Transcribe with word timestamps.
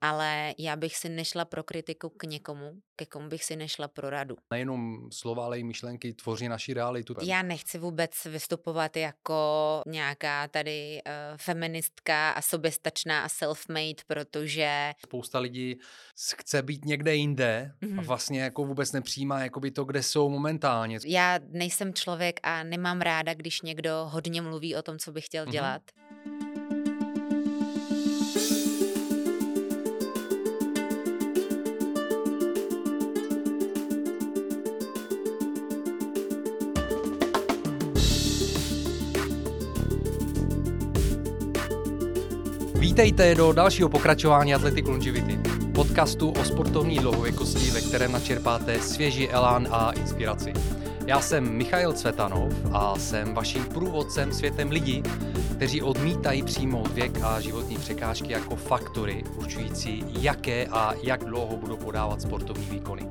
ale 0.00 0.54
já 0.58 0.76
bych 0.76 0.96
si 0.96 1.08
nešla 1.08 1.44
pro 1.44 1.62
kritiku 1.62 2.08
k 2.08 2.24
někomu, 2.24 2.72
ke 2.96 3.06
komu 3.06 3.28
bych 3.28 3.44
si 3.44 3.56
nešla 3.56 3.88
pro 3.88 4.10
radu. 4.10 4.36
Nejenom 4.50 5.08
slova, 5.12 5.44
ale 5.44 5.58
i 5.58 5.64
myšlenky 5.64 6.14
tvoří 6.14 6.48
naši 6.48 6.74
realitu. 6.74 7.14
Já 7.22 7.42
nechci 7.42 7.78
vůbec 7.78 8.24
vystupovat 8.24 8.96
jako 8.96 9.82
nějaká 9.86 10.48
tady 10.48 11.00
uh, 11.06 11.12
feministka 11.36 12.30
a 12.30 12.42
soběstačná 12.42 13.24
a 13.24 13.28
self-made, 13.28 14.02
protože... 14.06 14.92
Spousta 15.04 15.38
lidí 15.38 15.78
chce 16.36 16.62
být 16.62 16.84
někde 16.84 17.14
jinde 17.14 17.72
mm-hmm. 17.80 17.92
a 17.92 17.94
mhm. 17.94 18.04
vlastně 18.04 18.40
jako 18.40 18.64
vůbec 18.64 18.92
nepřijímá 18.92 19.40
jakoby 19.40 19.70
to, 19.70 19.84
kde 19.84 20.02
jsou 20.02 20.28
momentálně. 20.28 20.98
Já 21.06 21.38
nejsem 21.48 21.94
člověk 21.94 22.40
a 22.42 22.62
nemám 22.62 23.00
ráda, 23.00 23.34
když 23.34 23.62
někdo 23.62 24.08
hodně 24.10 24.42
mluví 24.42 24.76
o 24.76 24.82
tom, 24.82 24.98
co 24.98 25.12
by 25.12 25.20
chtěl 25.20 25.46
mm-hmm. 25.46 25.52
dělat. 25.52 25.82
Vítejte 42.98 43.34
do 43.34 43.52
dalšího 43.52 43.88
pokračování 43.88 44.54
Athletic 44.54 44.86
Longevity, 44.86 45.38
podcastu 45.74 46.30
o 46.30 46.44
sportovní 46.44 46.98
dlouhověkosti, 46.98 47.70
ve 47.70 47.80
kterém 47.80 48.12
načerpáte 48.12 48.80
svěží 48.80 49.28
elán 49.28 49.68
a 49.70 49.90
inspiraci. 49.90 50.52
Já 51.06 51.20
jsem 51.20 51.52
Michail 51.56 51.92
Cvetanov 51.92 52.52
a 52.72 52.98
jsem 52.98 53.34
vaším 53.34 53.64
průvodcem 53.64 54.32
světem 54.32 54.70
lidí, 54.70 55.02
kteří 55.56 55.82
odmítají 55.82 56.42
přijmout 56.42 56.92
věk 56.92 57.18
a 57.22 57.40
životní 57.40 57.76
překážky 57.76 58.32
jako 58.32 58.56
faktory 58.56 59.24
určující, 59.36 60.04
jaké 60.20 60.66
a 60.66 60.94
jak 61.02 61.24
dlouho 61.24 61.56
budou 61.56 61.76
podávat 61.76 62.22
sportovní 62.22 62.66
výkony. 62.66 63.08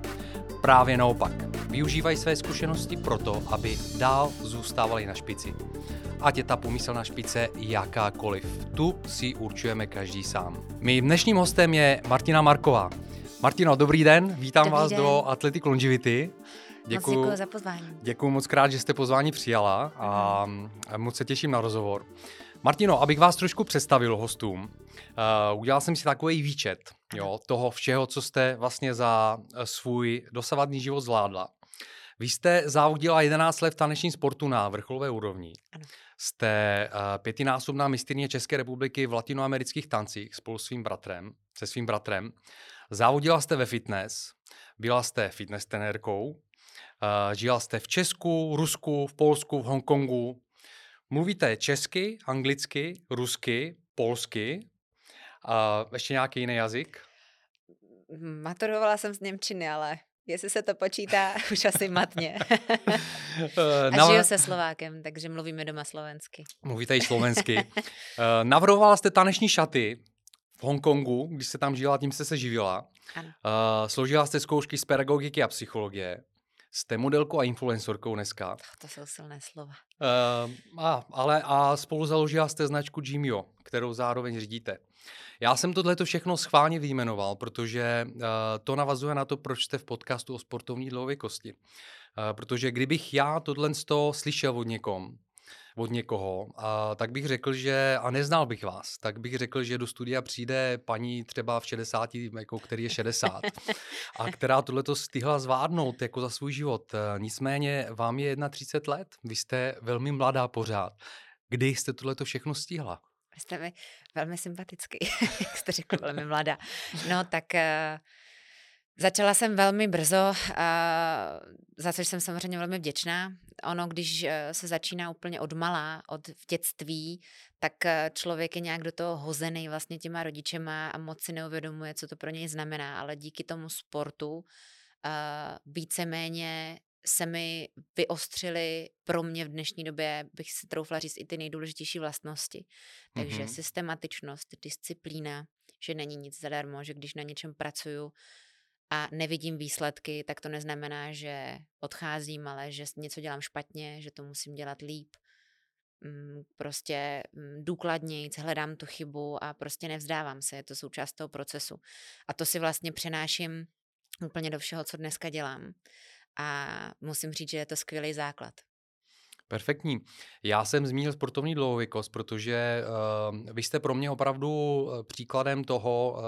Právě 0.62 0.98
naopak, 0.98 1.32
využívají 1.70 2.18
své 2.18 2.36
zkušenosti 2.36 2.98
proto, 2.98 3.44
aby 3.48 3.78
dál 3.98 4.32
zůstávali 4.42 5.06
na 5.06 5.14
špici 5.14 5.54
ať 6.22 6.38
je 6.38 6.44
ta 6.44 6.58
pomyslná 6.58 7.04
špice 7.04 7.48
jakákoliv. 7.56 8.46
Tu 8.76 9.00
si 9.08 9.36
určujeme 9.36 9.88
každý 9.88 10.24
sám. 10.24 10.64
Mým 10.80 11.06
dnešním 11.06 11.38
hostem 11.38 11.74
je 11.74 12.02
Martina 12.08 12.42
Marková. 12.42 12.90
Martino, 13.42 13.76
dobrý 13.76 14.04
den, 14.04 14.36
vítám 14.40 14.66
dobrý 14.66 14.74
vás 14.74 14.90
den. 14.90 14.98
do 14.98 15.24
Athletic 15.28 15.66
Longevity. 15.66 16.32
Děkuji 16.88 17.26
moc 17.26 17.38
za 17.38 17.46
pozvání. 17.46 17.88
Děkuji 18.02 18.30
moc 18.30 18.48
krát, 18.48 18.72
že 18.72 18.80
jste 18.80 18.94
pozvání 18.94 19.32
přijala 19.32 19.92
a 19.98 20.46
moc 20.98 21.16
se 21.16 21.26
těším 21.26 21.52
na 21.52 21.62
rozhovor. 21.62 22.06
Martino, 22.64 23.02
abych 23.02 23.20
vás 23.20 23.36
trošku 23.36 23.64
představil 23.64 24.18
hostům, 24.18 24.64
uh, 24.64 25.60
udělal 25.62 25.82
jsem 25.82 25.96
si 25.96 26.04
takový 26.04 26.42
výčet 26.42 26.80
jo, 27.14 27.40
toho 27.48 27.72
všeho, 27.72 28.08
co 28.08 28.22
jste 28.22 28.56
vlastně 28.56 28.94
za 28.94 29.38
svůj 29.64 30.22
dosavadní 30.32 30.80
život 30.80 31.02
zvládla. 31.02 31.48
Vy 32.20 32.30
jste 32.30 32.64
závodila 32.66 33.22
11 33.22 33.62
let 33.62 33.74
v 33.74 33.76
tanečním 33.78 34.12
sportu 34.12 34.48
na 34.48 34.70
vrcholové 34.70 35.10
úrovni. 35.10 35.54
Ano. 35.74 35.86
Jste 36.18 36.90
uh, 36.94 37.00
pětinásobná 37.18 37.88
mistrně 37.88 38.28
České 38.28 38.58
republiky 38.58 39.08
v 39.08 39.14
latinoamerických 39.14 39.88
tancích 39.88 40.36
spolu 40.36 40.58
s 40.58 40.66
svým 40.66 40.84
bratrem, 40.84 41.34
se 41.58 41.68
svým 41.68 41.86
bratrem. 41.86 42.32
Závodila 42.92 43.42
jste 43.42 43.56
ve 43.56 43.66
fitness, 43.66 44.34
byla 44.80 45.04
jste 45.04 45.30
fitness 45.30 45.66
trenérkou, 45.66 46.30
uh, 46.30 46.38
žila 47.34 47.60
jste 47.60 47.80
v 47.80 47.88
Česku, 47.88 48.56
Rusku, 48.56 49.08
v 49.08 49.14
Polsku, 49.14 49.62
v 49.62 49.66
Hongkongu. 49.66 50.42
Mluvíte 51.10 51.56
česky, 51.56 52.18
anglicky, 52.28 53.02
rusky, 53.10 53.78
polsky, 53.96 54.70
uh, 55.48 55.94
ještě 55.94 56.14
nějaký 56.14 56.40
jiný 56.40 56.56
jazyk? 56.56 57.02
Maturovala 58.42 58.98
jsem 58.98 59.14
z 59.14 59.20
Němčiny, 59.20 59.70
ale 59.70 59.98
Jestli 60.28 60.50
se 60.50 60.62
to 60.62 60.76
počítá, 60.76 61.34
už 61.52 61.66
asi 61.66 61.90
matně. 61.90 62.40
A 63.92 64.08
žiju 64.08 64.24
se 64.24 64.38
Slovákem, 64.38 65.04
takže 65.04 65.30
mluvíme 65.30 65.66
doma 65.66 65.84
slovensky. 65.84 66.44
Mluvíte 66.62 66.98
i 66.98 67.02
slovensky. 67.02 67.58
Eh, 67.78 67.84
navrhovala 68.44 68.98
jste 68.98 69.12
taneční 69.12 69.50
šaty 69.50 70.04
v 70.58 70.64
Hongkongu, 70.64 71.30
když 71.32 71.48
jste 71.48 71.58
tam 71.58 71.76
žila, 71.76 71.98
tím 71.98 72.12
jste 72.12 72.26
se 72.26 72.38
živila. 72.38 72.88
Ano. 73.16 73.28
Uh, 73.28 73.88
složila 73.88 74.26
jste 74.26 74.40
zkoušky 74.40 74.78
z 74.78 74.86
pedagogiky 74.86 75.44
a 75.44 75.48
psychologie. 75.48 76.24
Jste 76.72 76.98
modelkou 76.98 77.40
a 77.40 77.44
influencerkou 77.44 78.16
dneska. 78.16 78.58
To 78.82 78.88
jsou 78.88 79.02
silné 79.06 79.40
slova. 79.42 79.74
Uh, 80.46 80.52
a, 80.86 81.06
ale 81.14 81.42
a 81.46 81.78
spolu 81.78 82.06
založila 82.06 82.48
jste 82.48 82.68
značku 82.68 83.02
Jimio, 83.04 83.46
kterou 83.64 83.94
zároveň 83.94 84.40
řídíte. 84.40 84.78
Já 85.40 85.56
jsem 85.56 85.74
tohleto 85.74 86.06
všechno 86.06 86.38
schválně 86.38 86.80
vyjmenoval, 86.80 87.36
protože 87.36 88.06
uh, 88.08 88.22
to 88.64 88.76
navazuje 88.76 89.16
na 89.16 89.26
to, 89.26 89.38
proč 89.38 89.64
jste 89.64 89.78
v 89.78 89.86
podcastu 89.86 90.36
o 90.36 90.40
sportovní 90.40 90.90
dlouhověkosti. 90.90 91.54
Uh, 91.54 91.58
protože 92.34 92.72
kdybych 92.72 93.14
já 93.14 93.40
tohle 93.40 93.72
slyšel 94.12 94.58
od 94.60 94.68
někom, 94.68 95.18
od 95.78 95.92
někoho, 95.92 96.48
a 96.56 96.96
tak 96.96 97.12
bych 97.12 97.28
řekl, 97.28 97.54
že, 97.54 97.98
a 98.02 98.12
neznal 98.12 98.46
bych 98.46 98.64
vás, 98.64 98.98
tak 98.98 99.20
bych 99.20 99.38
řekl, 99.38 99.64
že 99.64 99.78
do 99.78 99.88
studia 99.88 100.22
přijde 100.22 100.78
paní 100.78 101.24
třeba 101.24 101.60
v 101.60 101.66
60, 101.66 102.10
jako 102.16 102.60
který 102.60 102.84
je 102.84 102.90
60, 102.90 103.42
a 104.20 104.32
která 104.32 104.62
tohleto 104.62 104.96
stihla 104.96 105.40
zvládnout 105.40 106.02
jako 106.02 106.22
za 106.22 106.30
svůj 106.30 106.54
život. 106.54 106.94
Eh, 106.94 107.20
nicméně 107.20 107.88
vám 107.90 108.20
je 108.20 108.36
31 108.50 108.98
let, 108.98 109.08
vy 109.24 109.36
jste 109.36 109.76
velmi 109.82 110.12
mladá 110.12 110.48
pořád. 110.48 110.94
Kdy 111.50 111.68
jste 111.68 111.94
tohleto 111.94 112.26
všechno 112.26 112.56
stihla? 112.56 113.02
Jste 113.38 113.58
mi 113.58 113.74
velmi 114.16 114.38
sympatický, 114.38 114.98
jak 115.22 115.58
jste 115.58 115.72
řekl, 115.72 115.98
velmi 116.02 116.26
mladá. 116.26 116.58
No 117.10 117.24
tak 117.24 117.44
uh, 117.54 117.60
začala 118.98 119.34
jsem 119.34 119.56
velmi 119.56 119.88
brzo, 119.88 120.34
uh, 120.50 120.56
za 121.78 121.94
což 121.94 122.08
jsem 122.08 122.22
samozřejmě 122.22 122.58
velmi 122.58 122.78
vděčná. 122.78 123.32
Ono, 123.64 123.88
když 123.88 124.24
uh, 124.24 124.30
se 124.52 124.68
začíná 124.68 125.10
úplně 125.10 125.40
od 125.40 125.54
malá, 125.54 126.02
od 126.08 126.28
v 126.28 126.48
dětství, 126.50 127.22
tak 127.60 127.74
člověk 128.14 128.56
je 128.56 128.62
nějak 128.62 128.84
do 128.84 128.92
toho 128.92 129.18
hozený 129.18 129.70
vlastně 129.70 130.00
těma 130.00 130.24
rodičema 130.24 130.90
a 130.90 130.98
moc 130.98 131.24
si 131.24 131.34
neuvědomuje, 131.34 131.94
co 131.94 132.08
to 132.08 132.16
pro 132.16 132.30
něj 132.30 132.48
znamená, 132.48 133.00
ale 133.00 133.16
díky 133.16 133.44
tomu 133.44 133.70
sportu 133.70 134.46
víceméně 135.66 136.80
se 137.08 137.26
mi 137.26 137.70
vyostřily 137.98 138.90
pro 139.04 139.24
mě 139.24 139.46
v 139.46 139.50
dnešní 139.50 139.84
době, 139.84 140.26
bych 140.34 140.52
si 140.52 140.68
troufla 140.68 141.00
říct, 141.00 141.18
i 141.18 141.26
ty 141.26 141.38
nejdůležitější 141.38 142.00
vlastnosti. 142.00 142.66
Takže 143.14 143.44
mm-hmm. 143.44 143.54
systematičnost, 143.54 144.48
disciplína, 144.62 145.48
že 145.84 145.94
není 145.94 146.16
nic 146.16 146.40
zadarmo, 146.40 146.84
že 146.84 146.94
když 146.94 147.14
na 147.14 147.24
něčem 147.24 147.54
pracuju 147.54 148.12
a 148.90 149.08
nevidím 149.12 149.58
výsledky, 149.58 150.24
tak 150.24 150.42
to 150.42 150.50
neznamená, 150.50 151.14
že 151.14 151.58
odcházím, 151.80 152.48
ale 152.48 152.72
že 152.72 152.86
něco 152.98 153.22
dělám 153.22 153.42
špatně, 153.42 154.02
že 154.02 154.12
to 154.12 154.24
musím 154.24 154.56
dělat 154.56 154.82
líp. 154.82 155.10
Mm, 156.02 156.44
prostě 156.58 157.24
mm, 157.32 157.66
důkladněji, 157.66 158.30
hledám 158.38 158.76
tu 158.76 158.86
chybu 158.86 159.44
a 159.44 159.54
prostě 159.54 159.88
nevzdávám 159.88 160.42
se, 160.42 160.56
je 160.56 160.64
to 160.64 160.76
součást 160.76 161.14
toho 161.14 161.30
procesu. 161.30 161.76
A 162.28 162.34
to 162.34 162.46
si 162.46 162.60
vlastně 162.60 162.92
přenáším 162.92 163.68
úplně 164.26 164.50
do 164.50 164.60
všeho, 164.60 164.84
co 164.84 164.98
dneska 164.98 165.30
dělám 165.30 165.74
a 166.40 166.68
musím 167.02 167.32
říct, 167.32 167.50
že 167.50 167.58
je 167.58 167.66
to 167.66 167.76
skvělý 167.76 168.14
základ. 168.14 168.54
Perfektní. 169.48 170.00
Já 170.44 170.66
jsem 170.66 170.88
zmínil 170.88 171.14
sportovní 171.14 171.56
dlouhověkost, 171.56 172.12
protože 172.12 172.84
uh, 173.32 173.40
vy 173.54 173.64
jste 173.64 173.80
pro 173.80 173.96
mě 173.96 174.12
opravdu 174.12 174.90
eh, 174.90 175.04
příkladem 175.04 175.64
toho, 175.64 176.20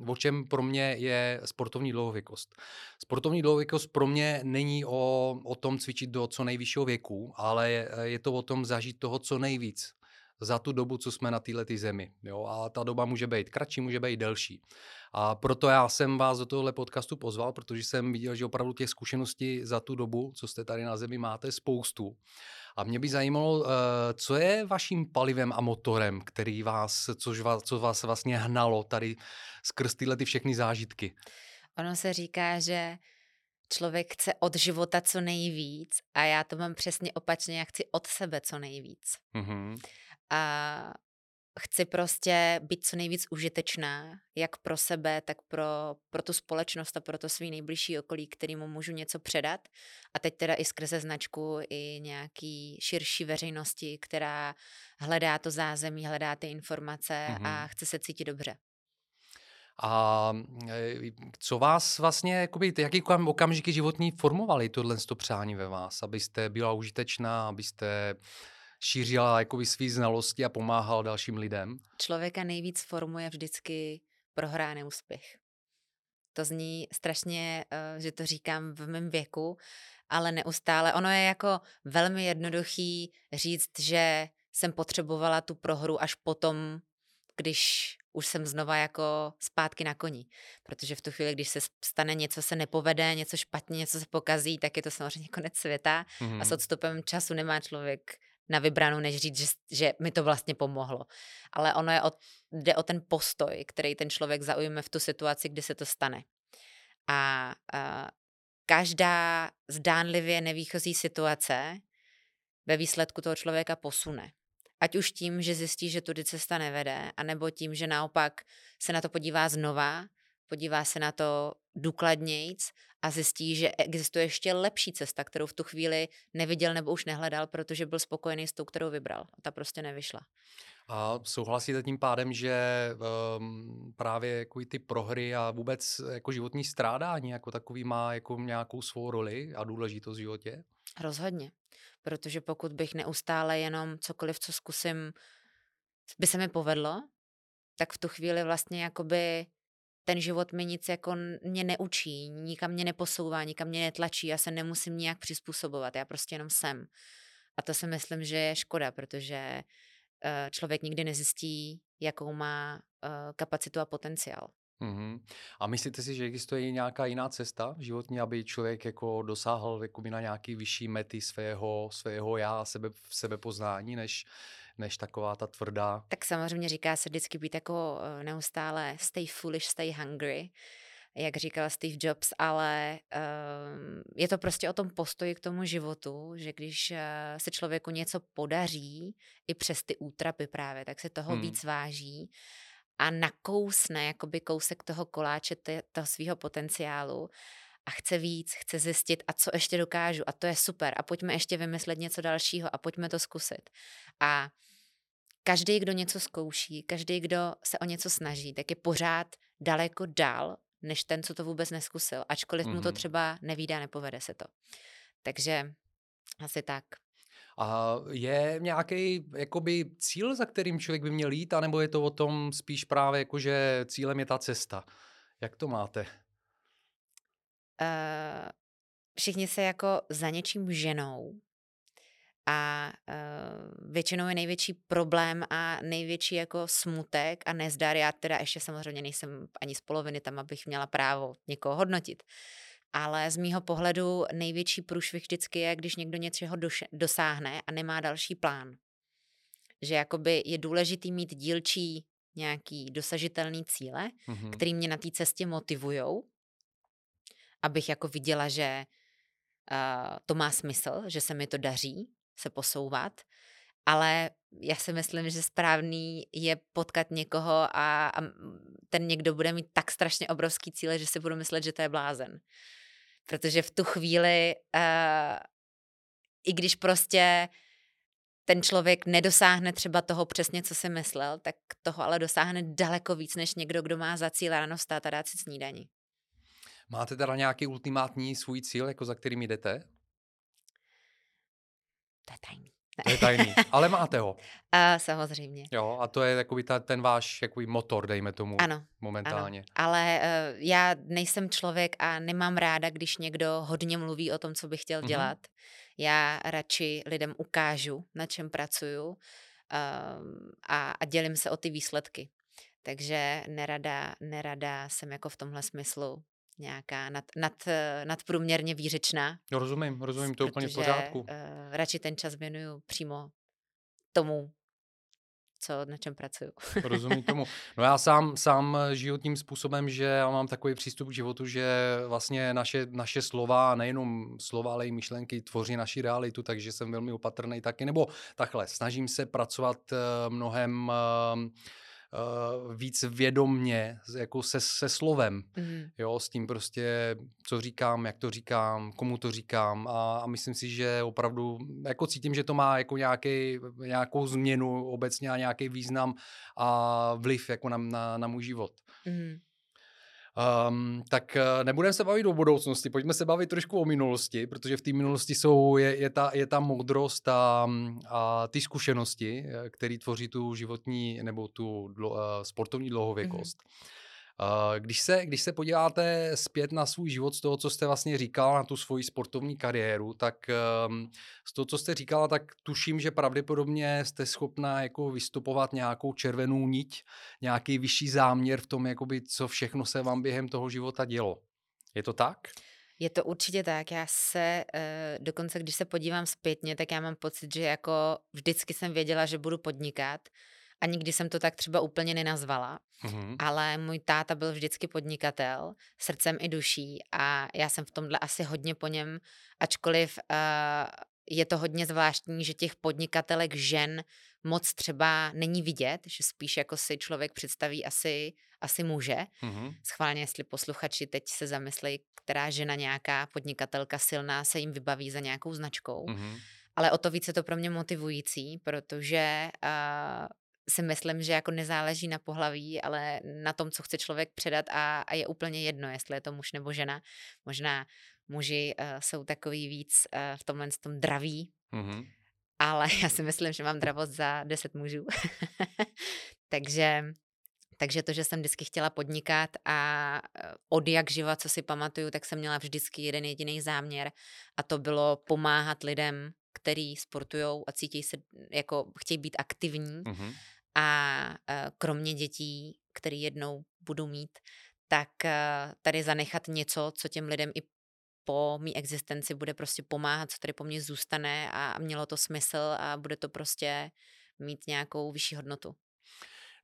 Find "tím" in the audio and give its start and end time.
115.12-115.42, 117.50-117.74, 131.82-131.98, 329.16-329.36, 346.28-346.46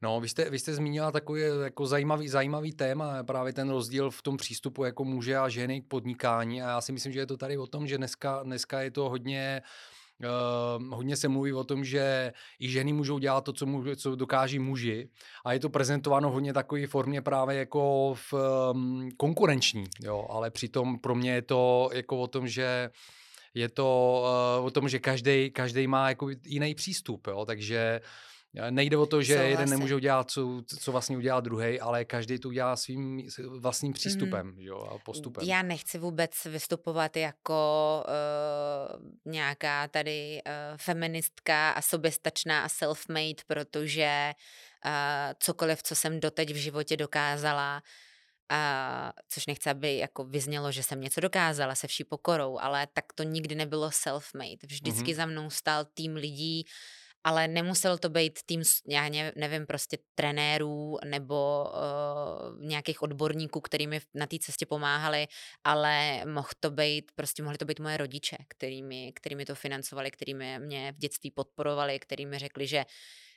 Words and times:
No, 0.02 0.20
vy 0.20 0.28
jste, 0.28 0.50
vy 0.50 0.58
jste 0.58 0.74
zmínila 0.74 1.12
takový 1.12 1.42
jako 1.62 1.86
zajímavý, 1.86 2.28
zajímavý 2.28 2.72
téma, 2.72 3.22
právě 3.22 3.52
ten 3.52 3.70
rozdíl 3.70 4.10
v 4.10 4.22
tom 4.22 4.36
přístupu 4.36 4.84
jako 4.84 5.04
muže 5.04 5.36
a 5.36 5.48
ženy 5.48 5.82
k 5.82 5.88
podnikání 5.88 6.62
a 6.62 6.68
já 6.68 6.80
si 6.80 6.92
myslím, 6.92 7.12
že 7.12 7.18
je 7.18 7.26
to 7.26 7.36
tady 7.36 7.58
o 7.58 7.66
tom, 7.66 7.86
že 7.86 7.98
dneska, 7.98 8.42
dneska 8.42 8.82
je 8.82 8.90
to 8.90 9.08
hodně 9.08 9.62
Uh, 9.62 10.01
hodně 10.90 11.16
se 11.16 11.28
mluví 11.28 11.52
o 11.52 11.64
tom, 11.64 11.84
že 11.84 12.32
i 12.60 12.68
ženy 12.68 12.92
můžou 12.92 13.18
dělat 13.18 13.44
to, 13.44 13.52
co, 13.52 13.66
může, 13.66 13.96
co 13.96 14.16
dokáží 14.16 14.58
muži. 14.58 15.08
A 15.44 15.52
je 15.52 15.60
to 15.60 15.70
prezentováno 15.70 16.30
hodně 16.30 16.52
takové 16.52 16.86
formě 16.86 17.22
právě 17.22 17.58
jako 17.58 18.14
v 18.14 18.34
um, 18.72 19.08
konkurenční, 19.16 19.84
jo, 20.00 20.26
ale 20.30 20.50
přitom 20.50 20.98
pro 20.98 21.14
mě 21.14 21.32
je 21.32 21.42
to 21.42 21.90
jako 21.92 22.18
o 22.18 22.26
tom, 22.26 22.48
že 22.48 22.90
je 23.54 23.68
to 23.68 24.22
uh, 24.58 24.66
o 24.66 24.70
tom, 24.70 24.88
že 24.88 24.98
každý 25.52 25.86
má 25.86 26.08
jako 26.08 26.28
jiný 26.44 26.74
přístup, 26.74 27.26
jo, 27.26 27.44
takže 27.46 28.00
uh, 28.02 28.31
Nejde 28.70 28.96
o 28.96 29.06
to, 29.06 29.22
že 29.22 29.34
Souhlasím. 29.34 29.50
jeden 29.50 29.70
nemůže 29.70 29.94
udělat, 29.94 30.30
co, 30.30 30.62
co 30.80 30.92
vlastně 30.92 31.16
udělá 31.16 31.40
druhý, 31.40 31.80
ale 31.80 32.04
každý 32.04 32.38
to 32.38 32.48
udělá 32.48 32.76
svým 32.76 33.28
vlastním 33.58 33.90
mhm. 33.90 33.94
přístupem 33.94 34.46
mm. 34.46 34.54
jo, 34.58 34.78
a 34.78 34.98
postupem. 34.98 35.48
Já 35.48 35.62
nechci 35.62 35.98
vůbec 35.98 36.44
vystupovat 36.44 37.16
jako 37.16 37.54
uh, 38.08 39.32
nějaká 39.32 39.88
tady 39.88 40.42
uh, 40.46 40.52
feministka 40.76 41.70
a 41.70 41.82
soběstačná 41.82 42.64
a 42.64 42.68
self-made, 42.68 43.42
protože 43.46 44.32
uh, 44.84 44.90
cokoliv, 45.38 45.82
co 45.82 45.94
jsem 45.94 46.20
doteď 46.20 46.50
v 46.52 46.56
životě 46.56 46.96
dokázala, 46.96 47.82
a 48.48 49.12
což 49.28 49.46
nechci, 49.46 49.70
aby 49.70 49.96
jako 49.96 50.24
vyznělo, 50.24 50.72
že 50.72 50.82
jsem 50.82 51.00
něco 51.00 51.20
dokázala 51.20 51.74
se 51.74 51.86
vší 51.86 52.04
pokorou, 52.04 52.58
ale 52.58 52.86
tak 52.92 53.12
to 53.12 53.22
nikdy 53.22 53.54
nebylo 53.54 53.88
self-made. 53.88 54.58
Vždycky 54.66 55.12
mm-hmm. 55.12 55.16
za 55.16 55.26
mnou 55.26 55.50
stál 55.50 55.84
tým 55.84 56.14
lidí, 56.14 56.64
ale 57.24 57.48
nemusel 57.48 57.98
to 57.98 58.08
být 58.08 58.38
tým, 58.46 58.62
já 58.88 59.08
nevím, 59.36 59.66
prostě 59.66 59.98
trenérů 60.14 60.98
nebo 61.04 61.64
uh, 61.64 62.64
nějakých 62.64 63.02
odborníků, 63.02 63.60
který 63.60 63.86
mi 63.86 64.00
na 64.14 64.26
té 64.26 64.38
cestě 64.38 64.66
pomáhali, 64.66 65.26
ale 65.64 66.24
mohl 66.24 66.48
to 66.60 66.70
být, 66.70 67.12
prostě 67.14 67.42
mohli 67.42 67.58
to 67.58 67.64
být 67.64 67.80
moje 67.80 67.96
rodiče, 67.96 68.36
kterými, 68.48 69.12
kterými 69.12 69.44
to 69.44 69.54
financovali, 69.54 70.10
kterými 70.10 70.58
mě 70.58 70.92
v 70.92 70.98
dětství 70.98 71.30
podporovali, 71.30 71.98
kterými 71.98 72.38
řekli, 72.38 72.66
že 72.66 72.84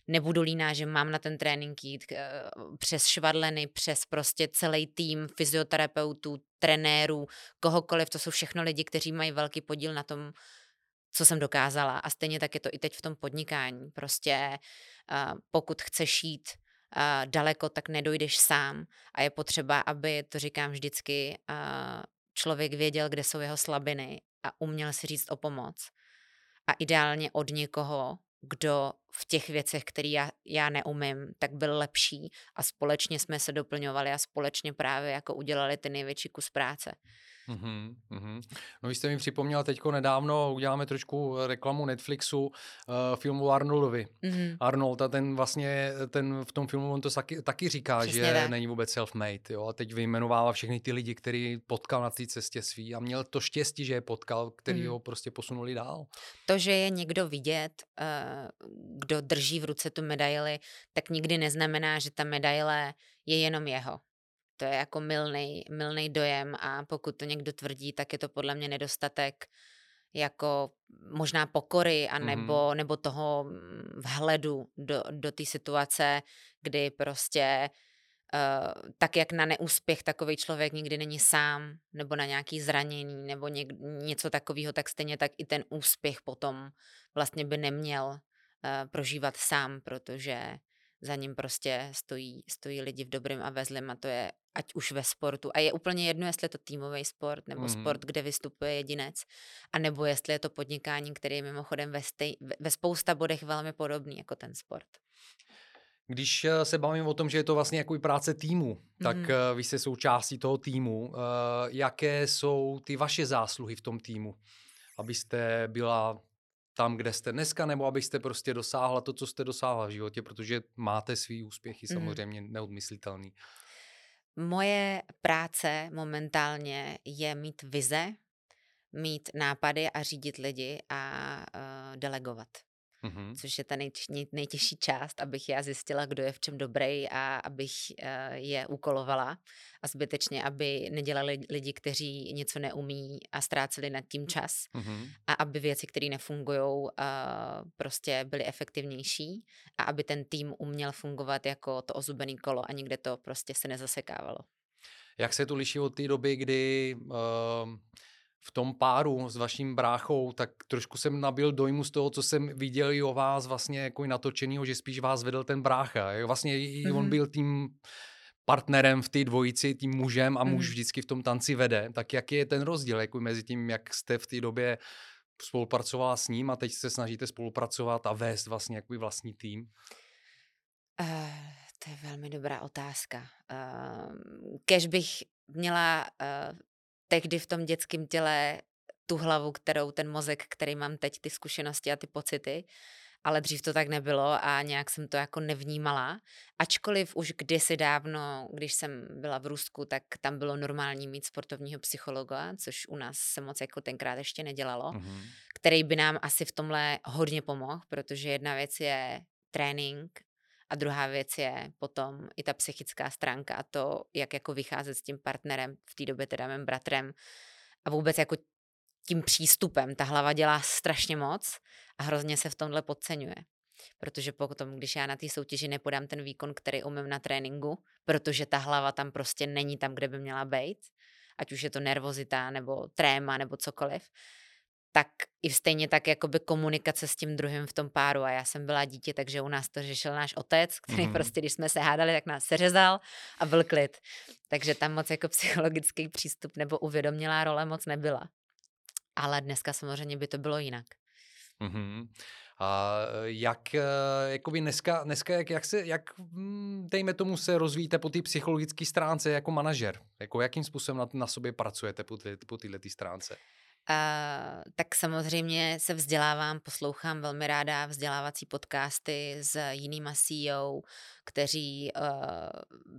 nebudu 0.07 0.41
líná, 0.41 0.73
že 0.73 0.85
mám 0.85 1.11
na 1.11 1.19
ten 1.19 1.37
trénink 1.37 1.83
jít 1.83 2.03
uh, 2.11 2.77
přes 2.77 3.05
švadleny, 3.05 3.67
přes 3.67 4.05
prostě 4.05 4.47
celý 4.51 4.87
tým 4.87 5.27
fyzioterapeutů, 5.37 6.37
trenérů, 6.59 7.27
kohokoliv, 7.59 8.09
to 8.09 8.19
jsou 8.19 8.31
všechno 8.31 8.63
lidi, 8.63 8.83
kteří 8.83 9.11
mají 9.11 9.31
velký 9.31 9.61
podíl 9.61 9.93
na 9.93 10.03
tom, 10.03 10.31
co 11.15 11.25
jsem 11.25 11.39
dokázala. 11.39 11.99
A 11.99 12.09
stejně 12.09 12.39
tak 12.39 12.53
je 12.53 12.59
to 12.59 12.69
i 12.71 12.79
teď 12.79 12.95
v 12.95 13.01
tom 13.01 13.15
podnikání. 13.15 13.91
Prostě 13.91 14.59
uh, 15.11 15.39
pokud 15.51 15.81
chceš 15.81 16.23
jít 16.23 16.49
uh, 16.49 17.01
daleko, 17.25 17.69
tak 17.69 17.89
nedojdeš 17.89 18.37
sám. 18.37 18.85
A 19.13 19.21
je 19.21 19.29
potřeba, 19.29 19.79
aby, 19.79 20.23
to 20.23 20.39
říkám 20.39 20.71
vždycky, 20.71 21.37
uh, 21.49 22.03
člověk 22.33 22.73
věděl, 22.73 23.09
kde 23.09 23.23
jsou 23.23 23.39
jeho 23.39 23.57
slabiny 23.57 24.21
a 24.43 24.51
uměl 24.59 24.93
si 24.93 25.07
říct 25.07 25.31
o 25.31 25.35
pomoc. 25.35 25.89
A 26.67 26.73
ideálně 26.79 27.29
od 27.33 27.49
někoho, 27.49 28.17
kdo 28.41 28.93
v 29.11 29.25
těch 29.25 29.49
věcech, 29.49 29.83
které 29.83 30.09
já, 30.09 30.31
já 30.45 30.69
neumím, 30.69 31.33
tak 31.39 31.53
byl 31.53 31.77
lepší 31.77 32.31
a 32.55 32.63
společně 32.63 33.19
jsme 33.19 33.39
se 33.39 33.51
doplňovali 33.51 34.11
a 34.11 34.17
společně 34.17 34.73
právě 34.73 35.11
jako 35.11 35.33
udělali 35.33 35.77
ten 35.77 35.91
největší 35.91 36.29
kus 36.29 36.49
práce. 36.49 36.95
Mm-hmm, 37.49 37.95
mm-hmm. 38.11 38.41
No 38.83 38.89
vy 38.89 38.95
jste 38.95 39.07
mi 39.07 39.17
připomněla 39.17 39.63
teďko 39.63 39.91
nedávno, 39.91 40.53
uděláme 40.53 40.85
trošku 40.85 41.37
reklamu 41.47 41.85
Netflixu, 41.85 42.45
uh, 42.45 42.51
filmu 43.15 43.51
Arnoldovi. 43.51 44.07
Mm-hmm. 44.23 44.57
Arnold 44.59 45.01
a 45.01 45.07
ten 45.07 45.35
vlastně, 45.35 45.91
ten 46.09 46.45
v 46.45 46.51
tom 46.51 46.67
filmu 46.67 46.93
on 46.93 47.01
to 47.01 47.09
taky, 47.09 47.41
taky 47.41 47.69
říká, 47.69 47.99
Přesně 47.99 48.25
že 48.25 48.33
tak. 48.33 48.49
není 48.49 48.67
vůbec 48.67 48.89
self-made, 48.89 49.39
jo, 49.49 49.67
a 49.67 49.73
teď 49.73 49.93
vyjmenovává 49.93 50.53
všechny 50.53 50.79
ty 50.79 50.91
lidi, 50.91 51.15
který 51.15 51.57
potkal 51.67 52.01
na 52.01 52.09
té 52.09 52.27
cestě 52.27 52.61
svý 52.61 52.95
a 52.95 52.99
měl 52.99 53.23
to 53.23 53.39
štěstí, 53.39 53.85
že 53.85 53.93
je 53.93 54.01
potkal, 54.01 54.51
který 54.51 54.83
mm-hmm. 54.83 54.89
ho 54.89 54.99
prostě 54.99 55.31
posunuli 55.31 55.73
dál. 55.73 56.05
To, 56.45 56.57
že 56.57 56.71
je 56.71 56.89
někdo 56.89 57.27
vidět, 57.27 57.83
uh, 58.01 58.69
kdo 58.99 59.21
drží 59.21 59.59
v 59.59 59.65
ruce 59.65 59.89
tu 59.89 60.01
medaili, 60.01 60.59
tak 60.93 61.09
nikdy 61.09 61.37
neznamená, 61.37 61.99
že 61.99 62.11
ta 62.11 62.23
medaile 62.23 62.93
je 63.25 63.37
jenom 63.37 63.67
jeho. 63.67 63.99
To 64.57 64.65
je 64.65 64.71
jako 64.71 64.99
milný, 64.99 65.63
milný 65.71 66.09
dojem 66.09 66.55
a 66.59 66.85
pokud 66.85 67.17
to 67.17 67.25
někdo 67.25 67.53
tvrdí, 67.53 67.93
tak 67.93 68.13
je 68.13 68.19
to 68.19 68.29
podle 68.29 68.55
mě 68.55 68.67
nedostatek 68.67 69.45
jako 70.13 70.71
možná 71.11 71.45
pokory 71.45 72.09
a 72.09 72.19
nebo, 72.19 72.53
mm-hmm. 72.53 72.75
nebo 72.75 72.97
toho 72.97 73.43
mm, 73.43 74.01
vhledu 74.05 74.69
do, 74.77 75.03
do 75.11 75.31
té 75.31 75.45
situace, 75.45 76.21
kdy 76.61 76.91
prostě 76.91 77.69
uh, 78.33 78.91
tak 78.97 79.15
jak 79.15 79.31
na 79.31 79.45
neúspěch 79.45 80.03
takový 80.03 80.35
člověk 80.35 80.73
nikdy 80.73 80.97
není 80.97 81.19
sám, 81.19 81.77
nebo 81.93 82.15
na 82.15 82.25
nějaký 82.25 82.61
zranění, 82.61 83.27
nebo 83.27 83.47
něk, 83.47 83.67
něco 83.79 84.29
takového, 84.29 84.73
tak 84.73 84.89
stejně 84.89 85.17
tak 85.17 85.31
i 85.37 85.45
ten 85.45 85.63
úspěch 85.69 86.21
potom 86.21 86.69
vlastně 87.15 87.45
by 87.45 87.57
neměl 87.57 88.05
uh, 88.05 88.19
prožívat 88.91 89.37
sám, 89.37 89.81
protože 89.81 90.57
za 91.05 91.15
ním 91.15 91.35
prostě 91.35 91.89
stojí, 91.91 92.43
stojí 92.49 92.81
lidi 92.81 93.03
v 93.03 93.09
dobrém 93.09 93.43
a 93.43 93.49
ve 93.49 93.65
zlém 93.65 93.89
a 93.89 93.95
to 93.95 94.07
je 94.07 94.31
ať 94.55 94.75
už 94.75 94.91
ve 94.91 95.03
sportu. 95.03 95.51
A 95.53 95.59
je 95.59 95.73
úplně 95.73 96.07
jedno, 96.07 96.27
jestli 96.27 96.45
je 96.45 96.49
to 96.49 96.57
týmový 96.57 97.05
sport, 97.05 97.47
nebo 97.47 97.61
mm. 97.61 97.69
sport, 97.69 98.05
kde 98.05 98.21
vystupuje 98.21 98.73
jedinec, 98.73 99.23
a 99.73 99.79
nebo 99.79 100.05
jestli 100.05 100.33
je 100.33 100.39
to 100.39 100.49
podnikání, 100.49 101.13
který 101.13 101.35
je 101.35 101.41
mimochodem 101.41 101.91
ve, 101.91 102.01
stej, 102.01 102.37
ve 102.59 102.71
spousta 102.71 103.15
bodech 103.15 103.43
velmi 103.43 103.73
podobný 103.73 104.17
jako 104.17 104.35
ten 104.35 104.55
sport. 104.55 104.87
Když 106.07 106.43
eh, 106.43 106.65
se 106.65 106.77
bavím 106.77 107.07
o 107.07 107.13
tom, 107.13 107.29
že 107.29 107.37
je 107.37 107.43
to 107.43 107.55
vlastně 107.55 107.77
jako 107.77 107.99
práce 107.99 108.33
týmu, 108.33 108.81
tak 109.03 109.17
mm. 109.17 109.25
vy 109.55 109.63
jste 109.63 109.79
součástí 109.79 110.37
toho 110.37 110.57
týmu. 110.57 111.13
Jaké 111.67 112.27
jsou 112.27 112.79
ty 112.83 112.95
vaše 112.95 113.25
zásluhy 113.25 113.75
v 113.75 113.81
tom 113.81 113.99
týmu? 113.99 114.35
Abyste 114.97 115.67
byla 115.67 116.21
tam, 116.75 116.97
kde 116.97 117.13
jste 117.13 117.31
dneska, 117.31 117.65
nebo 117.65 117.85
abyste 117.85 118.19
prostě 118.19 118.53
dosáhla 118.53 119.01
to, 119.01 119.13
co 119.13 119.27
jste 119.27 119.43
dosáhla 119.43 119.87
v 119.87 119.89
životě, 119.89 120.21
protože 120.21 120.61
máte 120.75 121.15
svý 121.15 121.43
úspěchy 121.43 121.87
mm. 121.89 121.95
samozřejmě 121.95 122.41
neodmyslitelný. 122.41 123.33
Moje 124.35 125.01
práce 125.21 125.89
momentálně 125.93 126.97
je 127.05 127.35
mít 127.35 127.61
vize, 127.63 128.13
mít 128.93 129.29
nápady 129.33 129.89
a 129.89 130.03
řídit 130.03 130.37
lidi 130.37 130.79
a 130.89 131.37
uh, 131.55 131.97
delegovat 131.97 132.47
mm-hmm. 133.05 133.35
což 133.35 133.57
je 133.57 133.63
ta 133.63 133.75
nejtěž, 133.75 134.07
nejtěžší 134.31 134.77
část, 134.77 135.21
abych 135.21 135.49
já 135.49 135.61
zjistila, 135.61 136.05
kdo 136.05 136.23
je 136.23 136.31
v 136.31 136.39
čem 136.39 136.57
dobrý 136.57 137.09
a 137.09 137.35
abych 137.35 137.71
uh, 138.03 138.33
je 138.33 138.67
úkolovala 138.67 139.37
a 139.81 139.87
zbytečně, 139.87 140.43
aby 140.43 140.89
nedělali 140.91 141.39
lidi, 141.49 141.73
kteří 141.73 142.33
něco 142.33 142.59
neumí 142.59 143.19
a 143.31 143.41
ztráceli 143.41 143.89
nad 143.89 144.03
tím 144.07 144.27
čas 144.27 144.65
mm-hmm. 144.73 145.09
a 145.27 145.33
aby 145.33 145.59
věci, 145.59 145.87
které 145.87 146.09
nefungují, 146.09 146.59
uh, 146.59 146.89
prostě 147.77 148.25
byly 148.27 148.45
efektivnější 148.45 149.43
a 149.77 149.83
aby 149.83 150.03
ten 150.03 150.25
tým 150.25 150.53
uměl 150.59 150.91
fungovat 150.91 151.45
jako 151.45 151.81
to 151.81 151.93
ozubený 151.93 152.37
kolo 152.37 152.69
a 152.69 152.73
nikde 152.73 152.97
to 152.97 153.17
prostě 153.17 153.53
se 153.53 153.67
nezasekávalo. 153.67 154.37
Jak 155.17 155.33
se 155.33 155.45
to 155.45 155.55
liší 155.55 155.79
od 155.79 155.89
té 155.89 156.07
doby, 156.07 156.35
kdy 156.35 156.95
uh, 157.05 157.15
v 158.47 158.51
tom 158.51 158.73
páru 158.73 159.29
s 159.29 159.35
vaším 159.35 159.75
bráchou, 159.75 160.31
tak 160.31 160.49
trošku 160.67 160.97
jsem 160.97 161.21
nabil 161.21 161.51
dojmu 161.51 161.83
z 161.83 161.91
toho, 161.91 162.09
co 162.09 162.23
jsem 162.23 162.49
viděl 162.57 162.91
i 162.91 163.03
o 163.03 163.13
vás 163.13 163.47
vlastně 163.47 163.79
jako 163.79 164.03
i 164.03 164.07
natočenýho, 164.07 164.65
že 164.65 164.75
spíš 164.75 164.99
vás 164.99 165.23
vedl 165.23 165.43
ten 165.43 165.61
brácha. 165.61 166.25
Vlastně 166.25 166.57
mm-hmm. 166.57 166.95
on 166.95 167.01
mhm. 167.01 167.09
byl 167.09 167.27
tím 167.27 167.69
partnerem 168.45 169.01
v 169.01 169.09
té 169.09 169.23
dvojici, 169.23 169.75
tím 169.75 169.91
mužem 169.95 170.37
a 170.37 170.43
muž 170.43 170.65
mm-hmm. 170.65 170.69
vždycky 170.69 171.01
v 171.01 171.05
tom 171.05 171.21
tanci 171.21 171.55
vede. 171.55 171.89
Tak 171.93 172.13
jaký 172.13 172.35
je 172.35 172.45
ten 172.45 172.61
rozdíl 172.61 172.99
jako 172.99 173.19
mezi 173.19 173.43
tím, 173.43 173.69
jak 173.69 173.93
jste 173.93 174.17
v 174.17 174.27
té 174.27 174.41
době 174.41 174.77
spolupracovala 175.41 176.17
s 176.17 176.27
ním 176.27 176.49
a 176.49 176.55
teď 176.55 176.73
se 176.73 176.89
snažíte 176.89 177.27
spolupracovat 177.27 178.05
a 178.05 178.13
vést 178.13 178.47
vlastně 178.47 178.75
jako 178.75 178.93
vlastní 178.99 179.33
tým? 179.33 179.69
Uh, 181.01 181.07
to 181.83 181.89
je 181.89 181.97
velmi 182.03 182.29
dobrá 182.29 182.61
otázka. 182.61 183.27
Uh, 183.51 184.57
kež 184.65 184.87
bych 184.87 185.07
měla 185.47 186.05
uh, 186.21 186.59
tehdy 187.15 187.39
v 187.39 187.47
tom 187.47 187.65
dětském 187.65 188.07
těle 188.07 188.61
tu 189.05 189.17
hlavu, 189.17 189.51
kterou 189.51 189.91
ten 189.91 190.11
mozek, 190.11 190.43
který 190.49 190.75
mám 190.75 190.97
teď, 190.97 191.19
ty 191.21 191.29
zkušenosti 191.29 191.91
a 191.91 191.95
ty 191.95 192.07
pocity, 192.07 192.63
ale 193.23 193.41
dřív 193.41 193.61
to 193.61 193.73
tak 193.73 193.87
nebylo 193.87 194.37
a 194.41 194.61
nějak 194.61 194.89
jsem 194.89 195.07
to 195.07 195.17
jako 195.17 195.39
nevnímala. 195.39 196.19
Ačkoliv 196.59 197.15
už 197.15 197.33
kdysi 197.37 197.77
dávno, 197.77 198.49
když 198.53 198.73
jsem 198.73 199.07
byla 199.21 199.37
v 199.37 199.45
Rusku, 199.45 199.85
tak 199.85 200.03
tam 200.21 200.39
bylo 200.39 200.55
normální 200.57 201.07
mít 201.07 201.25
sportovního 201.25 201.79
psychologa, 201.79 202.53
což 202.57 202.87
u 202.87 202.95
nás 202.95 203.17
se 203.17 203.41
moc 203.41 203.61
jako 203.61 203.81
tenkrát 203.81 204.17
ještě 204.17 204.43
nedělalo, 204.43 204.91
mm-hmm. 204.91 205.21
který 205.55 205.83
by 205.83 205.95
nám 205.95 206.19
asi 206.21 206.45
v 206.45 206.51
tomhle 206.51 206.99
hodně 207.05 207.41
pomohl, 207.41 207.81
protože 207.89 208.29
jedna 208.29 208.55
věc 208.55 208.79
je 208.79 209.21
trénink 209.51 210.11
a 210.69 210.75
druhá 210.75 211.07
věc 211.07 211.37
je 211.37 211.71
potom 211.79 212.27
i 212.35 212.43
ta 212.43 212.53
psychická 212.53 213.09
stránka 213.09 213.55
a 213.55 213.63
to, 213.63 214.03
jak 214.13 214.33
jako 214.33 214.53
vycházet 214.53 214.95
s 214.95 215.01
tím 215.01 215.19
partnerem, 215.19 215.77
v 215.85 215.95
té 215.95 216.05
době 216.05 216.27
teda 216.27 216.47
mým 216.47 216.65
bratrem 216.65 217.13
a 217.85 217.89
vůbec 217.89 218.17
jako 218.17 218.35
tím 219.07 219.23
přístupem. 219.23 219.95
Ta 219.95 220.03
hlava 220.03 220.33
dělá 220.33 220.61
strašně 220.61 221.17
moc 221.17 221.57
a 221.97 222.03
hrozně 222.03 222.37
se 222.37 222.49
v 222.49 222.55
tomhle 222.55 222.81
podceňuje. 222.81 223.35
Protože 223.97 224.31
potom, 224.31 224.75
když 224.75 224.95
já 224.95 225.07
na 225.07 225.15
té 225.15 225.29
soutěži 225.29 225.67
nepodám 225.67 226.07
ten 226.07 226.23
výkon, 226.23 226.53
který 226.53 226.83
umím 226.83 227.09
na 227.09 227.19
tréninku, 227.19 227.83
protože 228.05 228.45
ta 228.45 228.57
hlava 228.57 228.91
tam 228.91 229.11
prostě 229.11 229.47
není 229.47 229.77
tam, 229.77 229.95
kde 229.95 230.07
by 230.07 230.19
měla 230.19 230.45
být, 230.45 230.77
ať 231.37 231.51
už 231.51 231.61
je 231.61 231.69
to 231.69 231.79
nervozita 231.79 232.51
nebo 232.51 232.87
tréma 232.87 233.37
nebo 233.37 233.57
cokoliv, 233.57 234.09
tak 234.95 235.07
i 235.41 235.49
stejně 235.49 235.87
tak 235.87 236.07
jakoby 236.07 236.39
komunikace 236.39 237.07
s 237.07 237.15
tím 237.15 237.35
druhým 237.35 237.67
v 237.67 237.73
tom 237.73 237.89
páru. 237.89 238.23
A 238.23 238.29
já 238.29 238.45
jsem 238.45 238.65
byla 238.65 238.85
dítě, 238.85 239.13
takže 239.13 239.41
u 239.41 239.47
nás 239.47 239.69
to 239.69 239.81
řešil 239.81 240.15
náš 240.15 240.33
otec, 240.33 240.79
který 240.79 241.07
mm. 241.07 241.13
prostě, 241.13 241.41
když 241.41 241.53
jsme 241.53 241.69
se 241.69 241.79
hádali, 241.79 242.13
tak 242.13 242.25
nás 242.25 242.45
seřezal 242.45 242.99
a 243.39 243.45
byl 243.45 243.63
klid. 243.63 243.97
Takže 244.47 244.75
tam 244.75 244.93
moc 244.93 245.09
jako 245.09 245.27
psychologický 245.35 246.07
přístup 246.07 246.57
nebo 246.57 246.79
uvědomělá 246.79 247.43
role 247.43 247.65
moc 247.65 247.85
nebyla. 247.85 248.29
Ale 249.15 249.41
dneska 249.41 249.73
samozřejmě 249.73 250.17
by 250.17 250.27
to 250.27 250.37
bylo 250.37 250.59
jinak. 250.59 250.85
Mm-hmm. 251.61 252.07
A 252.59 252.99
jak, 253.23 253.75
eh, 253.75 253.81
jakoby 254.27 254.61
dneska, 254.61 255.03
dneska 255.03 255.33
jak, 255.33 255.49
jak, 255.49 255.65
se, 255.65 255.85
jak, 255.85 256.19
hm, 256.19 256.87
dejme 256.91 257.13
tomu, 257.13 257.37
se 257.37 257.57
rozvíjíte 257.57 257.99
po 257.99 258.09
té 258.09 258.21
psychologické 258.21 258.85
stránce 258.85 259.29
jako 259.29 259.51
manažer? 259.51 259.99
Jako 260.19 260.41
jakým 260.41 260.63
způsobem 260.63 260.97
na, 260.97 261.09
na 261.13 261.27
sobě 261.27 261.51
pracujete 261.51 262.03
po, 262.03 262.17
ty, 262.17 262.37
po 262.47 262.57
této 262.57 262.89
stránce? 262.89 263.37
Uh, 263.89 264.63
tak 264.75 264.95
samozřejmě 264.95 265.77
se 265.81 265.93
vzdělávám, 265.93 266.59
poslouchám 266.59 267.21
velmi 267.21 267.47
ráda 267.47 267.85
vzdělávací 267.85 268.45
podcasty 268.45 269.37
s 269.41 269.69
jinýma 269.71 270.13
CEO, 270.13 270.81
kteří 271.25 271.91
uh, 271.95 272.07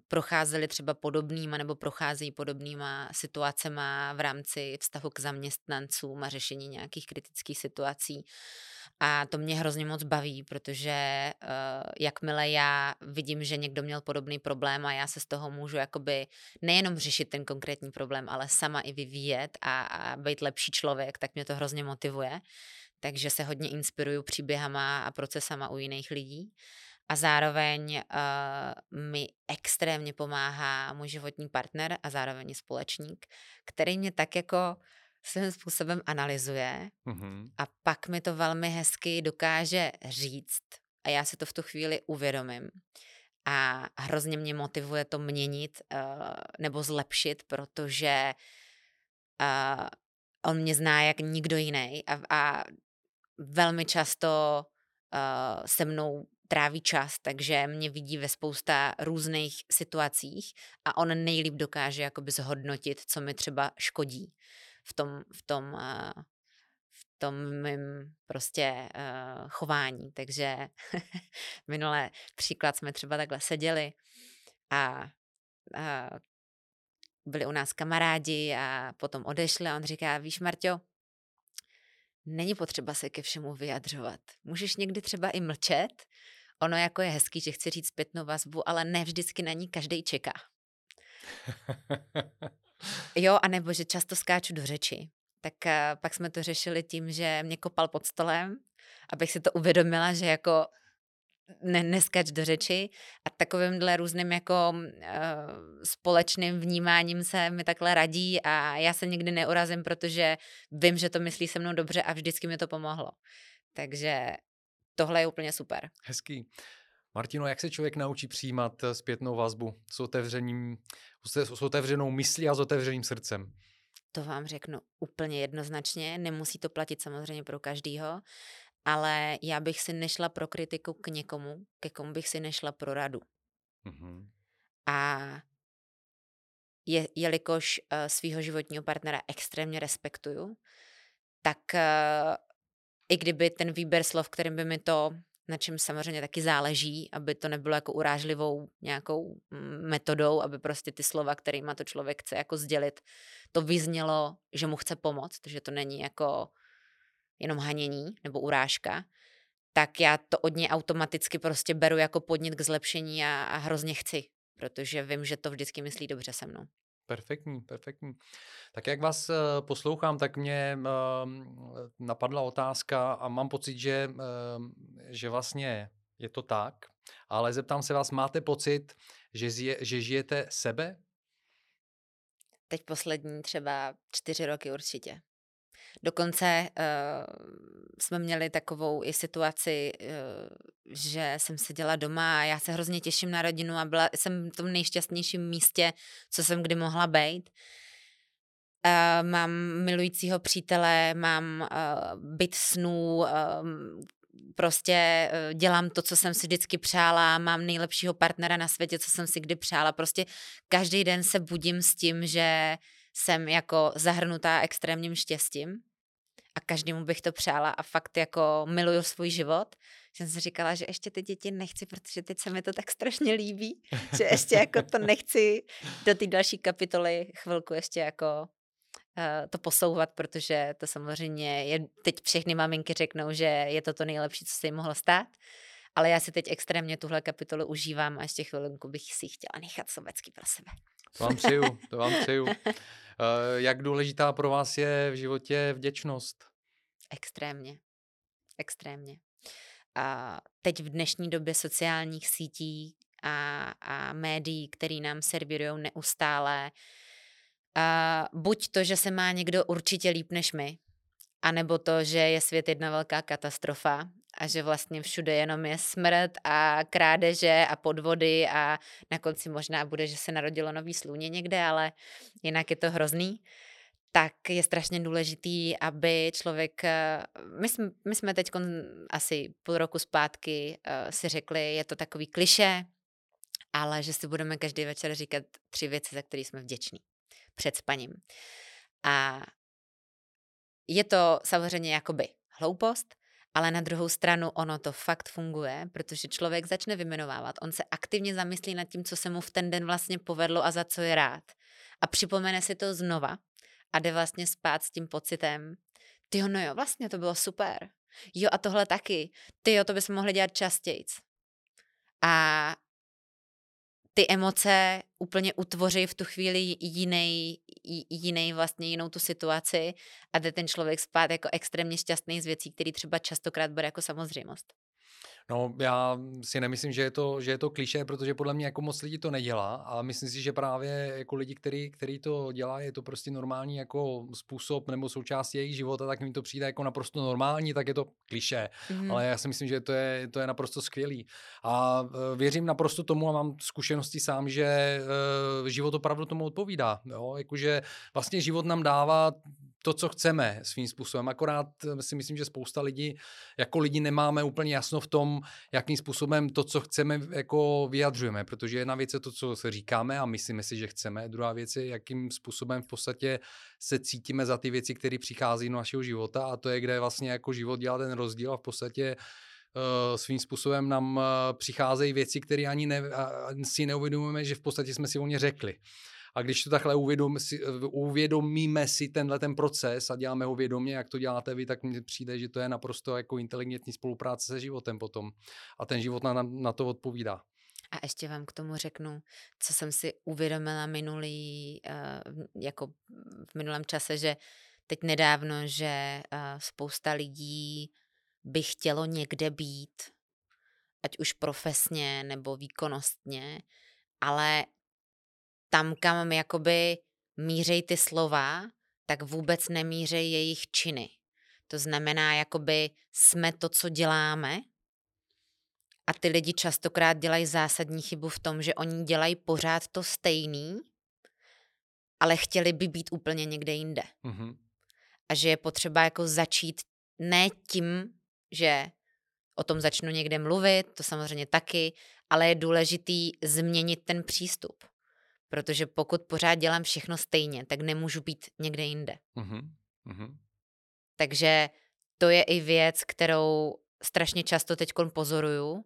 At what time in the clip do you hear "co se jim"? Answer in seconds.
234.45-234.75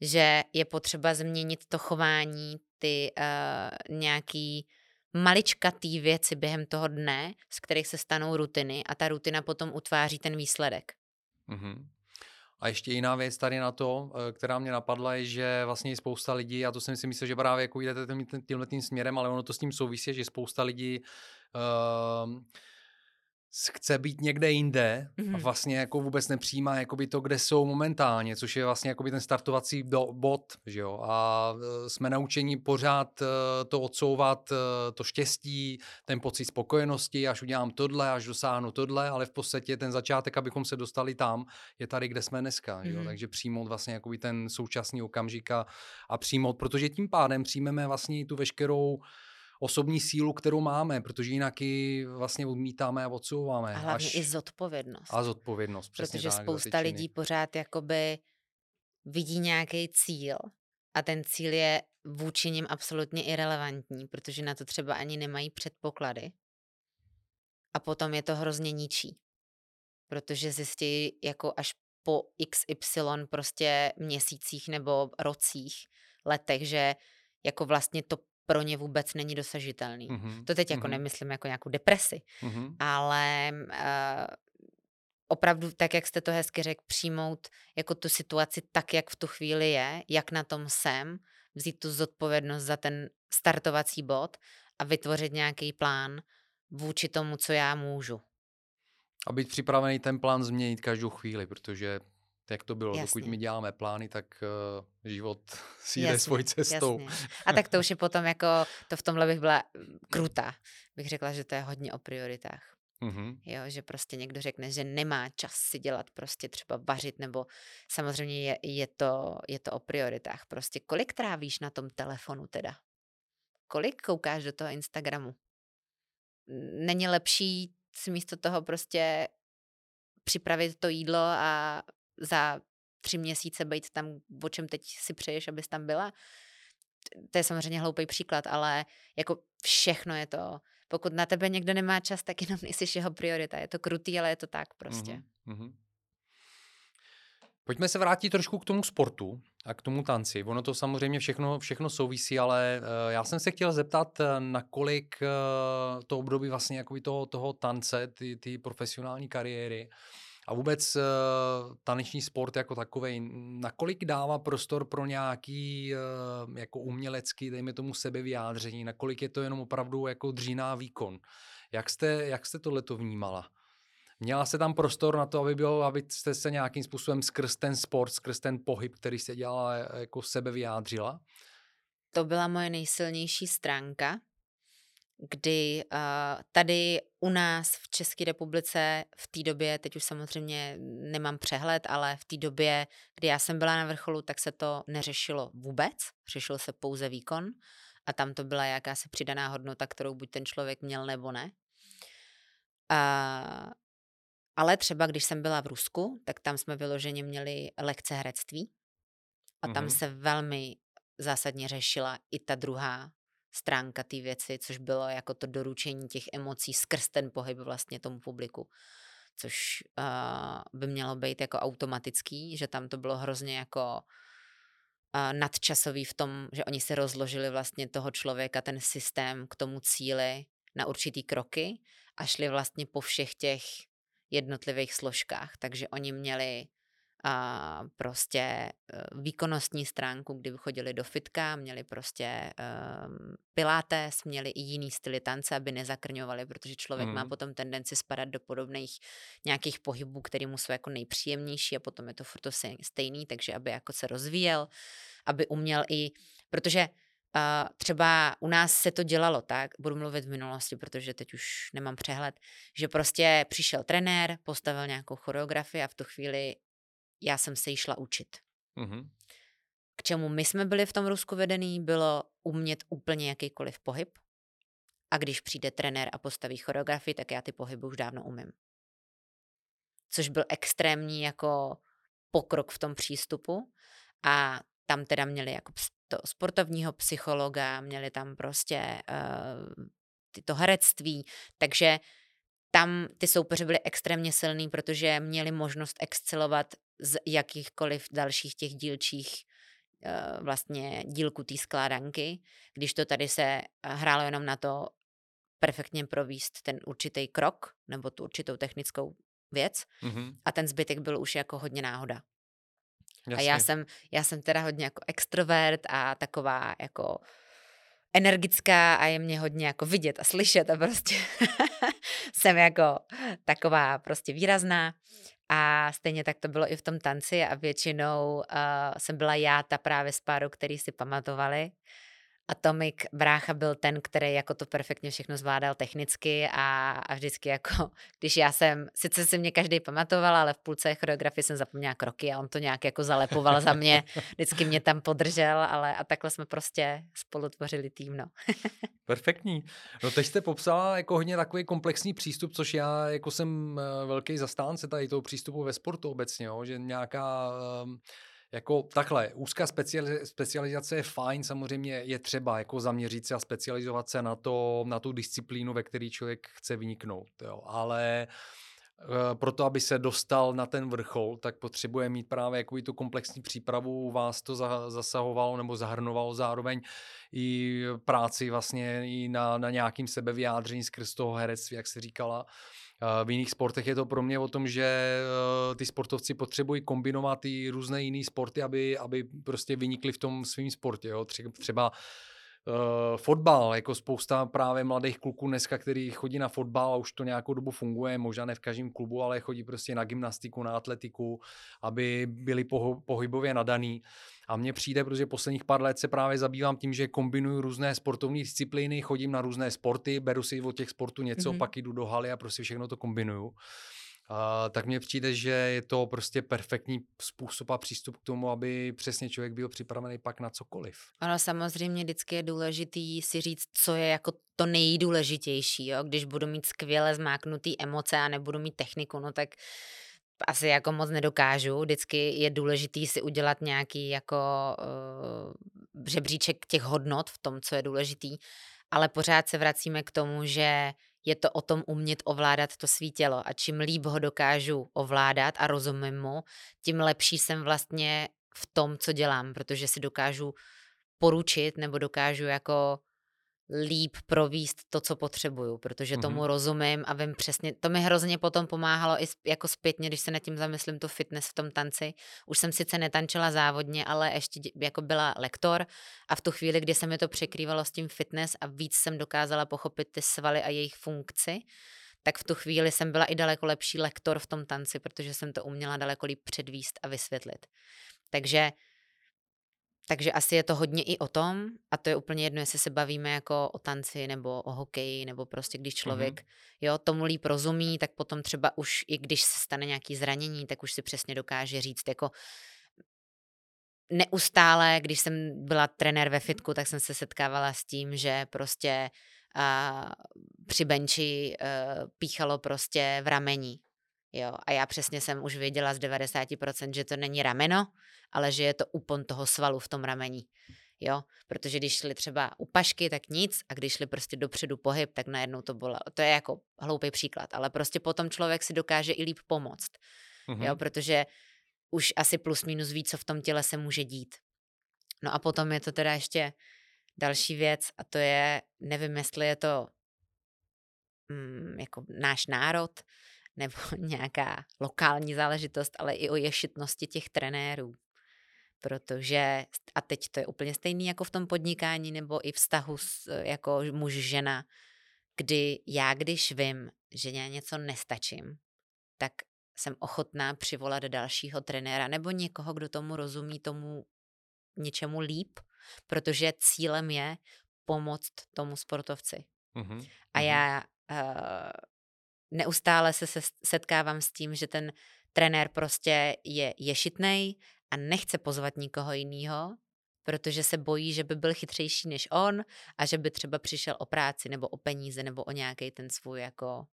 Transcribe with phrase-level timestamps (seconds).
[0.00, 4.66] že je potřeba změnit to chování, ty uh, nějaký
[5.12, 10.18] maličkatý věci během toho dne, z kterých se stanou rutiny a ta rutina potom utváří
[10.18, 10.92] ten výsledek.
[11.48, 11.86] Mm-hmm.
[12.62, 16.34] A ještě jiná věc tady na to, eh, která mě napadla, je, že vlastně spousta
[16.34, 18.06] lidí, a to jsem si myslel, že právě jako jdete
[18.46, 21.00] tímhle tím směrem, ale ono to s tím souvisí, že spousta lidí
[21.54, 22.42] uh,
[23.72, 25.28] chce být někde jinde mm-hmm.
[25.28, 25.40] a mhm.
[25.40, 29.82] vlastně jako vůbec nepřijímá jakoby to, kde jsou momentálně, což je vlastně jakoby ten startovací
[29.82, 31.00] do, bod, že jo?
[31.02, 31.54] A
[31.86, 33.24] e, jsme naučeni pořád e,
[33.64, 39.26] to odsouvat, e, to štěstí, ten pocit spokojenosti, až udělám tohle, až dosáhnu tohle, ale
[39.26, 41.44] v podstatě ten začátek, abychom se dostali tam,
[41.78, 42.84] je tady, kde jsme dneska, mm-hmm.
[42.84, 42.98] že jo?
[42.98, 43.06] Mhm.
[43.06, 45.66] Takže přijmout vlastně jakoby ten současný okamžik a,
[46.10, 48.98] a přijmout, protože tím pádem přijmeme vlastně tu veškerou
[49.62, 53.74] osobní sílu, kterou máme, protože jinak ji vlastně odmítáme a odsouváme.
[53.74, 54.14] A hlavně až...
[54.14, 55.10] i zodpovědnost.
[55.10, 58.18] A zodpovědnost, přesně Protože tak, spousta lidí pořád jakoby
[59.04, 60.36] vidí nějaký cíl
[60.94, 66.32] a ten cíl je vůči nim absolutně irrelevantní, protože na to třeba ani nemají předpoklady.
[67.74, 69.18] A potom je to hrozně ničí.
[70.08, 75.74] Protože zjistí jako až po XY prostě měsících nebo rocích,
[76.26, 76.94] letech, že
[77.44, 80.08] jako vlastně to pro ně vůbec není dosažitelný.
[80.08, 80.44] Mm-hmm.
[80.44, 80.90] To teď jako mm-hmm.
[80.90, 82.76] nemyslím jako nějakou depresi, mm-hmm.
[82.78, 84.34] ale uh,
[85.28, 89.26] opravdu, tak jak jste to hezky řekl, přijmout jako tu situaci tak, jak v tu
[89.26, 91.18] chvíli je, jak na tom jsem,
[91.54, 94.36] vzít tu zodpovědnost za ten startovací bod
[94.78, 96.22] a vytvořit nějaký plán
[96.70, 98.20] vůči tomu, co já můžu.
[99.26, 102.00] A být připravený ten plán změnit každou chvíli, protože
[102.50, 102.96] jak to bylo.
[102.96, 103.20] Jasně.
[103.20, 105.40] Dokud my děláme plány, tak uh, život
[105.80, 107.00] si jde svojí cestou.
[107.00, 107.28] Jasně.
[107.46, 108.46] A tak to už je potom jako,
[108.88, 110.54] to v tomhle bych byla mm, krutá.
[110.96, 112.76] Bych řekla, že to je hodně o prioritách.
[113.02, 113.38] Mm-hmm.
[113.44, 117.46] Jo, že prostě někdo řekne, že nemá čas si dělat prostě třeba vařit, nebo
[117.88, 120.46] samozřejmě je, je, to, je to o prioritách.
[120.46, 122.76] Prostě kolik trávíš na tom telefonu teda?
[123.68, 125.34] Kolik koukáš do toho Instagramu?
[126.72, 129.28] Není lepší si místo toho prostě
[130.24, 131.82] připravit to jídlo a
[132.20, 132.60] za
[133.02, 134.06] tři měsíce být tam,
[134.44, 136.12] o čem teď si přeješ, abys tam byla.
[137.30, 138.84] To je samozřejmě hloupý příklad, ale
[139.16, 140.60] jako všechno je to.
[140.88, 143.58] Pokud na tebe někdo nemá čas, tak jenom nejsi jeho priorita.
[143.58, 145.22] Je to krutý, ale je to tak prostě.
[145.46, 145.72] Mm-hmm.
[147.64, 150.44] Pojďme se vrátit trošku k tomu sportu a k tomu tanci.
[150.44, 155.16] Ono to samozřejmě všechno, všechno souvisí, ale uh, já jsem se chtěl zeptat, eh, nakolik
[155.22, 159.94] uh, to období vlastně jako toho, toho tance, ty, ty profesionální kariéry, uh,
[160.48, 161.02] a vůbec uh,
[161.84, 168.84] taneční sport jako takový, nakolik dává prostor pro nějaký uh, jako umělecký, dejme tomu sebevyjádření,
[168.84, 171.18] nakolik je to jenom opravdu jako dříná výkon.
[171.72, 173.48] Jak jste, jak jste tohleto vnímala?
[174.20, 177.76] Měla se tam prostor na to, aby, byl, aby jste se nějakým způsobem skrz ten
[177.76, 181.20] sport, skrz ten pohyb, který se dělala, jako sebe vyjádřila?
[182.12, 184.20] To byla moje nejsilnější stránka,
[185.30, 190.76] kdy uh, tady u nás v České republice v té době, teď už samozřejmě
[191.10, 194.84] nemám přehled, ale v té době, kdy já jsem byla na vrcholu, tak se to
[194.86, 195.96] neřešilo vůbec,
[196.32, 197.46] řešil se pouze výkon
[198.06, 201.50] a tam to byla jakási přidaná hodnota, kterou buď ten člověk měl nebo ne.
[202.92, 203.72] Uh,
[204.56, 208.70] ale třeba když jsem byla v Rusku, tak tam jsme vyloženě měli lekce herectví
[209.62, 209.98] a tam mm-hmm.
[209.98, 210.76] se velmi
[211.18, 213.10] zásadně řešila i ta druhá
[213.52, 218.20] stránka té věci, což bylo jako to doručení těch emocí skrz ten pohyb vlastně tomu
[218.20, 218.68] publiku.
[219.36, 224.00] Což uh, by mělo být jako automatický, že tam to bylo hrozně jako
[225.14, 229.80] uh, nadčasový v tom, že oni si rozložili vlastně toho člověka, ten systém k tomu
[229.80, 231.80] cíli na určitý kroky
[232.16, 233.62] a šli vlastně po všech těch
[234.30, 235.56] jednotlivých složkách.
[235.58, 236.66] Takže oni měli
[237.24, 242.52] a prostě eh, výkonnostní stránku, kdy chodili do fitka, měli prostě
[243.06, 247.14] um, pilates, měli i jiný styly tance, aby nezakrňovali, protože člověk mm.
[247.14, 248.98] má potom tendenci spadat do podobných
[249.44, 252.50] nějakých pohybů, které mu jsou jako nejpříjemnější a potom je to furt to
[252.82, 254.68] stejný, takže aby jako se rozvíjel,
[255.26, 256.10] aby uměl i,
[256.50, 256.88] protože
[257.36, 261.70] Uh, třeba u nás se to dělalo tak, budu mluvit v minulosti, protože teď už
[261.74, 262.40] nemám přehled,
[262.78, 266.56] že prostě přišel trenér, postavil nějakou choreografii a v tu chvíli
[267.22, 268.36] já jsem se jí šla učit.
[268.76, 269.08] Mm-hmm.
[269.96, 274.18] K čemu my jsme byli v tom Rusku vedený, bylo umět úplně jakýkoliv pohyb.
[275.10, 278.52] A když přijde trenér a postaví choreografii, tak já ty pohyby už dávno umím.
[280.10, 281.78] Což byl extrémní jako
[282.30, 283.72] pokrok v tom přístupu
[284.22, 285.72] a tam teda měli jako
[286.08, 289.84] to sportovního psychologa, měli tam prostě uh,
[290.44, 291.24] to herectví,
[291.58, 291.98] takže
[292.74, 299.44] tam ty soupeři byly extrémně silný, protože měli možnost excelovat z jakýchkoliv dalších těch dílčích
[300.06, 302.40] uh, vlastně dílku té skládanky,
[302.74, 304.88] když to tady se hrálo jenom na to
[305.60, 309.16] perfektně províst ten určitý krok nebo tu určitou technickou
[309.52, 310.36] věc mm-hmm.
[310.44, 312.22] a ten zbytek byl už jako hodně náhoda.
[313.28, 313.44] Jasně.
[313.44, 317.18] A já jsem, já jsem teda hodně jako extrovert a taková jako
[318.14, 321.14] energická a je mě hodně jako vidět a slyšet a prostě
[322.34, 322.98] jsem jako
[323.44, 324.94] taková prostě výrazná.
[325.48, 328.42] A stejně tak to bylo i v tom tanci a většinou uh,
[328.98, 331.70] jsem byla já ta právě z páru, který si pamatovali
[332.52, 337.48] a Tomik brácha byl ten, který jako to perfektně všechno zvládal technicky a, a vždycky
[337.48, 341.94] jako, když já jsem, sice si mě každý pamatoval, ale v půlce choreografie jsem zapomněla
[341.94, 346.04] kroky a on to nějak jako zalepoval za mě, vždycky mě tam podržel, ale a
[346.04, 348.24] takhle jsme prostě spolu tvořili tým, no.
[349.04, 349.64] Perfektní.
[350.02, 354.38] No teď jste popsala jako hodně takový komplexní přístup, což já jako jsem eh, velký
[354.38, 358.00] zastánce tady toho přístupu ve sportu obecně, jo, že nějaká um,
[358.52, 359.66] jako takhle, úzká
[360.24, 365.00] specializace je fajn, samozřejmě je třeba jako zaměřit se a specializovat se na, to, na
[365.00, 367.62] tu disciplínu, ve které člověk chce vyniknout, jo.
[367.66, 368.26] ale e,
[369.34, 374.12] proto, aby se dostal na ten vrchol, tak potřebuje mít právě jako tu komplexní přípravu,
[374.12, 374.54] vás to
[374.90, 376.80] zasahovalo nebo zahrnovalo zároveň
[377.32, 382.46] i práci vlastně i na, na nějakým sebevyjádření skrz toho herectví, jak se říkala.
[383.24, 387.44] V jiných sportech je to pro mě o tom, že eh, ty sportovci potřebují kombinovat
[387.44, 391.08] i různé jiné sporty, aby, aby prostě vynikli v tom svém sportě.
[391.08, 391.26] Jo.
[391.58, 391.92] Třeba
[392.68, 397.24] Uh, fotbal, jako spousta právě mladých kluků dneska, který chodí na fotbal a už to
[397.24, 401.40] nějakou dobu funguje, možná ne v každém klubu, ale chodí prostě na gymnastiku, na atletiku,
[401.82, 404.02] aby byli poho- pohybově nadaný.
[404.48, 408.42] A mně přijde, protože posledních pár let se právě zabývám tím, že kombinuju různé sportovní
[408.42, 411.58] disciplíny, chodím na různé sporty, beru si od těch sportů něco, mm-hmm.
[411.58, 413.54] pak jdu do haly a prostě všechno to kombinuju.
[414.70, 419.30] Tak mně přijde, že je to prostě perfektní způsob a přístup k tomu, aby přesně
[419.30, 420.96] člověk byl připravený pak na cokoliv.
[421.20, 425.86] Ano, samozřejmě vždycky je důležitý si říct, co je jako to nejdůležitější.
[425.86, 426.02] Jo?
[426.02, 429.48] Když budu mít skvěle zmáknutý emoce a nebudu mít techniku, no tak
[430.46, 431.80] asi jako moc nedokážu.
[431.80, 434.36] Vždycky je důležitý si udělat nějaký jako
[434.78, 438.36] uh, žebříček těch hodnot v tom, co je důležitý,
[438.90, 440.92] ale pořád se vracíme k tomu, že
[441.24, 443.42] je to o tom umět ovládat to svý tělo.
[443.48, 446.42] A čím líp ho dokážu ovládat a rozumím mu,
[446.84, 450.54] tím lepší jsem vlastně v tom, co dělám, protože si dokážu
[451.18, 452.98] poručit nebo dokážu jako
[453.70, 456.46] líp províst to, co potřebuju, protože tomu mm-hmm.
[456.46, 460.38] rozumím a vím přesně, to mi hrozně potom pomáhalo i jako zpětně, když se nad
[460.38, 462.14] tím zamyslím, to fitness v tom tanci.
[462.46, 465.86] Už jsem sice netančila závodně, ale ještě jako byla lektor
[466.28, 469.18] a v tu chvíli, kdy se mi to překrývalo s tím fitness a víc jsem
[469.18, 471.58] dokázala pochopit ty svaly a jejich funkci,
[472.22, 475.52] tak v tu chvíli jsem byla i daleko lepší lektor v tom tanci, protože jsem
[475.52, 477.66] to uměla daleko líp předvíst a vysvětlit.
[478.30, 478.70] Takže
[480.08, 482.90] takže asi je to hodně i o tom, a to je úplně jedno, jestli se
[482.90, 486.46] bavíme jako o tanci nebo o hokeji, nebo prostě když člověk mm-hmm.
[486.80, 490.82] jo, tomu líp rozumí, tak potom třeba už i když se stane nějaký zranění, tak
[490.82, 492.30] už si přesně dokáže říct jako
[494.12, 499.10] neustále, když jsem byla trenér ve fitku, tak jsem se setkávala s tím, že prostě
[499.56, 500.10] uh,
[500.66, 503.80] při benči uh, píchalo prostě v ramení.
[504.32, 507.86] Jo, a já přesně jsem už věděla z 90%, že to není rameno,
[508.32, 510.44] ale že je to úpon toho svalu v tom rameni.
[511.00, 515.10] Jo, protože když šli třeba u pašky, tak nic, a když šli prostě dopředu pohyb,
[515.14, 519.12] tak najednou to bylo, to je jako hloupý příklad, ale prostě potom člověk si dokáže
[519.12, 519.90] i líp pomoct.
[520.48, 520.62] Mm-hmm.
[520.62, 521.26] Jo, protože
[521.90, 524.34] už asi plus minus ví, co v tom těle se může dít.
[525.22, 526.52] No a potom je to teda ještě
[527.18, 529.88] další věc a to je, nevím, jestli je to
[531.28, 533.00] mm, jako náš národ,
[533.56, 537.94] nebo nějaká lokální záležitost, ale i o ješitnosti těch trenérů.
[538.80, 543.42] Protože, a teď to je úplně stejný jako v tom podnikání nebo i vztahu s,
[543.42, 544.64] jako muž-žena,
[545.36, 548.58] kdy já, když vím, že já něco nestačím,
[549.18, 549.32] tak
[549.76, 554.06] jsem ochotná přivolat dalšího trenéra nebo někoho, kdo tomu rozumí, tomu
[554.76, 555.60] něčemu líp,
[556.06, 557.36] protože cílem je
[557.84, 559.44] pomoct tomu sportovci.
[559.76, 560.10] Mm-hmm.
[560.34, 561.16] A já uh,
[562.52, 564.92] neustále se setkávám s tím, že ten
[565.32, 567.54] trenér prostě je ješitnej
[567.90, 569.76] a nechce pozvat nikoho jiného,
[570.22, 572.64] protože se bojí, že by byl chytřejší než on
[572.98, 576.40] a že by třeba přišel o práci nebo o peníze nebo o nějaký ten svůj
[576.40, 576.86] jako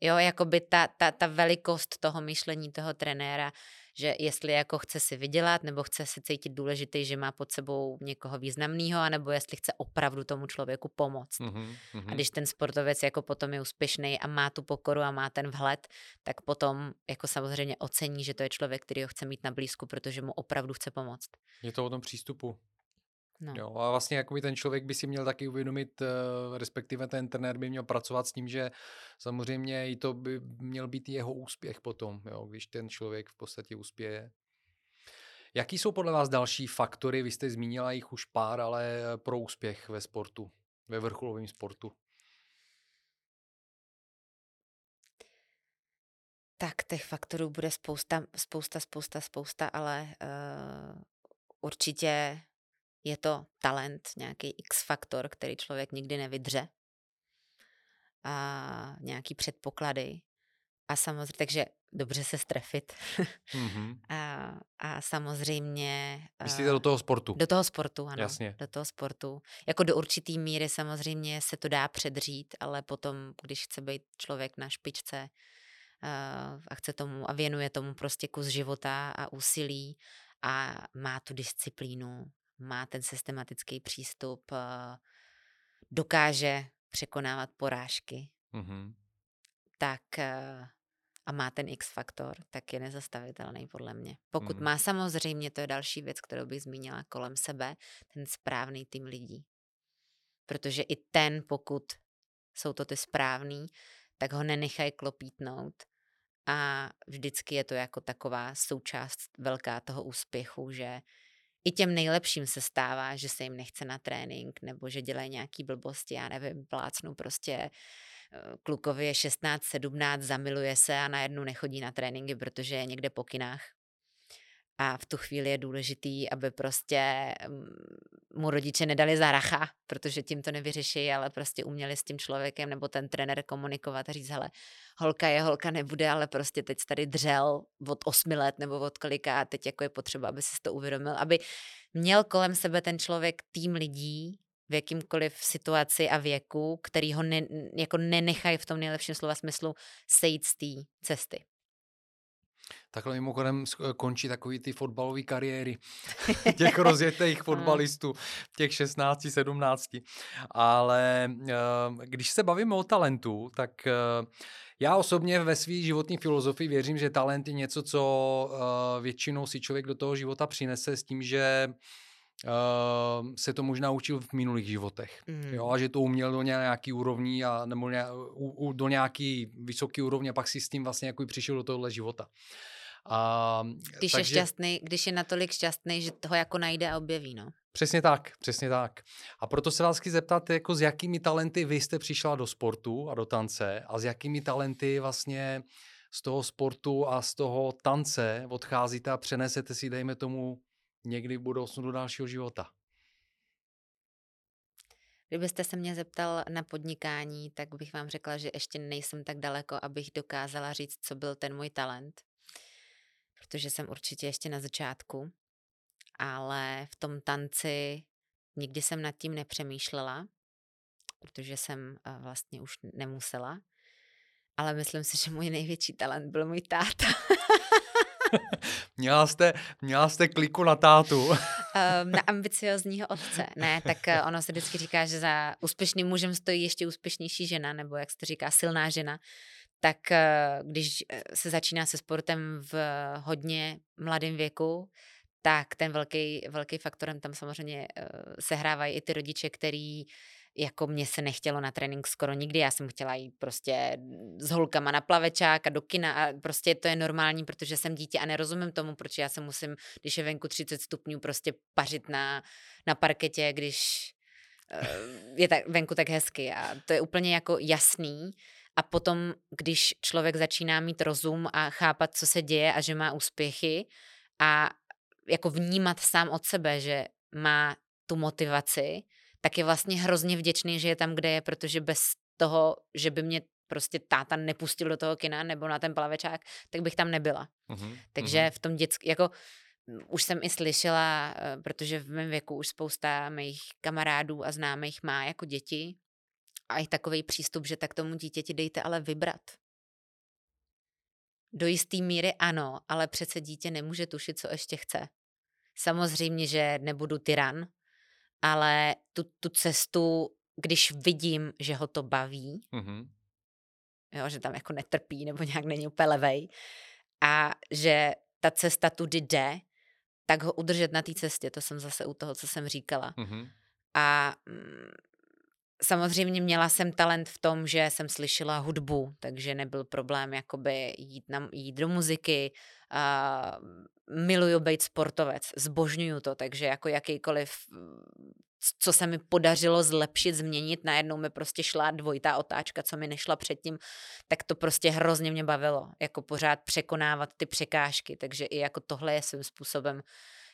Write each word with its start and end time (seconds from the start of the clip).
Jo, 0.00 0.16
jako 0.16 0.44
by 0.44 0.60
ta, 0.60 0.88
ta, 0.88 1.10
ta 1.12 1.26
velikost 1.26 1.98
toho 1.98 2.20
myšlení 2.20 2.72
toho 2.72 2.94
trenéra, 2.94 3.52
že 3.98 4.14
jestli 4.18 4.52
jako 4.52 4.78
chce 4.78 5.00
si 5.00 5.16
vydělat, 5.16 5.62
nebo 5.62 5.82
chce 5.82 6.06
se 6.06 6.20
cítit 6.20 6.52
důležitý, 6.52 7.04
že 7.04 7.16
má 7.16 7.32
pod 7.32 7.52
sebou 7.52 7.98
někoho 8.00 8.38
významného, 8.38 9.00
anebo 9.00 9.30
jestli 9.30 9.56
chce 9.56 9.72
opravdu 9.76 10.24
tomu 10.24 10.46
člověku 10.46 10.88
pomoct. 10.88 11.40
Mm-hmm. 11.40 11.76
A 12.06 12.14
když 12.14 12.30
ten 12.30 12.46
sportovec 12.46 13.02
jako 13.02 13.22
potom 13.22 13.54
je 13.54 13.60
úspěšný 13.60 14.20
a 14.20 14.26
má 14.26 14.50
tu 14.50 14.62
pokoru 14.62 15.00
a 15.00 15.10
má 15.10 15.30
ten 15.30 15.50
vhled, 15.50 15.88
tak 16.22 16.40
potom 16.40 16.92
jako 17.10 17.26
samozřejmě 17.26 17.76
ocení, 17.76 18.24
že 18.24 18.34
to 18.34 18.42
je 18.42 18.48
člověk, 18.48 18.82
který 18.82 19.02
ho 19.02 19.08
chce 19.08 19.26
mít 19.26 19.44
na 19.44 19.50
blízku, 19.50 19.86
protože 19.86 20.22
mu 20.22 20.32
opravdu 20.32 20.74
chce 20.74 20.90
pomoct. 20.90 21.30
Je 21.62 21.72
to 21.72 21.86
o 21.86 21.90
tom 21.90 22.00
přístupu. 22.00 22.58
No. 23.40 23.52
Jo, 23.56 23.76
a 23.76 23.90
vlastně 23.90 24.16
jakoby 24.16 24.40
ten 24.40 24.56
člověk 24.56 24.84
by 24.84 24.94
si 24.94 25.06
měl 25.06 25.24
taky 25.24 25.48
uvědomit, 25.48 26.02
eh, 26.02 26.58
respektive 26.58 27.06
ten 27.06 27.28
trenér 27.28 27.58
by 27.58 27.70
měl 27.70 27.82
pracovat 27.82 28.26
s 28.26 28.32
tím, 28.32 28.48
že 28.48 28.70
samozřejmě 29.18 29.90
i 29.90 29.96
to 29.96 30.14
by 30.14 30.40
měl 30.40 30.88
být 30.88 31.08
jeho 31.08 31.32
úspěch 31.32 31.80
potom, 31.80 32.20
jo, 32.30 32.46
když 32.46 32.66
ten 32.66 32.88
člověk 32.88 33.28
v 33.28 33.36
podstatě 33.36 33.76
uspěje. 33.76 34.30
Jaký 35.54 35.78
jsou 35.78 35.92
podle 35.92 36.12
vás 36.12 36.28
další 36.28 36.66
faktory, 36.66 37.22
vy 37.22 37.30
jste 37.30 37.50
zmínila 37.50 37.92
jich 37.92 38.12
už 38.12 38.24
pár, 38.24 38.60
ale 38.60 38.84
eh, 38.84 39.16
pro 39.16 39.38
úspěch 39.38 39.88
ve 39.88 40.00
sportu, 40.00 40.50
ve 40.88 41.00
vrcholovém 41.00 41.46
sportu? 41.46 41.92
Tak 46.60 46.82
těch 46.88 47.04
faktorů 47.04 47.50
bude 47.50 47.70
spousta, 47.70 48.22
spousta, 48.36 48.80
spousta, 48.80 49.20
spousta, 49.20 49.68
ale 49.68 50.02
uh, 50.02 51.02
určitě 51.60 52.40
je 53.08 53.16
to 53.16 53.46
talent, 53.58 54.08
nějaký 54.16 54.50
X-faktor, 54.50 55.28
který 55.28 55.56
člověk 55.56 55.92
nikdy 55.92 56.16
nevydře. 56.16 56.68
A 58.24 58.96
nějaký 59.00 59.34
předpoklady. 59.34 60.20
A 60.88 60.96
samozřejmě, 60.96 61.32
takže 61.38 61.66
dobře 61.92 62.24
se 62.24 62.38
strefit. 62.38 62.92
mm-hmm. 63.52 63.98
a, 64.08 64.52
a 64.78 65.00
samozřejmě... 65.00 66.22
Myslíte 66.42 66.70
do 66.70 66.80
toho 66.80 66.98
sportu? 66.98 67.34
Do 67.34 67.46
toho 67.46 67.64
sportu, 67.64 68.08
ano. 68.08 68.22
Jasně. 68.22 68.56
Do 68.58 68.66
toho 68.66 68.84
sportu. 68.84 69.42
Jako 69.66 69.82
do 69.82 69.96
určitý 69.96 70.38
míry 70.38 70.68
samozřejmě 70.68 71.40
se 71.40 71.56
to 71.56 71.68
dá 71.68 71.88
předřít, 71.88 72.54
ale 72.60 72.82
potom, 72.82 73.16
když 73.42 73.64
chce 73.64 73.80
být 73.80 74.02
člověk 74.18 74.56
na 74.56 74.68
špičce 74.68 75.28
a 76.68 76.74
chce 76.74 76.92
tomu 76.92 77.30
a 77.30 77.32
věnuje 77.32 77.70
tomu 77.70 77.94
prostě 77.94 78.28
kus 78.28 78.46
života 78.46 79.10
a 79.10 79.32
úsilí 79.32 79.98
a 80.42 80.74
má 80.94 81.20
tu 81.20 81.34
disciplínu, 81.34 82.30
má 82.58 82.86
ten 82.86 83.02
systematický 83.02 83.80
přístup, 83.80 84.52
eh, 84.52 84.96
dokáže 85.90 86.64
překonávat 86.90 87.50
porážky, 87.56 88.30
mm-hmm. 88.54 88.94
tak 89.78 90.18
eh, 90.18 90.68
a 91.28 91.32
má 91.32 91.50
ten 91.50 91.68
X-faktor, 91.68 92.36
tak 92.50 92.72
je 92.72 92.80
nezastavitelný 92.80 93.66
podle 93.66 93.94
mě. 93.94 94.16
Pokud 94.30 94.56
mm. 94.56 94.64
má 94.64 94.78
samozřejmě, 94.78 95.50
to 95.50 95.60
je 95.60 95.66
další 95.66 96.02
věc, 96.02 96.20
kterou 96.20 96.46
bych 96.46 96.62
zmínila 96.62 97.04
kolem 97.08 97.36
sebe, 97.36 97.76
ten 98.14 98.26
správný 98.26 98.86
tým 98.86 99.04
lidí. 99.04 99.44
Protože 100.46 100.82
i 100.82 100.96
ten, 100.96 101.44
pokud 101.48 101.82
jsou 102.54 102.72
to 102.72 102.84
ty 102.84 102.96
správný, 102.96 103.66
tak 104.18 104.32
ho 104.32 104.42
nenechají 104.42 104.92
klopítnout. 104.92 105.74
A 106.46 106.90
vždycky 107.06 107.54
je 107.54 107.64
to 107.64 107.74
jako 107.74 108.00
taková 108.00 108.54
součást 108.54 109.30
velká 109.38 109.80
toho 109.80 110.02
úspěchu, 110.02 110.70
že 110.70 111.00
i 111.68 111.72
těm 111.72 111.94
nejlepším 111.94 112.46
se 112.46 112.60
stává, 112.60 113.16
že 113.16 113.28
se 113.28 113.44
jim 113.44 113.56
nechce 113.56 113.84
na 113.84 113.98
trénink 113.98 114.62
nebo 114.62 114.88
že 114.88 115.02
dělají 115.02 115.30
nějaký 115.30 115.64
blbosti, 115.64 116.14
já 116.14 116.28
nevím, 116.28 116.66
plácnu 116.66 117.14
prostě 117.14 117.70
klukovi 118.62 119.06
je 119.06 119.14
16, 119.14 119.64
17, 119.64 120.22
zamiluje 120.22 120.76
se 120.76 120.98
a 120.98 121.08
najednou 121.08 121.44
nechodí 121.44 121.80
na 121.80 121.92
tréninky, 121.92 122.36
protože 122.36 122.74
je 122.74 122.86
někde 122.86 123.10
po 123.10 123.24
kinách 123.24 123.77
a 124.78 124.96
v 124.98 125.06
tu 125.06 125.16
chvíli 125.16 125.50
je 125.50 125.58
důležitý, 125.58 126.30
aby 126.30 126.50
prostě 126.50 127.34
mm, 127.48 127.66
mu 128.34 128.50
rodiče 128.50 128.86
nedali 128.86 129.16
za 129.16 129.32
racha, 129.32 129.68
protože 129.86 130.22
tím 130.22 130.42
to 130.42 130.52
nevyřeší, 130.52 131.12
ale 131.12 131.30
prostě 131.30 131.64
uměli 131.64 131.96
s 131.96 132.02
tím 132.02 132.18
člověkem 132.18 132.70
nebo 132.70 132.88
ten 132.88 133.08
trenér 133.08 133.42
komunikovat 133.42 134.08
a 134.08 134.12
říct, 134.12 134.28
hele, 134.28 134.50
holka 134.98 135.28
je, 135.28 135.42
holka 135.42 135.70
nebude, 135.70 136.10
ale 136.10 136.26
prostě 136.26 136.62
teď 136.62 136.78
tady 136.88 137.06
dřel 137.06 137.62
od 137.88 137.98
osmi 138.04 138.36
let 138.36 138.54
nebo 138.58 138.80
od 138.80 138.98
kolika 138.98 139.40
a 139.40 139.44
teď 139.44 139.66
jako 139.66 139.84
je 139.84 139.88
potřeba, 139.88 140.28
aby 140.28 140.42
si 140.42 140.56
to 140.62 140.72
uvědomil, 140.72 141.16
aby 141.16 141.38
měl 141.94 142.24
kolem 142.24 142.54
sebe 142.54 142.82
ten 142.82 142.98
člověk 142.98 143.42
tým 143.52 143.72
lidí, 143.72 144.38
v 144.68 144.74
jakýmkoliv 144.74 145.34
situaci 145.36 146.08
a 146.08 146.18
věku, 146.18 146.80
který 146.82 147.12
ho 147.12 147.22
ne, 147.22 147.42
jako 147.76 147.96
nenechají 147.96 148.58
v 148.58 148.66
tom 148.66 148.80
nejlepším 148.80 149.14
slova 149.14 149.34
smyslu 149.34 149.74
sejít 150.06 150.46
z 150.46 150.56
té 150.56 150.82
cesty. 151.02 151.44
Takhle 152.90 153.14
mimochodem 153.14 153.64
eh, 153.64 153.92
končí 153.96 154.28
takový 154.28 154.58
ty 154.58 154.72
fotbalové 154.72 155.22
kariéry 155.22 155.76
těch 156.56 156.78
rozjetých 156.78 157.42
fotbalistů, 157.42 158.12
těch 158.56 158.74
16, 158.74 159.26
17. 159.30 159.84
Ale 160.50 161.30
eh, 161.48 161.54
když 162.04 162.30
se 162.30 162.42
bavíme 162.42 162.74
o 162.74 162.84
talentu, 162.84 163.50
tak 163.56 163.86
eh, 163.86 163.92
já 164.80 164.96
osobně 164.96 165.44
ve 165.44 165.56
své 165.56 165.74
životní 165.74 166.16
filozofii 166.16 166.68
věřím, 166.68 166.98
že 166.98 167.10
talent 167.10 167.48
je 167.48 167.54
něco, 167.54 167.82
co 167.82 168.50
většinou 169.00 169.46
si 169.46 169.60
člověk 169.60 169.86
do 169.86 169.94
toho 169.94 170.16
života 170.16 170.46
přinese 170.46 170.96
s 170.96 171.02
tím, 171.02 171.22
že 171.22 171.68
Uh, 172.44 173.34
se 173.36 173.52
to 173.52 173.62
možná 173.62 173.90
učil 173.90 174.20
v 174.20 174.32
minulých 174.32 174.66
životech. 174.66 175.22
Mm. 175.26 175.54
Jo, 175.54 175.68
a 175.70 175.78
že 175.78 175.88
to 175.88 176.00
uměl 176.00 176.32
do 176.32 176.42
nějaký 176.42 176.92
úrovní 176.92 177.44
a 177.44 177.66
nebo 177.66 177.90
ně, 177.90 178.04
u, 178.34 178.48
u, 178.50 178.72
do 178.72 178.88
nějaký 178.88 179.52
vysoký 179.64 180.02
úrovně 180.02 180.30
a 180.30 180.32
pak 180.32 180.48
si 180.48 180.60
s 180.60 180.68
tím 180.68 180.84
vlastně 180.84 181.08
jako 181.08 181.26
přišel 181.26 181.54
do 181.54 181.62
tohohle 181.62 181.90
života. 181.90 182.26
A, 183.10 183.62
když 183.98 184.12
takže, 184.12 184.34
je 184.34 184.36
šťastný, 184.36 184.80
když 184.82 185.06
je 185.06 185.12
natolik 185.12 185.52
šťastný, 185.52 186.02
že 186.02 186.10
toho 186.10 186.34
jako 186.34 186.58
najde 186.58 186.90
a 186.90 186.96
objeví, 186.96 187.34
no. 187.34 187.48
Přesně 187.72 188.02
tak, 188.02 188.30
přesně 188.40 188.68
tak. 188.68 189.00
A 189.40 189.46
proto 189.46 189.70
se 189.70 189.82
vás 189.82 189.98
chci 189.98 190.10
zeptat, 190.10 190.50
jako 190.50 190.74
s 190.74 190.80
jakými 190.80 191.20
talenty 191.20 191.64
vy 191.64 191.80
jste 191.80 191.98
přišla 191.98 192.36
do 192.36 192.46
sportu 192.46 193.10
a 193.10 193.14
do 193.14 193.26
tance 193.26 193.80
a 193.86 193.98
s 193.98 194.04
jakými 194.04 194.40
talenty 194.40 195.00
vlastně 195.00 195.62
z 196.10 196.22
toho 196.22 196.42
sportu 196.42 197.08
a 197.08 197.22
z 197.22 197.34
toho 197.34 197.72
tance 197.82 198.46
odcházíte 198.48 199.10
a 199.10 199.16
přenesete 199.16 199.74
si, 199.74 199.90
dejme 199.90 200.14
tomu, 200.14 200.58
někdy 201.08 201.36
v 201.36 201.40
budoucnu 201.40 201.82
do 201.82 201.92
dalšího 201.92 202.28
života. 202.28 202.70
Kdybyste 205.28 205.64
se 205.64 205.76
mě 205.76 205.94
zeptal 205.94 206.44
na 206.50 206.62
podnikání, 206.62 207.50
tak 207.50 207.74
bych 207.74 207.92
vám 207.92 208.08
řekla, 208.08 208.36
že 208.36 208.50
ještě 208.54 208.78
nejsem 208.78 209.24
tak 209.24 209.38
daleko, 209.38 209.78
abych 209.82 210.10
dokázala 210.14 210.72
říct, 210.72 210.98
co 211.02 211.14
byl 211.14 211.36
ten 211.36 211.56
můj 211.56 211.70
talent 211.70 212.28
protože 213.38 213.70
jsem 213.70 213.88
určitě 213.88 214.26
ještě 214.26 214.48
na 214.48 214.60
začátku, 214.60 215.32
ale 216.18 216.88
v 216.92 216.96
tom 216.96 217.20
tanci 217.20 218.02
nikdy 218.56 218.82
jsem 218.82 219.02
nad 219.02 219.14
tím 219.18 219.34
nepřemýšlela, 219.34 220.28
protože 221.18 221.56
jsem 221.56 221.96
eh, 222.04 222.16
vlastně 222.20 222.60
už 222.60 222.78
nemusela, 222.92 223.60
ale 224.56 224.74
myslím 224.74 225.04
si, 225.04 225.16
že 225.16 225.30
můj 225.30 225.50
největší 225.50 225.92
talent 225.92 226.30
byl 226.30 226.46
můj 226.46 226.60
táta. 226.60 227.06
měla, 228.96 229.26
jste, 229.26 229.52
měla 229.82 230.08
jste 230.08 230.28
kliku 230.28 230.64
na 230.64 230.76
tátu. 230.76 231.30
Ehm, 231.74 232.10
na 232.10 232.20
ambiciozního 232.26 233.06
otce. 233.06 233.46
Ne, 233.56 233.80
tak 233.80 234.08
eh, 234.08 234.22
ono 234.22 234.42
se 234.42 234.52
vždycky 234.52 234.78
říká, 234.78 235.06
že 235.06 235.20
za 235.20 235.54
úspěšným 235.60 236.06
mužem 236.06 236.34
stojí 236.34 236.62
ještě 236.62 236.86
úspěšnější 236.86 237.46
žena, 237.46 237.72
nebo 237.72 237.96
jak 237.96 238.10
se 238.10 238.16
to 238.16 238.26
říká, 238.26 238.50
silná 238.50 238.90
žena 238.90 239.18
tak 239.80 240.12
eh, 240.12 240.60
když 240.62 241.04
eh, 241.08 241.22
se 241.34 241.50
začíná 241.50 241.86
se 241.86 241.98
sportem 241.98 242.60
v 242.72 242.74
hodně 243.16 243.80
mladém 243.96 244.36
věku, 244.36 244.88
tak 245.42 245.74
ten 245.76 245.92
velký, 245.92 246.40
velký 246.48 246.78
faktorem 246.78 247.20
tam 247.20 247.34
samozřejmě 247.34 247.88
eh, 247.96 248.08
sehrávají 248.40 248.96
i 248.96 249.00
ty 249.00 249.12
rodiče, 249.12 249.50
který 249.50 250.04
jako 250.58 250.86
mě 250.86 251.06
se 251.06 251.22
nechtělo 251.22 251.60
na 251.60 251.70
trénink 251.70 252.06
skoro 252.06 252.32
nikdy, 252.32 252.58
já 252.58 252.70
jsem 252.70 252.88
chtěla 252.88 253.14
jít 253.14 253.34
prostě 253.38 253.98
s 254.38 254.50
holkama 254.50 254.90
na 254.90 255.00
plavečák 255.00 255.66
a 255.66 255.70
do 255.70 255.82
kina 255.82 256.12
a 256.12 256.32
prostě 256.32 256.74
to 256.74 256.88
je 256.88 256.96
normální, 256.96 257.44
protože 257.44 257.76
jsem 257.76 257.94
dítě 257.94 258.18
a 258.18 258.26
nerozumím 258.26 258.72
tomu, 258.72 258.94
proč 258.94 259.18
já 259.18 259.28
se 259.28 259.40
musím, 259.40 259.76
když 260.00 260.18
je 260.18 260.24
venku 260.24 260.48
30 260.48 260.82
stupňů, 260.82 261.20
prostě 261.20 261.52
pařit 261.74 262.08
na, 262.08 262.42
na 262.86 262.94
parketě, 262.94 263.52
když 263.52 264.10
je 265.36 265.48
tak, 265.48 265.68
venku 265.68 265.94
tak 265.94 266.08
hezky. 266.08 266.52
A 266.52 266.74
to 266.86 266.92
je 266.92 267.00
úplně 267.00 267.34
jako 267.34 267.58
jasný, 267.60 268.30
a 268.78 268.82
potom, 268.82 269.34
když 269.58 269.94
člověk 270.00 270.36
začíná 270.36 270.80
mít 270.80 271.00
rozum 271.00 271.46
a 271.52 271.70
chápat, 271.70 272.14
co 272.14 272.26
se 272.26 272.42
děje 272.42 272.72
a 272.72 272.80
že 272.80 272.94
má 272.94 273.12
úspěchy 273.12 273.86
a 274.38 274.70
jako 275.28 275.50
vnímat 275.50 276.00
sám 276.00 276.28
od 276.28 276.44
sebe, 276.44 276.80
že 276.80 277.06
má 277.34 277.76
tu 278.06 278.16
motivaci, 278.16 279.02
tak 279.40 279.58
je 279.58 279.64
vlastně 279.64 280.00
hrozně 280.00 280.36
vděčný, 280.36 280.80
že 280.80 280.88
je 280.88 280.96
tam, 280.96 281.14
kde 281.14 281.30
je, 281.30 281.40
protože 281.40 281.80
bez 281.80 282.00
toho, 282.36 282.76
že 282.94 283.10
by 283.10 283.22
mě 283.22 283.42
prostě 283.66 283.98
táta 283.98 284.36
nepustil 284.36 284.88
do 284.88 284.96
toho 284.96 285.16
kina 285.16 285.42
nebo 285.42 285.68
na 285.68 285.78
ten 285.78 285.94
plavečák, 285.94 286.40
tak 286.70 286.80
bych 286.80 286.96
tam 286.96 287.10
nebyla. 287.10 287.48
Uh-huh, 287.70 287.98
Takže 288.12 288.50
v 288.50 288.58
tom 288.58 288.76
dětském, 288.76 289.08
jako 289.08 289.30
už 290.08 290.22
jsem 290.22 290.38
i 290.42 290.50
slyšela, 290.50 291.34
eh, 291.36 291.56
protože 291.62 291.98
v 291.98 292.10
mém 292.10 292.30
věku 292.30 292.56
už 292.56 292.68
spousta 292.68 293.28
mých 293.28 293.60
kamarádů 293.80 294.44
a 294.44 294.52
známých 294.52 295.02
má 295.02 295.24
jako 295.24 295.44
děti 295.44 295.96
a 296.68 296.78
i 296.78 296.86
takový 296.86 297.22
přístup, 297.22 297.66
že 297.66 297.76
tak 297.76 297.94
tomu 297.94 298.14
dítěti 298.14 298.54
dejte 298.54 298.82
ale 298.82 299.00
vybrat. 299.00 299.40
Do 301.52 301.66
jisté 301.66 301.96
míry 301.96 302.34
ano, 302.34 302.80
ale 302.88 303.06
přece 303.06 303.40
dítě 303.40 303.70
nemůže 303.70 304.06
tušit, 304.06 304.38
co 304.38 304.48
ještě 304.50 304.76
chce. 304.76 305.08
Samozřejmě, 305.74 306.46
že 306.46 306.78
nebudu 306.82 307.18
tyran, 307.18 307.66
ale 308.42 308.96
tu, 309.12 309.22
tu 309.40 309.48
cestu, 309.48 310.30
když 310.56 310.92
vidím, 310.92 311.52
že 311.60 311.74
ho 311.74 311.86
to 311.86 312.02
baví, 312.02 312.62
mm-hmm. 312.72 313.08
jo, 314.12 314.28
že 314.28 314.40
tam 314.40 314.54
jako 314.54 314.72
netrpí 314.72 315.24
nebo 315.24 315.42
nějak 315.42 315.64
není 315.64 315.86
úplně 315.86 316.08
levej 316.08 316.48
a 317.20 317.50
že 317.70 318.12
ta 318.40 318.50
cesta 318.50 318.90
tudy 318.90 319.20
jde, 319.20 319.60
tak 320.26 320.42
ho 320.42 320.52
udržet 320.52 320.92
na 320.92 321.02
té 321.02 321.14
cestě, 321.14 321.50
to 321.50 321.60
jsem 321.60 321.80
zase 321.80 322.04
u 322.04 322.14
toho, 322.14 322.34
co 322.34 322.48
jsem 322.48 322.68
říkala. 322.68 323.14
Mm-hmm. 323.16 323.50
A 323.94 324.36
samozřejmě 325.82 326.40
měla 326.40 326.68
jsem 326.68 326.92
talent 326.92 327.28
v 327.28 327.38
tom, 327.38 327.66
že 327.66 327.86
jsem 327.88 328.08
slyšela 328.08 328.58
hudbu, 328.58 329.14
takže 329.20 329.54
nebyl 329.54 329.84
problém 329.84 330.34
jakoby 330.34 330.94
jít, 330.98 331.24
na, 331.28 331.48
jít 331.52 331.72
do 331.72 331.88
muziky, 331.88 332.52
a 332.90 333.58
miluju 334.10 334.60
být 334.60 334.82
sportovec, 334.82 335.42
zbožňuju 335.56 336.20
to, 336.20 336.34
takže 336.34 336.66
jako 336.66 336.88
jakýkoliv, 336.88 337.50
co 338.78 338.92
se 338.92 339.06
mi 339.06 339.18
podařilo 339.18 339.82
zlepšit, 339.82 340.34
změnit, 340.34 340.84
najednou 340.84 341.16
mi 341.16 341.30
prostě 341.30 341.62
šla 341.62 341.90
dvojitá 341.90 342.36
otáčka, 342.36 342.82
co 342.82 342.96
mi 342.96 343.06
nešla 343.08 343.36
předtím, 343.36 343.78
tak 344.28 344.42
to 344.42 344.54
prostě 344.54 344.90
hrozně 344.90 345.30
mě 345.30 345.44
bavilo, 345.44 345.90
jako 346.00 346.22
pořád 346.22 346.60
překonávat 346.64 347.30
ty 347.36 347.46
překážky, 347.46 348.16
takže 348.16 348.44
i 348.44 348.58
jako 348.58 348.80
tohle 348.80 349.14
je 349.14 349.22
svým 349.22 349.44
způsobem 349.44 350.00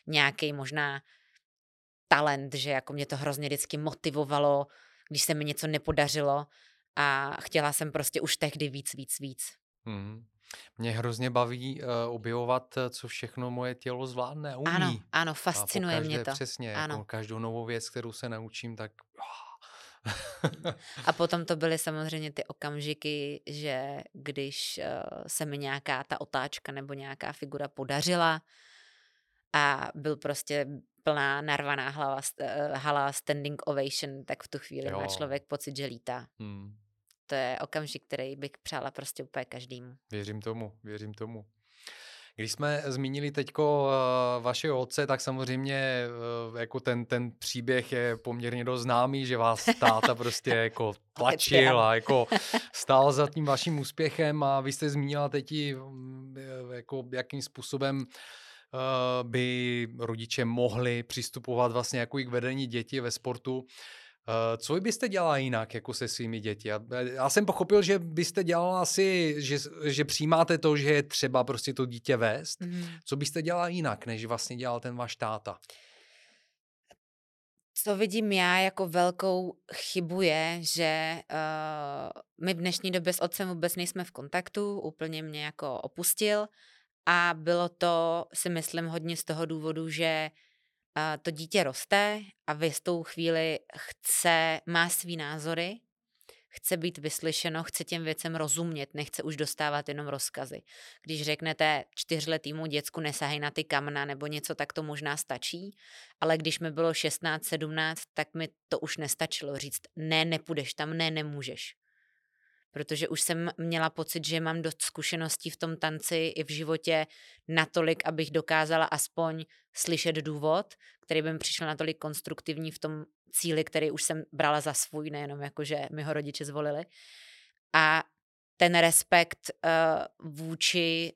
nějaký 0.06 0.52
možná 0.52 1.00
talent, 2.08 2.54
že 2.54 2.70
jako 2.70 2.92
mě 2.92 3.06
to 3.06 3.16
hrozně 3.16 3.48
vždycky 3.48 3.76
motivovalo, 3.76 4.66
když 5.14 5.22
se 5.22 5.34
mi 5.34 5.44
něco 5.44 5.66
nepodařilo 5.66 6.46
a 6.96 7.36
chtěla 7.40 7.72
jsem 7.72 7.92
prostě 7.92 8.20
už 8.20 8.36
tehdy 8.36 8.68
víc, 8.68 8.94
víc, 8.94 9.20
víc. 9.20 9.52
Hmm. 9.84 10.26
Mě 10.78 10.90
hrozně 10.90 11.30
baví 11.30 11.82
uh, 11.82 11.88
objevovat, 12.14 12.74
eh, 12.76 12.90
co 12.90 13.08
všechno 13.08 13.50
moje 13.50 13.74
tělo 13.74 14.06
zvládne, 14.06 14.56
umí. 14.56 14.70
Ano, 14.70 14.98
ano, 15.12 15.34
fascinuje 15.34 15.96
každé, 15.96 16.08
mě 16.08 16.24
to. 16.24 16.30
Přesně, 16.30 16.74
ano. 16.74 16.94
jako 16.94 17.04
každou 17.04 17.38
novou 17.38 17.64
věc, 17.64 17.90
kterou 17.90 18.12
se 18.12 18.28
naučím, 18.28 18.76
tak... 18.76 18.92
a 21.06 21.12
potom 21.16 21.44
to 21.44 21.56
byly 21.56 21.78
samozřejmě 21.78 22.32
ty 22.32 22.44
okamžiky, 22.44 23.42
že 23.46 24.00
když 24.12 24.80
uh, 24.82 25.22
se 25.26 25.46
mi 25.46 25.58
nějaká 25.58 26.04
ta 26.04 26.20
otáčka 26.20 26.72
nebo 26.72 26.94
nějaká 26.94 27.32
figura 27.32 27.68
podařila 27.68 28.42
a 29.52 29.90
byl 29.94 30.16
prostě 30.16 30.66
plná 31.04 31.40
narvaná 31.40 31.88
hlava, 31.88 32.20
hala 32.74 33.12
standing 33.12 33.62
ovation, 33.66 34.24
tak 34.24 34.42
v 34.42 34.48
tu 34.48 34.58
chvíli 34.58 34.90
jo. 34.90 34.98
má 35.00 35.06
člověk 35.06 35.46
pocit, 35.46 35.76
že 35.76 35.86
lítá. 35.86 36.26
Hmm 36.40 36.74
to 37.26 37.34
je 37.34 37.58
okamžik, 37.60 38.02
který 38.06 38.36
bych 38.36 38.50
přála 38.62 38.90
prostě 38.90 39.22
úplně 39.22 39.44
každému. 39.44 39.94
Věřím 40.10 40.40
tomu, 40.40 40.72
věřím 40.84 41.14
tomu. 41.14 41.44
Když 42.36 42.52
jsme 42.52 42.82
zmínili 42.86 43.30
teďko 43.30 43.88
uh, 44.36 44.42
vašeho 44.42 44.80
otce, 44.80 45.06
tak 45.06 45.20
samozřejmě 45.20 46.06
uh, 46.50 46.58
jako 46.58 46.80
ten, 46.80 47.04
ten 47.04 47.32
příběh 47.38 47.92
je 47.92 48.16
poměrně 48.16 48.64
dost 48.64 48.82
známý, 48.82 49.26
že 49.26 49.36
vás 49.36 49.64
táta 49.80 50.14
prostě 50.14 50.50
jako 50.50 50.92
tlačil 51.12 51.80
a 51.80 51.94
jako 51.94 52.26
stál 52.72 53.12
za 53.12 53.28
tím 53.28 53.44
vaším 53.44 53.78
úspěchem 53.78 54.42
a 54.42 54.60
vy 54.60 54.72
jste 54.72 54.90
zmínila 54.90 55.28
teď 55.28 55.52
mm, 55.74 56.36
jako 56.72 57.04
jakým 57.12 57.42
způsobem 57.42 57.96
uh, 57.98 58.04
by 59.22 59.88
rodiče 59.98 60.44
mohli 60.44 61.02
přistupovat 61.02 61.72
vlastně 61.72 62.00
jako 62.00 62.18
i 62.18 62.24
k 62.24 62.28
vedení 62.28 62.66
dětí 62.66 63.00
ve 63.00 63.10
sportu. 63.10 63.58
Uh, 63.58 63.64
co 64.58 64.74
vy 64.74 64.80
byste 64.80 65.08
dělala 65.08 65.36
jinak 65.36 65.74
jako 65.74 65.94
se 65.94 66.08
svými 66.08 66.40
děti? 66.40 66.68
Já, 66.68 66.80
já 67.12 67.30
jsem 67.30 67.46
pochopil, 67.46 67.82
že 67.82 67.98
byste 67.98 68.44
dělala 68.44 68.82
asi, 68.82 69.34
že, 69.38 69.58
že 69.84 70.04
přijímáte 70.04 70.58
to, 70.58 70.76
že 70.76 70.92
je 70.92 71.02
třeba 71.02 71.44
prostě 71.44 71.74
to 71.74 71.86
dítě 71.86 72.16
vést. 72.16 72.60
Mm. 72.60 72.86
Co 73.04 73.16
byste 73.16 73.42
dělala 73.42 73.68
jinak, 73.68 74.06
než 74.06 74.24
vlastně 74.24 74.56
dělal 74.56 74.80
ten 74.80 74.96
váš 74.96 75.16
táta? 75.16 75.58
Co 77.74 77.96
vidím 77.96 78.32
já 78.32 78.58
jako 78.58 78.88
velkou 78.88 79.58
chybu 79.74 80.22
je, 80.22 80.58
že 80.60 81.20
uh, 81.32 82.46
my 82.46 82.54
v 82.54 82.56
dnešní 82.56 82.90
době 82.90 83.12
s 83.12 83.22
otcem 83.22 83.48
vůbec 83.48 83.76
nejsme 83.76 84.04
v 84.04 84.10
kontaktu, 84.10 84.80
úplně 84.80 85.22
mě 85.22 85.44
jako 85.44 85.80
opustil 85.80 86.46
a 87.06 87.34
bylo 87.36 87.68
to, 87.68 88.26
si 88.34 88.48
myslím, 88.48 88.86
hodně 88.86 89.16
z 89.16 89.24
toho 89.24 89.46
důvodu, 89.46 89.88
že 89.88 90.30
to 91.22 91.30
dítě 91.30 91.62
roste 91.64 92.20
a 92.46 92.52
v 92.52 92.62
jistou 92.62 93.02
chvíli 93.02 93.58
chce, 93.76 94.60
má 94.66 94.88
svý 94.88 95.16
názory, 95.16 95.80
chce 96.48 96.76
být 96.76 96.98
vyslyšeno, 96.98 97.64
chce 97.64 97.84
těm 97.84 98.04
věcem 98.04 98.34
rozumět, 98.34 98.94
nechce 98.94 99.22
už 99.22 99.36
dostávat 99.36 99.88
jenom 99.88 100.08
rozkazy. 100.08 100.62
Když 101.02 101.22
řeknete 101.22 101.84
čtyřletýmu 101.94 102.66
děcku 102.66 103.00
nesahej 103.00 103.40
na 103.40 103.50
ty 103.50 103.64
kamna 103.64 104.04
nebo 104.04 104.26
něco, 104.26 104.54
tak 104.54 104.72
to 104.72 104.82
možná 104.82 105.16
stačí, 105.16 105.76
ale 106.20 106.38
když 106.38 106.58
mi 106.58 106.70
bylo 106.70 106.94
16, 106.94 107.44
17, 107.44 108.02
tak 108.14 108.34
mi 108.34 108.48
to 108.68 108.78
už 108.78 108.96
nestačilo 108.96 109.58
říct, 109.58 109.82
ne, 109.96 110.24
nepůjdeš 110.24 110.74
tam, 110.74 110.96
ne, 110.96 111.10
nemůžeš 111.10 111.76
protože 112.74 113.08
už 113.08 113.20
jsem 113.20 113.50
měla 113.58 113.90
pocit, 113.90 114.26
že 114.26 114.40
mám 114.40 114.62
dost 114.62 114.82
zkušeností 114.82 115.50
v 115.50 115.56
tom 115.56 115.76
tanci 115.76 116.16
i 116.36 116.44
v 116.44 116.50
životě 116.50 117.06
natolik, 117.48 118.02
abych 118.06 118.30
dokázala 118.30 118.84
aspoň 118.84 119.44
slyšet 119.72 120.16
důvod, 120.16 120.74
který 121.00 121.22
by 121.22 121.32
mi 121.32 121.38
přišel 121.38 121.66
natolik 121.66 121.98
konstruktivní 121.98 122.70
v 122.70 122.78
tom 122.78 123.04
cíli, 123.32 123.64
který 123.64 123.90
už 123.90 124.02
jsem 124.02 124.24
brala 124.32 124.60
za 124.60 124.74
svůj, 124.74 125.10
nejenom 125.10 125.40
jako, 125.40 125.64
že 125.64 125.88
mi 125.92 126.02
ho 126.02 126.12
rodiče 126.12 126.44
zvolili. 126.44 126.84
A 127.72 128.04
ten 128.56 128.78
respekt 128.78 129.50
uh, 129.50 130.30
vůči 130.32 131.12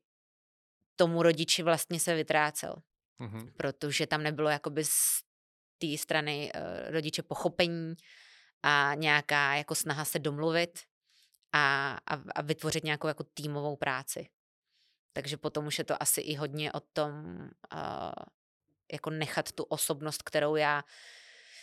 tomu 0.96 1.22
rodiči 1.22 1.62
vlastně 1.62 2.00
se 2.00 2.14
vytrácel. 2.14 2.82
Mm-hmm. 3.20 3.52
Protože 3.56 4.06
tam 4.06 4.22
nebylo 4.22 4.48
jakoby 4.50 4.84
z 4.84 5.22
té 5.78 5.98
strany 5.98 6.52
uh, 6.54 6.92
rodiče 6.92 7.22
pochopení 7.22 7.94
a 8.62 8.94
nějaká 8.94 9.54
jako 9.54 9.74
snaha 9.74 10.04
se 10.04 10.18
domluvit 10.18 10.87
a, 11.52 11.98
a, 12.06 12.22
a 12.34 12.42
vytvořit 12.42 12.84
nějakou 12.84 13.08
jako 13.08 13.24
týmovou 13.24 13.76
práci. 13.76 14.28
Takže 15.12 15.36
potom 15.36 15.66
už 15.66 15.78
je 15.78 15.84
to 15.84 16.02
asi 16.02 16.20
i 16.20 16.34
hodně 16.34 16.72
o 16.72 16.80
tom, 16.80 17.12
uh, 17.74 18.12
jako 18.92 19.10
nechat 19.10 19.52
tu 19.52 19.62
osobnost, 19.62 20.22
kterou 20.22 20.56
já 20.56 20.84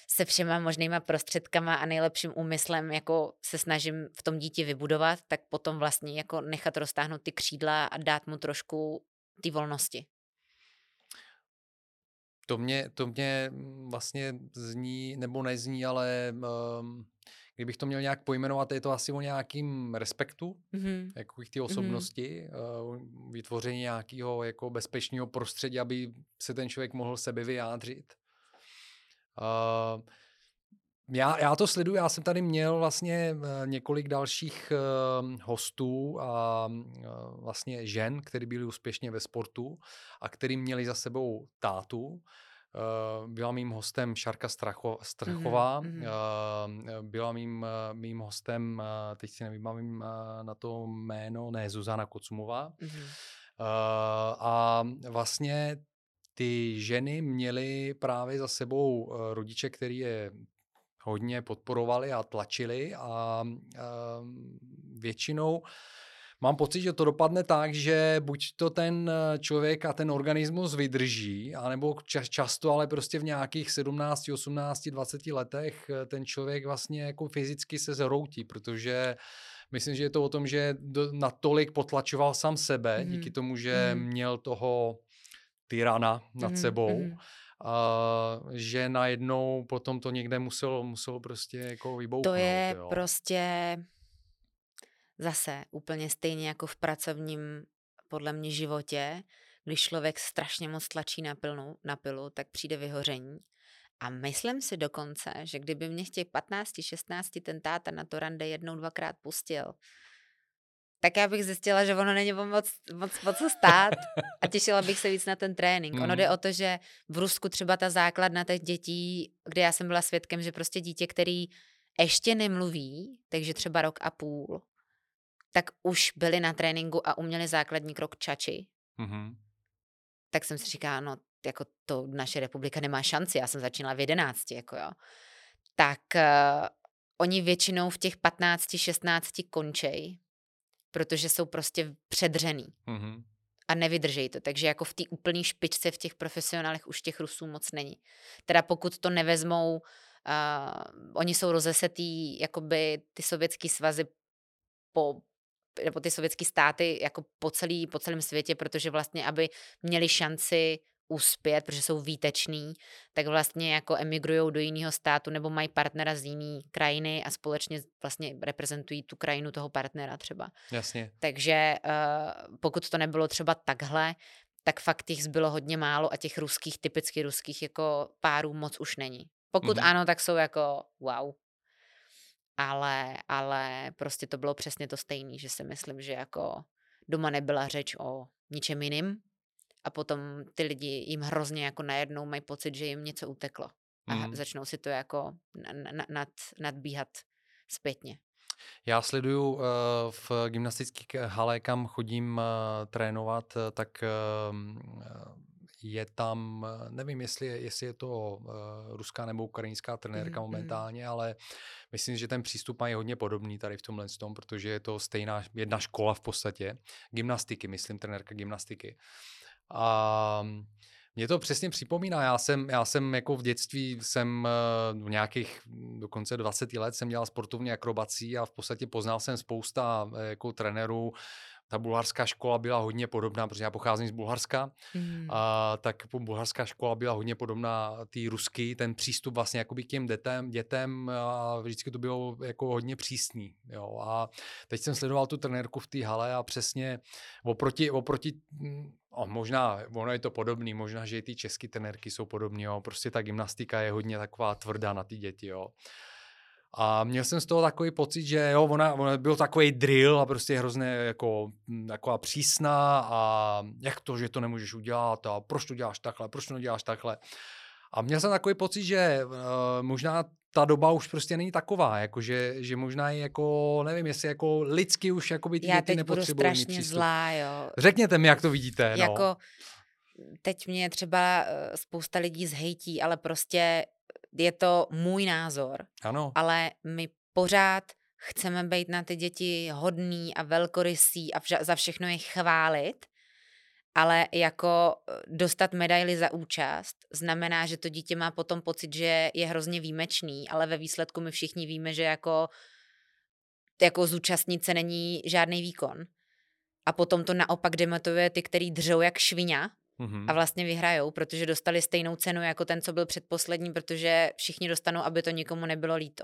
se 0.08 0.26
všema 0.26 0.60
možnýma 0.60 1.00
prostředkama 1.00 1.76
a 1.76 1.86
nejlepším 1.86 2.34
úmyslem 2.36 2.92
jako 2.92 3.34
se 3.42 3.58
snažím 3.58 4.10
v 4.14 4.24
tom 4.24 4.40
dítě 4.40 4.66
vybudovat, 4.66 5.20
tak 5.28 5.42
potom 5.50 5.78
vlastně 5.78 6.18
jako 6.18 6.42
nechat 6.42 6.78
roztáhnout 6.78 7.22
ty 7.22 7.32
křídla 7.32 7.86
a 7.86 7.98
dát 7.98 8.28
mu 8.28 8.38
trošku 8.38 9.06
ty 9.42 9.52
volnosti. 9.52 10.06
To 12.48 12.58
mě, 12.58 12.90
to 12.94 13.08
mě 13.08 13.52
vlastně 13.90 14.34
zní, 14.56 15.18
nebo 15.18 15.44
nezní, 15.44 15.86
ale 15.86 16.34
um, 16.80 17.06
kdybych 17.56 17.78
to 17.78 17.86
měl 17.86 18.02
nějak 18.02 18.24
pojmenovat, 18.24 18.72
je 18.72 18.82
to 18.82 18.92
asi 18.92 19.12
o 19.12 19.22
nějakým 19.22 19.96
respektu, 19.96 20.58
mm-hmm. 20.74 21.12
jako 21.16 21.42
ty 21.50 21.60
mhm. 21.60 21.66
osobnosti, 21.66 22.48
mm-hmm. 22.52 23.32
vytvoření 23.32 23.80
nějakého 23.80 24.44
jako 24.44 24.70
bezpečného 24.70 25.28
prostředí, 25.28 25.80
aby 25.80 26.14
se 26.42 26.54
ten 26.54 26.70
člověk 26.70 26.94
mohl 26.94 27.18
sebe 27.18 27.44
vyjádřit. 27.44 28.14
Uh, 29.42 30.02
já, 31.10 31.40
já 31.40 31.56
to 31.56 31.68
sleduju, 31.68 31.96
já 31.96 32.10
jsem 32.10 32.24
tady 32.24 32.42
měl 32.42 32.78
vlastně 32.80 33.36
eh, 33.36 33.68
několik 33.68 34.08
dalších 34.08 34.72
uh, 34.72 35.40
hostů 35.44 36.22
a 36.22 36.68
uh, 36.68 36.84
vlastně 37.44 37.88
žen, 37.88 38.22
které 38.22 38.46
byly 38.46 38.66
úspěšně 38.66 39.12
ve 39.12 39.20
sportu 39.20 39.78
a 40.22 40.30
který 40.30 40.58
měli 40.58 40.86
za 40.86 40.94
sebou 40.94 41.48
tátu. 41.60 42.22
Uh, 42.76 43.30
byla 43.30 43.52
mým 43.52 43.70
hostem 43.70 44.16
Šarka 44.16 44.50
Stracho, 44.50 44.98
Strachová, 45.02 45.82
mm-hmm. 45.82 46.02
uh, 46.02 47.06
byla 47.06 47.32
mým, 47.32 47.66
mým 47.94 48.20
hostem, 48.20 48.82
uh, 48.82 49.18
teď 49.18 49.32
si 49.32 49.44
nevím, 49.44 50.00
na 50.42 50.56
to 50.56 50.88
jméno, 50.88 51.52
ne, 51.52 51.70
Zuzana 51.70 52.06
Kocumová. 52.06 52.70
Mm-hmm. 52.70 53.04
Uh, 53.04 54.36
a 54.40 54.84
vlastně 55.10 55.78
ty 56.34 56.82
ženy 56.82 57.22
měly 57.22 57.94
právě 57.94 58.40
za 58.40 58.48
sebou 58.48 59.14
rodiče, 59.34 59.70
který 59.70 59.98
je 59.98 60.32
hodně 61.04 61.42
podporovali 61.42 62.14
a 62.14 62.24
tlačili 62.24 62.96
a 62.96 63.44
uh, 63.46 63.82
většinou 65.00 65.58
uh, 65.58 65.68
mám 66.42 66.56
pocit, 66.56 66.82
že 66.82 66.94
to 66.94 67.06
dopadne 67.06 67.44
tak, 67.44 67.74
že 67.74 68.20
buď 68.20 68.56
to 68.56 68.70
ten 68.70 69.10
eh, 69.10 69.40
člověk 69.40 69.86
a 69.86 69.94
ten 69.94 70.12
organismus 70.12 70.76
vydrží, 70.76 71.56
anebo 71.56 71.96
čas, 72.06 72.30
často, 72.30 72.72
ale 72.72 72.88
prostě 72.88 73.20
v 73.20 73.24
nějakých 73.24 73.72
17, 73.72 74.30
18, 74.30 74.88
20 74.88 75.28
letech 75.28 75.90
eh, 75.90 76.06
ten 76.06 76.26
člověk 76.26 76.66
vlastně 76.66 77.04
jako 77.04 77.28
fyzicky 77.28 77.80
se 77.80 77.94
zroutí, 77.94 78.44
protože 78.44 79.16
myslím, 79.72 79.96
že 79.96 80.04
je 80.04 80.10
to 80.10 80.24
o 80.24 80.30
tom, 80.30 80.48
že 80.48 80.76
do, 80.80 81.10
natolik 81.12 81.72
potlačoval 81.72 82.34
sám 82.34 82.58
sebe, 82.58 83.06
mm. 83.06 83.12
díky 83.12 83.32
tomu, 83.32 83.56
že 83.56 83.92
mm. 83.94 84.02
měl 84.02 84.38
toho 84.38 85.00
tyrana 85.68 86.22
nad 86.36 86.52
mm. 86.52 86.58
sebou. 86.58 87.00
Mm. 87.00 87.18
A 87.66 88.40
že 88.54 88.90
najednou 88.90 89.66
potom 89.70 90.00
to 90.00 90.12
někde 90.12 90.40
muselo, 90.40 90.84
muselo 90.84 91.20
prostě 91.20 91.58
jako 91.58 91.98
vybouchnout. 91.98 92.24
To 92.24 92.36
je 92.36 92.74
jo. 92.78 92.88
prostě 92.90 93.78
zase 95.18 95.66
úplně 95.72 96.10
stejně 96.10 96.48
jako 96.48 96.68
v 96.68 96.76
pracovním 96.76 97.66
podle 98.08 98.34
mě 98.34 98.52
životě, 98.52 99.24
když 99.64 99.82
člověk 99.82 100.20
strašně 100.20 100.68
moc 100.68 100.88
tlačí 100.88 101.22
na, 101.22 101.36
pilnu, 101.36 101.78
na 101.84 101.96
pilu, 101.96 102.30
tak 102.30 102.48
přijde 102.52 102.78
vyhoření. 102.78 103.40
A 104.00 104.10
myslím 104.10 104.62
si 104.62 104.78
dokonce, 104.78 105.34
že 105.44 105.60
kdyby 105.60 105.90
mě 105.90 106.06
v 106.06 106.10
těch 106.10 106.28
15, 106.28 106.72
16 106.82 107.30
ten 107.44 107.62
táta 107.62 107.92
na 107.92 108.06
to 108.06 108.20
rande 108.20 108.48
jednou, 108.48 108.76
dvakrát 108.76 109.16
pustil, 109.22 109.74
tak 111.00 111.18
já 111.18 111.28
bych 111.28 111.46
zjistila, 111.46 111.86
že 111.86 111.96
ono 111.96 112.14
není 112.14 112.34
moc, 112.34 112.72
moc, 112.94 113.22
moc 113.22 113.38
co 113.38 113.50
stát 113.50 113.94
a 114.42 114.48
těšila 114.48 114.82
bych 114.82 115.00
se 115.00 115.10
víc 115.10 115.26
na 115.26 115.36
ten 115.36 115.56
trénink. 115.56 115.96
Mm. 115.96 116.02
Ono 116.02 116.16
jde 116.16 116.30
o 116.30 116.38
to, 116.38 116.52
že 116.52 116.80
v 117.10 117.18
Rusku 117.18 117.50
třeba 117.50 117.78
ta 117.78 117.90
základna 117.90 118.44
těch 118.44 118.60
dětí, 118.60 119.34
kde 119.46 119.62
já 119.62 119.72
jsem 119.72 119.88
byla 119.88 120.02
svědkem, 120.02 120.42
že 120.42 120.52
prostě 120.52 120.82
dítě, 120.82 121.08
který 121.08 121.46
ještě 122.00 122.36
nemluví, 122.36 123.20
takže 123.30 123.54
třeba 123.54 123.82
rok 123.82 124.00
a 124.02 124.12
půl, 124.12 124.62
tak 125.56 125.70
už 125.84 126.12
byli 126.16 126.40
na 126.40 126.54
tréninku 126.54 127.08
a 127.08 127.18
uměli 127.18 127.48
základní 127.48 127.94
krok 127.94 128.18
čači. 128.18 128.68
Mm-hmm. 129.00 129.36
Tak 130.30 130.46
jsem 130.46 130.58
si 130.58 130.66
říkala, 130.66 131.00
no 131.00 131.18
jako 131.46 131.66
to 131.86 132.08
naše 132.08 132.40
republika 132.40 132.80
nemá 132.80 133.02
šanci, 133.02 133.38
já 133.38 133.48
jsem 133.48 133.62
začínala 133.62 133.96
v 133.96 134.00
jedenácti, 134.00 134.56
jako 134.56 134.76
jo. 134.76 134.92
Tak 135.76 136.00
uh, 136.16 136.68
oni 137.18 137.42
většinou 137.42 137.90
v 137.90 137.98
těch 137.98 138.18
15, 138.18 138.78
16 138.78 139.30
končej, 139.50 140.20
protože 140.92 141.30
jsou 141.30 141.46
prostě 141.46 141.96
předřený. 142.10 142.74
Mm-hmm. 142.88 143.24
A 143.68 143.76
nevydržej 143.76 144.30
to. 144.30 144.42
Takže 144.42 144.68
jako 144.68 144.84
v 144.84 144.94
té 144.94 145.04
úplné 145.10 145.44
špičce 145.44 145.92
v 145.92 145.98
těch 145.98 146.16
profesionálech 146.16 146.88
už 146.88 147.02
těch 147.02 147.20
Rusů 147.20 147.48
moc 147.48 147.72
není. 147.72 147.98
Teda 148.46 148.62
pokud 148.62 148.98
to 148.98 149.10
nevezmou, 149.10 149.76
uh, 149.76 149.82
oni 151.14 151.36
jsou 151.36 151.52
rozesetý, 151.52 152.40
jakoby 152.40 153.02
ty 153.14 153.24
sovětský 153.24 153.70
svazy 153.70 154.06
po 154.94 155.22
nebo 155.84 156.00
ty 156.00 156.12
sovětské 156.12 156.46
státy 156.46 157.00
jako 157.02 157.26
po, 157.40 157.52
celý, 157.52 157.88
po 157.88 158.00
celém 158.00 158.22
světě, 158.22 158.56
protože 158.56 158.90
vlastně, 158.90 159.26
aby 159.26 159.50
měli 159.84 160.10
šanci 160.10 160.80
uspět, 161.08 161.66
protože 161.66 161.82
jsou 161.82 162.00
výteční, 162.00 162.74
tak 163.14 163.28
vlastně 163.28 163.74
jako 163.74 163.96
emigrují 163.96 164.52
do 164.52 164.60
jiného 164.60 164.92
státu 164.92 165.30
nebo 165.30 165.50
mají 165.50 165.68
partnera 165.68 166.16
z 166.16 166.24
jiné 166.24 166.60
krajiny 166.72 167.24
a 167.24 167.32
společně 167.32 167.82
vlastně 168.02 168.36
reprezentují 168.42 169.04
tu 169.04 169.16
krajinu 169.16 169.52
toho 169.52 169.70
partnera 169.70 170.18
třeba. 170.18 170.52
Jasně. 170.72 171.12
Takže 171.20 171.76
uh, 171.86 172.56
pokud 172.60 172.90
to 172.90 172.98
nebylo 172.98 173.28
třeba 173.28 173.56
takhle, 173.56 174.16
tak 174.64 174.80
fakt 174.80 175.10
jich 175.10 175.24
zbylo 175.24 175.50
hodně 175.50 175.78
málo 175.78 176.14
a 176.14 176.18
těch 176.18 176.38
ruských, 176.38 176.78
typicky 176.78 177.24
ruských 177.24 177.62
jako 177.62 178.10
párů 178.22 178.54
moc 178.54 178.80
už 178.80 178.98
není. 178.98 179.30
Pokud 179.52 179.78
mm-hmm. 179.78 179.90
ano, 179.90 180.06
tak 180.06 180.20
jsou 180.20 180.36
jako 180.36 180.84
wow. 181.00 181.34
Ale, 182.58 183.18
ale 183.28 183.92
prostě 183.96 184.28
to 184.28 184.38
bylo 184.38 184.54
přesně 184.54 184.88
to 184.88 184.98
stejné, 184.98 185.38
že 185.38 185.50
si 185.50 185.64
myslím, 185.64 186.02
že 186.02 186.14
jako 186.14 186.64
doma 187.08 187.30
nebyla 187.30 187.68
řeč 187.68 187.96
o 188.00 188.28
ničem 188.50 188.82
jiným, 188.82 189.22
a 189.86 189.90
potom 189.90 190.20
ty 190.56 190.64
lidi 190.64 191.06
jim 191.08 191.22
hrozně 191.22 191.66
jako 191.66 191.84
najednou 191.84 192.26
mají 192.26 192.42
pocit, 192.42 192.76
že 192.76 192.86
jim 192.86 193.04
něco 193.04 193.30
uteklo 193.30 193.68
a 194.08 194.16
mm. 194.16 194.36
začnou 194.36 194.66
si 194.66 194.78
to 194.78 194.90
jako 194.90 195.34
nad, 196.10 196.30
nadbíhat 196.60 197.08
zpětně. 197.68 198.18
Já 198.86 199.02
sleduju 199.02 199.54
uh, 199.54 199.62
v 200.12 200.32
gymnastických 200.50 201.22
hale, 201.26 201.60
kam 201.60 201.88
chodím 201.88 202.38
uh, 202.38 202.44
trénovat, 202.90 203.58
tak 203.74 203.90
uh, 204.50 204.56
je 205.92 206.06
tam, 206.16 206.68
nevím, 206.90 207.22
jestli, 207.22 207.48
jestli 207.48 207.86
je 207.86 207.94
to 207.94 208.08
uh, 208.10 208.54
ruská 208.90 209.26
nebo 209.26 209.44
ukrajinská 209.44 209.98
trenérka 209.98 210.40
mm, 210.40 210.46
momentálně, 210.46 211.04
mm. 211.04 211.10
ale 211.10 211.36
myslím, 211.92 212.18
že 212.18 212.28
ten 212.28 212.44
přístup 212.44 212.80
mají 212.80 212.94
hodně 212.94 213.16
podobný 213.16 213.58
tady 213.58 213.78
v 213.78 213.82
tomhle 213.82 214.06
tom, 214.20 214.34
protože 214.34 214.70
je 214.70 214.80
to 214.80 215.00
stejná 215.00 215.44
jedna 215.54 215.80
škola 215.80 216.14
v 216.14 216.22
podstatě. 216.22 216.78
Gymnastiky, 217.12 217.68
myslím, 217.68 218.00
trenérka 218.00 218.36
gymnastiky. 218.36 218.98
A 219.74 220.44
mě 221.16 221.28
to 221.28 221.40
přesně 221.40 221.70
připomíná, 221.70 222.24
já 222.24 222.38
jsem, 222.38 222.70
já 222.70 222.86
jsem 222.86 223.14
jako 223.14 223.36
v 223.38 223.42
dětství 223.42 224.00
jsem 224.02 224.48
eh, 224.48 224.94
v 224.94 225.10
nějakých 225.10 225.62
dokonce 226.00 226.38
20 226.38 226.74
let 226.74 226.96
jsem 226.96 227.10
dělal 227.10 227.26
sportovní 227.26 227.72
akrobací 227.72 228.38
a 228.38 228.46
v 228.46 228.52
podstatě 228.52 228.88
poznal 228.88 229.20
jsem 229.20 229.38
spousta 229.38 230.12
eh, 230.16 230.30
jako 230.30 230.54
trenérů, 230.54 231.12
ta 231.68 231.80
bulharská 231.80 232.26
škola 232.26 232.58
byla 232.58 232.80
hodně 232.80 233.08
podobná, 233.08 233.48
protože 233.48 233.64
já 233.64 233.72
pocházím 233.72 234.08
z 234.08 234.12
Bulharska, 234.12 234.72
mm. 234.94 235.28
a, 235.30 235.78
tak 235.78 236.04
bulharská 236.20 236.66
škola 236.66 236.96
byla 236.96 237.14
hodně 237.14 237.36
podobná 237.36 237.98
té 238.10 238.20
rusky, 238.30 238.76
ten 238.76 238.96
přístup 238.96 239.36
vlastně 239.36 239.58
jakoby 239.58 239.84
k 239.84 239.88
těm 239.88 240.06
dětem, 240.06 240.50
dětem 240.50 241.12
a 241.14 241.60
vždycky 241.60 241.92
to 241.92 242.00
bylo 242.00 242.38
jako 242.44 242.68
hodně 242.68 242.96
přísný. 242.96 243.56
Jo. 243.68 244.00
A 244.02 244.30
teď 244.68 244.82
jsem 244.82 244.96
sledoval 244.96 245.28
tu 245.28 245.38
trenérku 245.38 245.80
v 245.80 245.88
té 245.88 246.06
hale 246.06 246.36
a 246.36 246.44
přesně 246.44 247.00
oproti, 247.44 247.92
oproti 247.92 248.34
O, 249.16 249.28
možná, 249.28 249.80
ono 249.96 250.12
je 250.12 250.20
to 250.20 250.32
podobný, 250.32 250.74
možná, 250.74 251.06
že 251.06 251.18
i 251.18 251.22
ty 251.22 251.36
české 251.36 251.68
trenérky 251.68 252.12
jsou 252.12 252.26
podobné, 252.26 252.62
jo. 252.62 252.82
Prostě 252.82 253.12
ta 253.12 253.22
gymnastika 253.22 253.82
je 253.82 253.92
hodně 253.92 254.18
taková 254.18 254.56
tvrdá 254.56 254.94
na 254.94 255.04
ty 255.04 255.18
děti, 255.18 255.48
jo. 255.48 255.68
A 256.78 257.04
měl 257.04 257.24
jsem 257.24 257.42
z 257.42 257.46
toho 257.46 257.62
takový 257.62 257.92
pocit, 257.92 258.24
že 258.24 258.50
jo, 258.54 258.64
ona, 258.64 258.94
ona 258.94 259.18
byl 259.18 259.36
takový 259.36 259.72
drill 259.72 260.20
a 260.20 260.26
prostě 260.26 260.60
hrozně 260.60 260.86
jako 260.86 261.52
hm, 261.68 261.88
taková 261.88 262.18
přísná 262.18 263.08
a 263.10 263.64
jak 263.82 264.02
to, 264.02 264.18
že 264.18 264.30
to 264.30 264.40
nemůžeš 264.40 264.74
udělat 264.74 265.26
a 265.26 265.40
proč 265.40 265.66
to 265.66 265.76
děláš 265.76 266.00
takhle, 266.00 266.30
proč 266.30 266.46
to 266.46 266.54
neděláš 266.54 266.84
takhle. 266.84 267.18
A 267.94 268.02
měl 268.02 268.20
jsem 268.20 268.30
takový 268.30 268.56
pocit, 268.56 268.84
že 268.84 269.22
uh, 269.26 269.34
možná 269.82 270.24
ta 270.54 270.66
doba 270.66 270.92
už 270.92 271.08
prostě 271.08 271.38
není 271.38 271.52
taková, 271.52 271.98
jako 272.00 272.22
že, 272.22 272.56
že 272.58 272.76
možná 272.76 273.12
i 273.12 273.20
jako, 273.20 273.84
nevím, 273.86 274.08
jestli 274.08 274.28
jako 274.28 274.64
lidsky 274.64 275.12
už 275.12 275.32
jako 275.32 275.50
by 275.50 275.60
ty 275.60 275.68
Já 275.68 275.82
teď 275.82 276.04
budu 276.04 276.26
strašně 276.26 276.84
zlá, 276.84 277.32
jo. 277.32 277.70
Řekněte 277.78 278.18
mi, 278.18 278.28
jak 278.28 278.42
to 278.42 278.50
vidíte, 278.50 278.94
no. 278.98 279.04
Jako, 279.04 279.38
teď 280.42 280.68
mě 280.68 280.90
třeba 280.90 281.46
eh, 281.48 281.78
spousta 281.78 282.20
lidí 282.20 282.48
zhejtí, 282.48 283.02
ale 283.02 283.18
prostě 283.18 283.86
je 284.38 284.52
to 284.52 284.88
můj 284.92 285.26
názor. 285.26 285.86
Ano. 286.04 286.32
Ale 286.36 286.72
my 286.84 287.10
pořád 287.34 287.84
chceme 288.16 288.64
být 288.64 288.90
na 288.90 289.04
ty 289.04 289.16
děti 289.16 289.70
hodný 289.74 290.36
a 290.36 290.44
velkorysý 290.44 291.34
a 291.34 291.40
vža- 291.40 291.64
za 291.64 291.76
všechno 291.76 292.08
je 292.08 292.18
chválit, 292.18 293.06
ale 293.96 294.28
jako 294.34 294.96
eh, 295.10 295.22
dostat 295.28 295.74
medaily 295.74 296.18
za 296.18 296.34
účast 296.34 296.96
znamená, 297.14 297.66
že 297.66 297.78
to 297.78 297.90
dítě 297.90 298.16
má 298.16 298.32
potom 298.32 298.62
pocit, 298.62 298.96
že 298.96 299.32
je 299.34 299.48
hrozně 299.48 299.82
výjimečný, 299.82 300.50
ale 300.50 300.68
ve 300.68 300.78
výsledku 300.78 301.22
my 301.22 301.32
všichni 301.32 301.66
víme, 301.66 301.94
že 301.94 302.04
jako, 302.04 302.48
jako 303.82 304.08
zúčastnit 304.08 304.66
se 304.66 304.74
není 304.74 305.22
žádný 305.26 305.62
výkon. 305.62 306.06
A 306.86 306.92
potom 306.94 307.24
to 307.24 307.34
naopak 307.34 307.76
demotivuje 307.76 308.30
ty, 308.30 308.42
který 308.42 308.72
držou 308.72 309.02
jak 309.02 309.18
šviňa 309.18 309.70
mm-hmm. 310.00 310.26
a 310.28 310.34
vlastně 310.34 310.66
vyhrajou, 310.66 311.12
protože 311.12 311.46
dostali 311.46 311.82
stejnou 311.82 312.16
cenu 312.16 312.42
jako 312.42 312.66
ten, 312.66 312.82
co 312.82 312.94
byl 312.94 313.06
předposlední, 313.06 313.74
protože 313.74 314.32
všichni 314.38 314.68
dostanou, 314.68 315.02
aby 315.02 315.22
to 315.22 315.30
nikomu 315.30 315.66
nebylo 315.66 315.96
líto. 315.96 316.24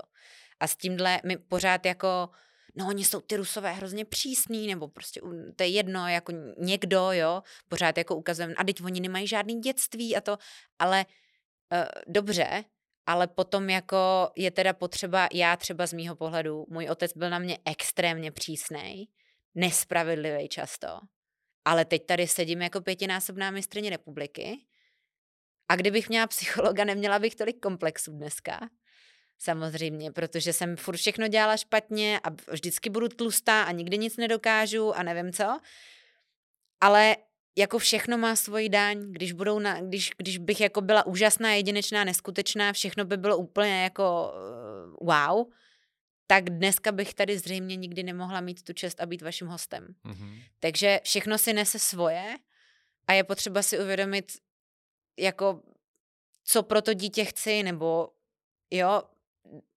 A 0.60 0.66
s 0.66 0.76
tímhle 0.76 1.20
my 1.24 1.36
pořád 1.38 1.86
jako 1.86 2.28
no 2.74 2.88
oni 2.88 3.04
jsou 3.04 3.20
ty 3.20 3.36
rusové 3.36 3.72
hrozně 3.72 4.04
přísní, 4.04 4.66
nebo 4.66 4.88
prostě 4.88 5.20
to 5.56 5.62
je 5.62 5.68
jedno, 5.68 6.08
jako 6.08 6.32
někdo, 6.58 7.12
jo, 7.12 7.42
pořád 7.68 7.98
jako 7.98 8.16
ukazujeme, 8.16 8.54
a 8.54 8.64
teď 8.64 8.82
oni 8.84 9.00
nemají 9.00 9.26
žádný 9.26 9.60
dětství 9.60 10.16
a 10.16 10.20
to, 10.20 10.38
ale 10.78 11.06
uh, 11.72 12.12
dobře, 12.14 12.64
ale 13.06 13.26
potom 13.26 13.70
jako 13.70 14.30
je 14.36 14.50
teda 14.50 14.72
potřeba, 14.72 15.28
já 15.32 15.56
třeba 15.56 15.86
z 15.86 15.92
mýho 15.92 16.16
pohledu, 16.16 16.66
můj 16.68 16.88
otec 16.88 17.12
byl 17.16 17.30
na 17.30 17.38
mě 17.38 17.58
extrémně 17.64 18.32
přísnej, 18.32 19.06
nespravedlivý 19.54 20.48
často, 20.48 20.88
ale 21.64 21.84
teď 21.84 22.06
tady 22.06 22.28
sedím 22.28 22.62
jako 22.62 22.80
pětinásobná 22.80 23.50
mistrně 23.50 23.90
republiky. 23.90 24.58
A 25.68 25.76
kdybych 25.76 26.08
měla 26.08 26.26
psychologa, 26.26 26.84
neměla 26.84 27.18
bych 27.18 27.34
tolik 27.34 27.60
komplexů 27.60 28.12
dneska, 28.12 28.60
samozřejmě, 29.38 30.12
protože 30.12 30.52
jsem 30.52 30.76
furt 30.76 30.96
všechno 30.96 31.28
dělala 31.28 31.56
špatně 31.56 32.20
a 32.24 32.30
vždycky 32.50 32.90
budu 32.90 33.08
tlustá 33.08 33.62
a 33.62 33.72
nikdy 33.72 33.98
nic 33.98 34.16
nedokážu 34.16 34.92
a 34.92 35.02
nevím 35.02 35.32
co. 35.32 35.58
Ale 36.80 37.16
jako 37.56 37.78
všechno 37.78 38.18
má 38.18 38.36
svoji 38.36 38.68
daň, 38.68 39.12
když, 39.12 39.32
budou 39.32 39.58
na, 39.58 39.80
když, 39.80 40.10
když 40.16 40.38
bych 40.38 40.60
jako 40.60 40.80
byla 40.80 41.06
úžasná, 41.06 41.52
jedinečná, 41.52 42.04
neskutečná, 42.04 42.72
všechno 42.72 43.04
by 43.04 43.16
bylo 43.16 43.36
úplně 43.36 43.82
jako 43.82 44.32
uh, 45.00 45.08
wow, 45.08 45.46
tak 46.32 46.50
dneska 46.50 46.92
bych 46.92 47.14
tady 47.14 47.38
zřejmě 47.38 47.76
nikdy 47.76 48.02
nemohla 48.02 48.40
mít 48.40 48.62
tu 48.62 48.72
čest 48.72 49.00
a 49.00 49.06
být 49.06 49.22
vaším 49.22 49.46
hostem. 49.46 49.94
Mm-hmm. 50.04 50.42
Takže 50.60 51.00
všechno 51.04 51.38
si 51.38 51.52
nese 51.52 51.78
svoje 51.78 52.36
a 53.06 53.12
je 53.12 53.24
potřeba 53.24 53.62
si 53.62 53.78
uvědomit, 53.78 54.32
jako 55.18 55.62
co 56.44 56.62
pro 56.62 56.82
to 56.82 56.94
dítě 56.94 57.24
chci, 57.24 57.62
nebo 57.62 58.08
jo, 58.70 59.02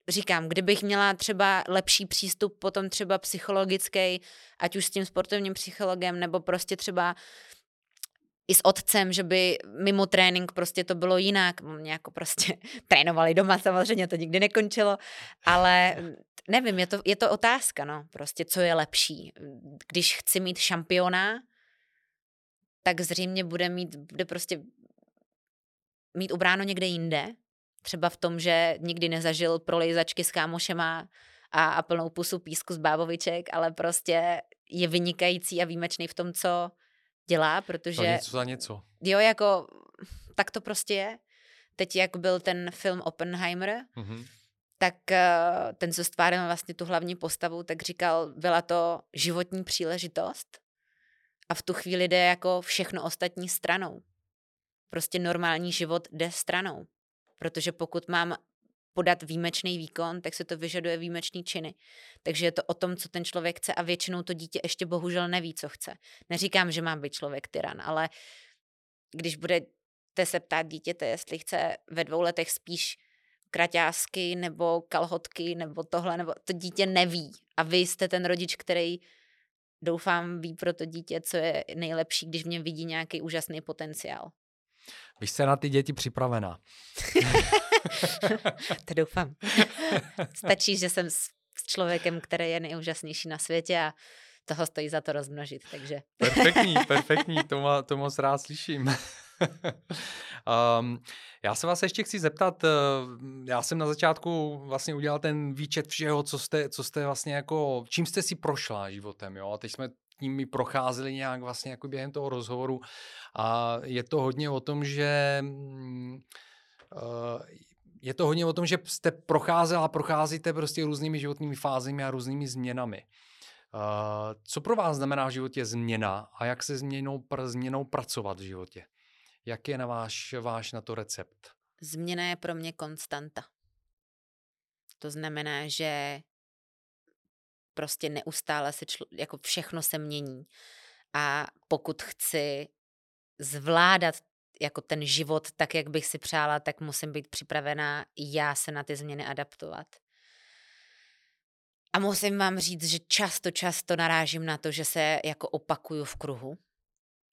říkám, 0.07 0.49
kdybych 0.49 0.83
měla 0.83 1.13
třeba 1.13 1.63
lepší 1.67 2.05
přístup 2.05 2.59
potom 2.59 2.89
třeba 2.89 3.17
psychologický, 3.17 4.21
ať 4.59 4.75
už 4.75 4.85
s 4.85 4.89
tím 4.89 5.05
sportovním 5.05 5.53
psychologem, 5.53 6.19
nebo 6.19 6.39
prostě 6.39 6.77
třeba 6.77 7.15
i 8.47 8.55
s 8.55 8.65
otcem, 8.65 9.13
že 9.13 9.23
by 9.23 9.57
mimo 9.83 10.05
trénink 10.05 10.51
prostě 10.51 10.83
to 10.83 10.95
bylo 10.95 11.17
jinak. 11.17 11.61
Mě 11.61 11.91
jako 11.91 12.11
prostě 12.11 12.57
trénovali 12.87 13.33
doma, 13.33 13.59
samozřejmě 13.59 14.07
to 14.07 14.15
nikdy 14.15 14.39
nekončilo, 14.39 14.97
ale 15.45 15.95
nevím, 16.47 16.79
je 16.79 16.87
to, 16.87 17.01
je 17.05 17.15
to 17.15 17.31
otázka, 17.31 17.85
no, 17.85 18.05
prostě 18.11 18.45
co 18.45 18.61
je 18.61 18.73
lepší. 18.73 19.33
Když 19.87 20.17
chci 20.17 20.39
mít 20.39 20.57
šampiona, 20.57 21.43
tak 22.83 23.01
zřejmě 23.01 23.43
bude 23.43 23.69
mít, 23.69 23.95
bude 23.95 24.25
prostě 24.25 24.61
mít 26.13 26.31
ubráno 26.31 26.63
někde 26.63 26.85
jinde, 26.85 27.27
třeba 27.81 28.09
v 28.09 28.17
tom, 28.17 28.39
že 28.39 28.77
nikdy 28.79 29.09
nezažil 29.09 29.59
prolejzačky 29.59 30.23
s 30.23 30.31
kámošema 30.31 31.09
a, 31.51 31.65
a 31.65 31.81
plnou 31.81 32.09
pusu 32.09 32.39
písku 32.39 32.73
z 32.73 32.77
báboviček, 32.77 33.49
ale 33.53 33.71
prostě 33.71 34.41
je 34.69 34.87
vynikající 34.87 35.61
a 35.61 35.65
výjimečný 35.65 36.07
v 36.07 36.13
tom, 36.13 36.33
co 36.33 36.71
dělá, 37.27 37.61
protože... 37.61 37.97
To 37.97 38.03
něco 38.03 38.31
za 38.31 38.43
něco. 38.43 38.81
Jo, 39.01 39.19
jako, 39.19 39.67
tak 40.35 40.51
to 40.51 40.61
prostě 40.61 40.93
je. 40.93 41.19
Teď, 41.75 41.95
jak 41.95 42.17
byl 42.17 42.39
ten 42.39 42.71
film 42.71 43.01
Oppenheimer, 43.01 43.85
mm-hmm. 43.97 44.25
tak 44.77 44.95
uh, 45.11 45.17
ten, 45.77 45.93
co 45.93 46.03
stváril 46.03 46.45
vlastně 46.45 46.73
tu 46.73 46.85
hlavní 46.85 47.15
postavu, 47.15 47.63
tak 47.63 47.81
říkal, 47.81 48.33
byla 48.37 48.61
to 48.61 49.01
životní 49.13 49.63
příležitost 49.63 50.59
a 51.49 51.53
v 51.53 51.61
tu 51.61 51.73
chvíli 51.73 52.07
jde 52.07 52.17
jako 52.17 52.61
všechno 52.61 53.03
ostatní 53.03 53.49
stranou. 53.49 54.03
Prostě 54.89 55.19
normální 55.19 55.71
život 55.71 56.07
jde 56.11 56.31
stranou. 56.31 56.87
Protože 57.37 57.71
pokud 57.71 58.07
mám 58.09 58.35
podat 58.95 59.23
výjimečný 59.23 59.77
výkon, 59.77 60.21
tak 60.21 60.33
se 60.33 60.45
to 60.45 60.57
vyžaduje 60.57 60.97
výjimečný 60.97 61.43
činy. 61.43 61.75
Takže 62.23 62.45
je 62.45 62.51
to 62.51 62.63
o 62.63 62.73
tom, 62.73 62.95
co 62.95 63.09
ten 63.09 63.25
člověk 63.25 63.57
chce 63.57 63.73
a 63.73 63.81
většinou 63.81 64.23
to 64.23 64.33
dítě 64.33 64.59
ještě 64.63 64.85
bohužel 64.85 65.27
neví, 65.27 65.53
co 65.53 65.69
chce. 65.69 65.93
Neříkám, 66.29 66.71
že 66.71 66.81
má 66.81 66.95
být 66.95 67.13
člověk 67.13 67.47
tyran, 67.47 67.81
ale 67.81 68.09
když 69.11 69.35
budete 69.35 70.23
se 70.23 70.39
ptát 70.39 70.67
dítěte, 70.67 71.05
jestli 71.05 71.39
chce 71.39 71.77
ve 71.91 72.03
dvou 72.03 72.21
letech 72.21 72.51
spíš 72.51 72.97
kraťásky 73.51 74.35
nebo 74.35 74.81
kalhotky 74.81 75.55
nebo 75.55 75.83
tohle, 75.83 76.17
nebo 76.17 76.33
to 76.45 76.53
dítě 76.53 76.85
neví. 76.85 77.31
A 77.57 77.63
vy 77.63 77.77
jste 77.77 78.07
ten 78.07 78.25
rodič, 78.25 78.55
který 78.55 78.97
doufám 79.81 80.41
ví 80.41 80.53
pro 80.53 80.73
to 80.73 80.85
dítě, 80.85 81.21
co 81.21 81.37
je 81.37 81.65
nejlepší, 81.75 82.25
když 82.25 82.43
v 82.43 82.47
něm 82.47 82.63
vidí 82.63 82.85
nějaký 82.85 83.21
úžasný 83.21 83.61
potenciál. 83.61 84.31
Vy 85.21 85.27
jste 85.27 85.45
na 85.45 85.55
ty 85.55 85.69
děti 85.69 85.93
připravená. 85.93 86.59
to 88.85 88.93
doufám. 88.93 89.35
Stačí, 90.35 90.77
že 90.77 90.89
jsem 90.89 91.09
s 91.09 91.29
člověkem, 91.67 92.21
který 92.21 92.49
je 92.49 92.59
nejúžasnější 92.59 93.29
na 93.29 93.37
světě 93.37 93.79
a 93.79 93.93
toho 94.45 94.65
stojí 94.65 94.89
za 94.89 95.01
to 95.01 95.13
rozmnožit, 95.13 95.61
takže... 95.71 96.01
perfektní, 96.17 96.75
perfektní, 96.87 97.43
to, 97.43 97.61
má, 97.61 97.81
to 97.81 97.97
moc 97.97 98.19
rád 98.19 98.37
slyším. 98.37 98.95
um, 100.79 100.99
já 101.43 101.55
se 101.55 101.67
vás 101.67 101.83
ještě 101.83 102.03
chci 102.03 102.19
zeptat, 102.19 102.63
uh, 102.63 102.69
já 103.47 103.61
jsem 103.61 103.77
na 103.77 103.87
začátku 103.87 104.63
vlastně 104.67 104.95
udělal 104.95 105.19
ten 105.19 105.53
výčet 105.53 105.87
všeho, 105.87 106.23
co 106.23 106.39
jste, 106.39 106.69
co 106.69 106.83
jste 106.83 107.05
vlastně 107.05 107.35
jako, 107.35 107.85
čím 107.89 108.05
jste 108.05 108.21
si 108.21 108.35
prošla 108.35 108.91
životem, 108.91 109.37
jo, 109.37 109.51
a 109.51 109.57
teď 109.57 109.71
jsme 109.71 109.89
nimi 110.21 110.45
procházeli 110.45 111.13
nějak 111.13 111.41
vlastně 111.41 111.71
jako 111.71 111.87
během 111.87 112.11
toho 112.11 112.29
rozhovoru 112.29 112.79
a 113.35 113.77
je 113.83 114.03
to 114.03 114.21
hodně 114.21 114.49
o 114.49 114.59
tom, 114.59 114.83
že 114.85 115.41
uh, 115.43 117.41
je 118.01 118.13
to 118.13 118.25
hodně 118.25 118.45
o 118.45 118.53
tom, 118.53 118.65
že 118.65 118.77
jste 118.83 119.11
procházela 119.11 119.85
a 119.85 119.87
procházíte 119.87 120.53
prostě 120.53 120.85
různými 120.85 121.19
životními 121.19 121.55
fázemi 121.55 122.03
a 122.03 122.11
různými 122.11 122.47
změnami. 122.47 123.05
Uh, 123.73 123.81
co 124.43 124.61
pro 124.61 124.75
vás 124.75 124.97
znamená 124.97 125.27
v 125.27 125.31
životě 125.31 125.65
změna 125.65 126.29
a 126.39 126.45
jak 126.45 126.63
se 126.63 126.77
změnou, 126.77 127.19
pr- 127.19 127.47
změnou 127.47 127.83
pracovat 127.83 128.39
v 128.39 128.43
životě? 128.43 128.85
Jak 129.45 129.67
je 129.67 129.77
na 129.77 129.85
váš, 129.85 130.35
váš 130.41 130.71
na 130.71 130.81
to 130.81 130.95
recept? 130.95 131.51
Změna 131.81 132.23
je 132.23 132.35
pro 132.35 132.55
mě 132.55 132.71
konstanta. 132.71 133.41
To 134.99 135.11
znamená, 135.11 135.67
že 135.67 136.21
prostě 137.75 138.09
neustále 138.09 138.73
se 138.73 138.85
člo, 138.85 139.05
jako 139.11 139.37
všechno 139.37 139.81
se 139.81 139.97
mění. 139.97 140.47
A 141.13 141.47
pokud 141.67 142.01
chci 142.01 142.67
zvládat 143.39 144.15
jako 144.61 144.81
ten 144.81 145.05
život 145.05 145.51
tak, 145.51 145.75
jak 145.75 145.89
bych 145.89 146.05
si 146.05 146.17
přála, 146.17 146.59
tak 146.59 146.81
musím 146.81 147.11
být 147.11 147.27
připravená 147.27 148.05
já 148.17 148.55
se 148.55 148.71
na 148.71 148.83
ty 148.83 148.95
změny 148.95 149.25
adaptovat. 149.25 149.87
A 151.93 151.99
musím 151.99 152.37
vám 152.37 152.59
říct, 152.59 152.83
že 152.83 152.99
často, 153.07 153.51
často 153.51 153.95
narážím 153.95 154.45
na 154.45 154.57
to, 154.57 154.71
že 154.71 154.85
se 154.85 155.19
jako 155.25 155.49
opakuju 155.49 156.03
v 156.03 156.15
kruhu 156.15 156.57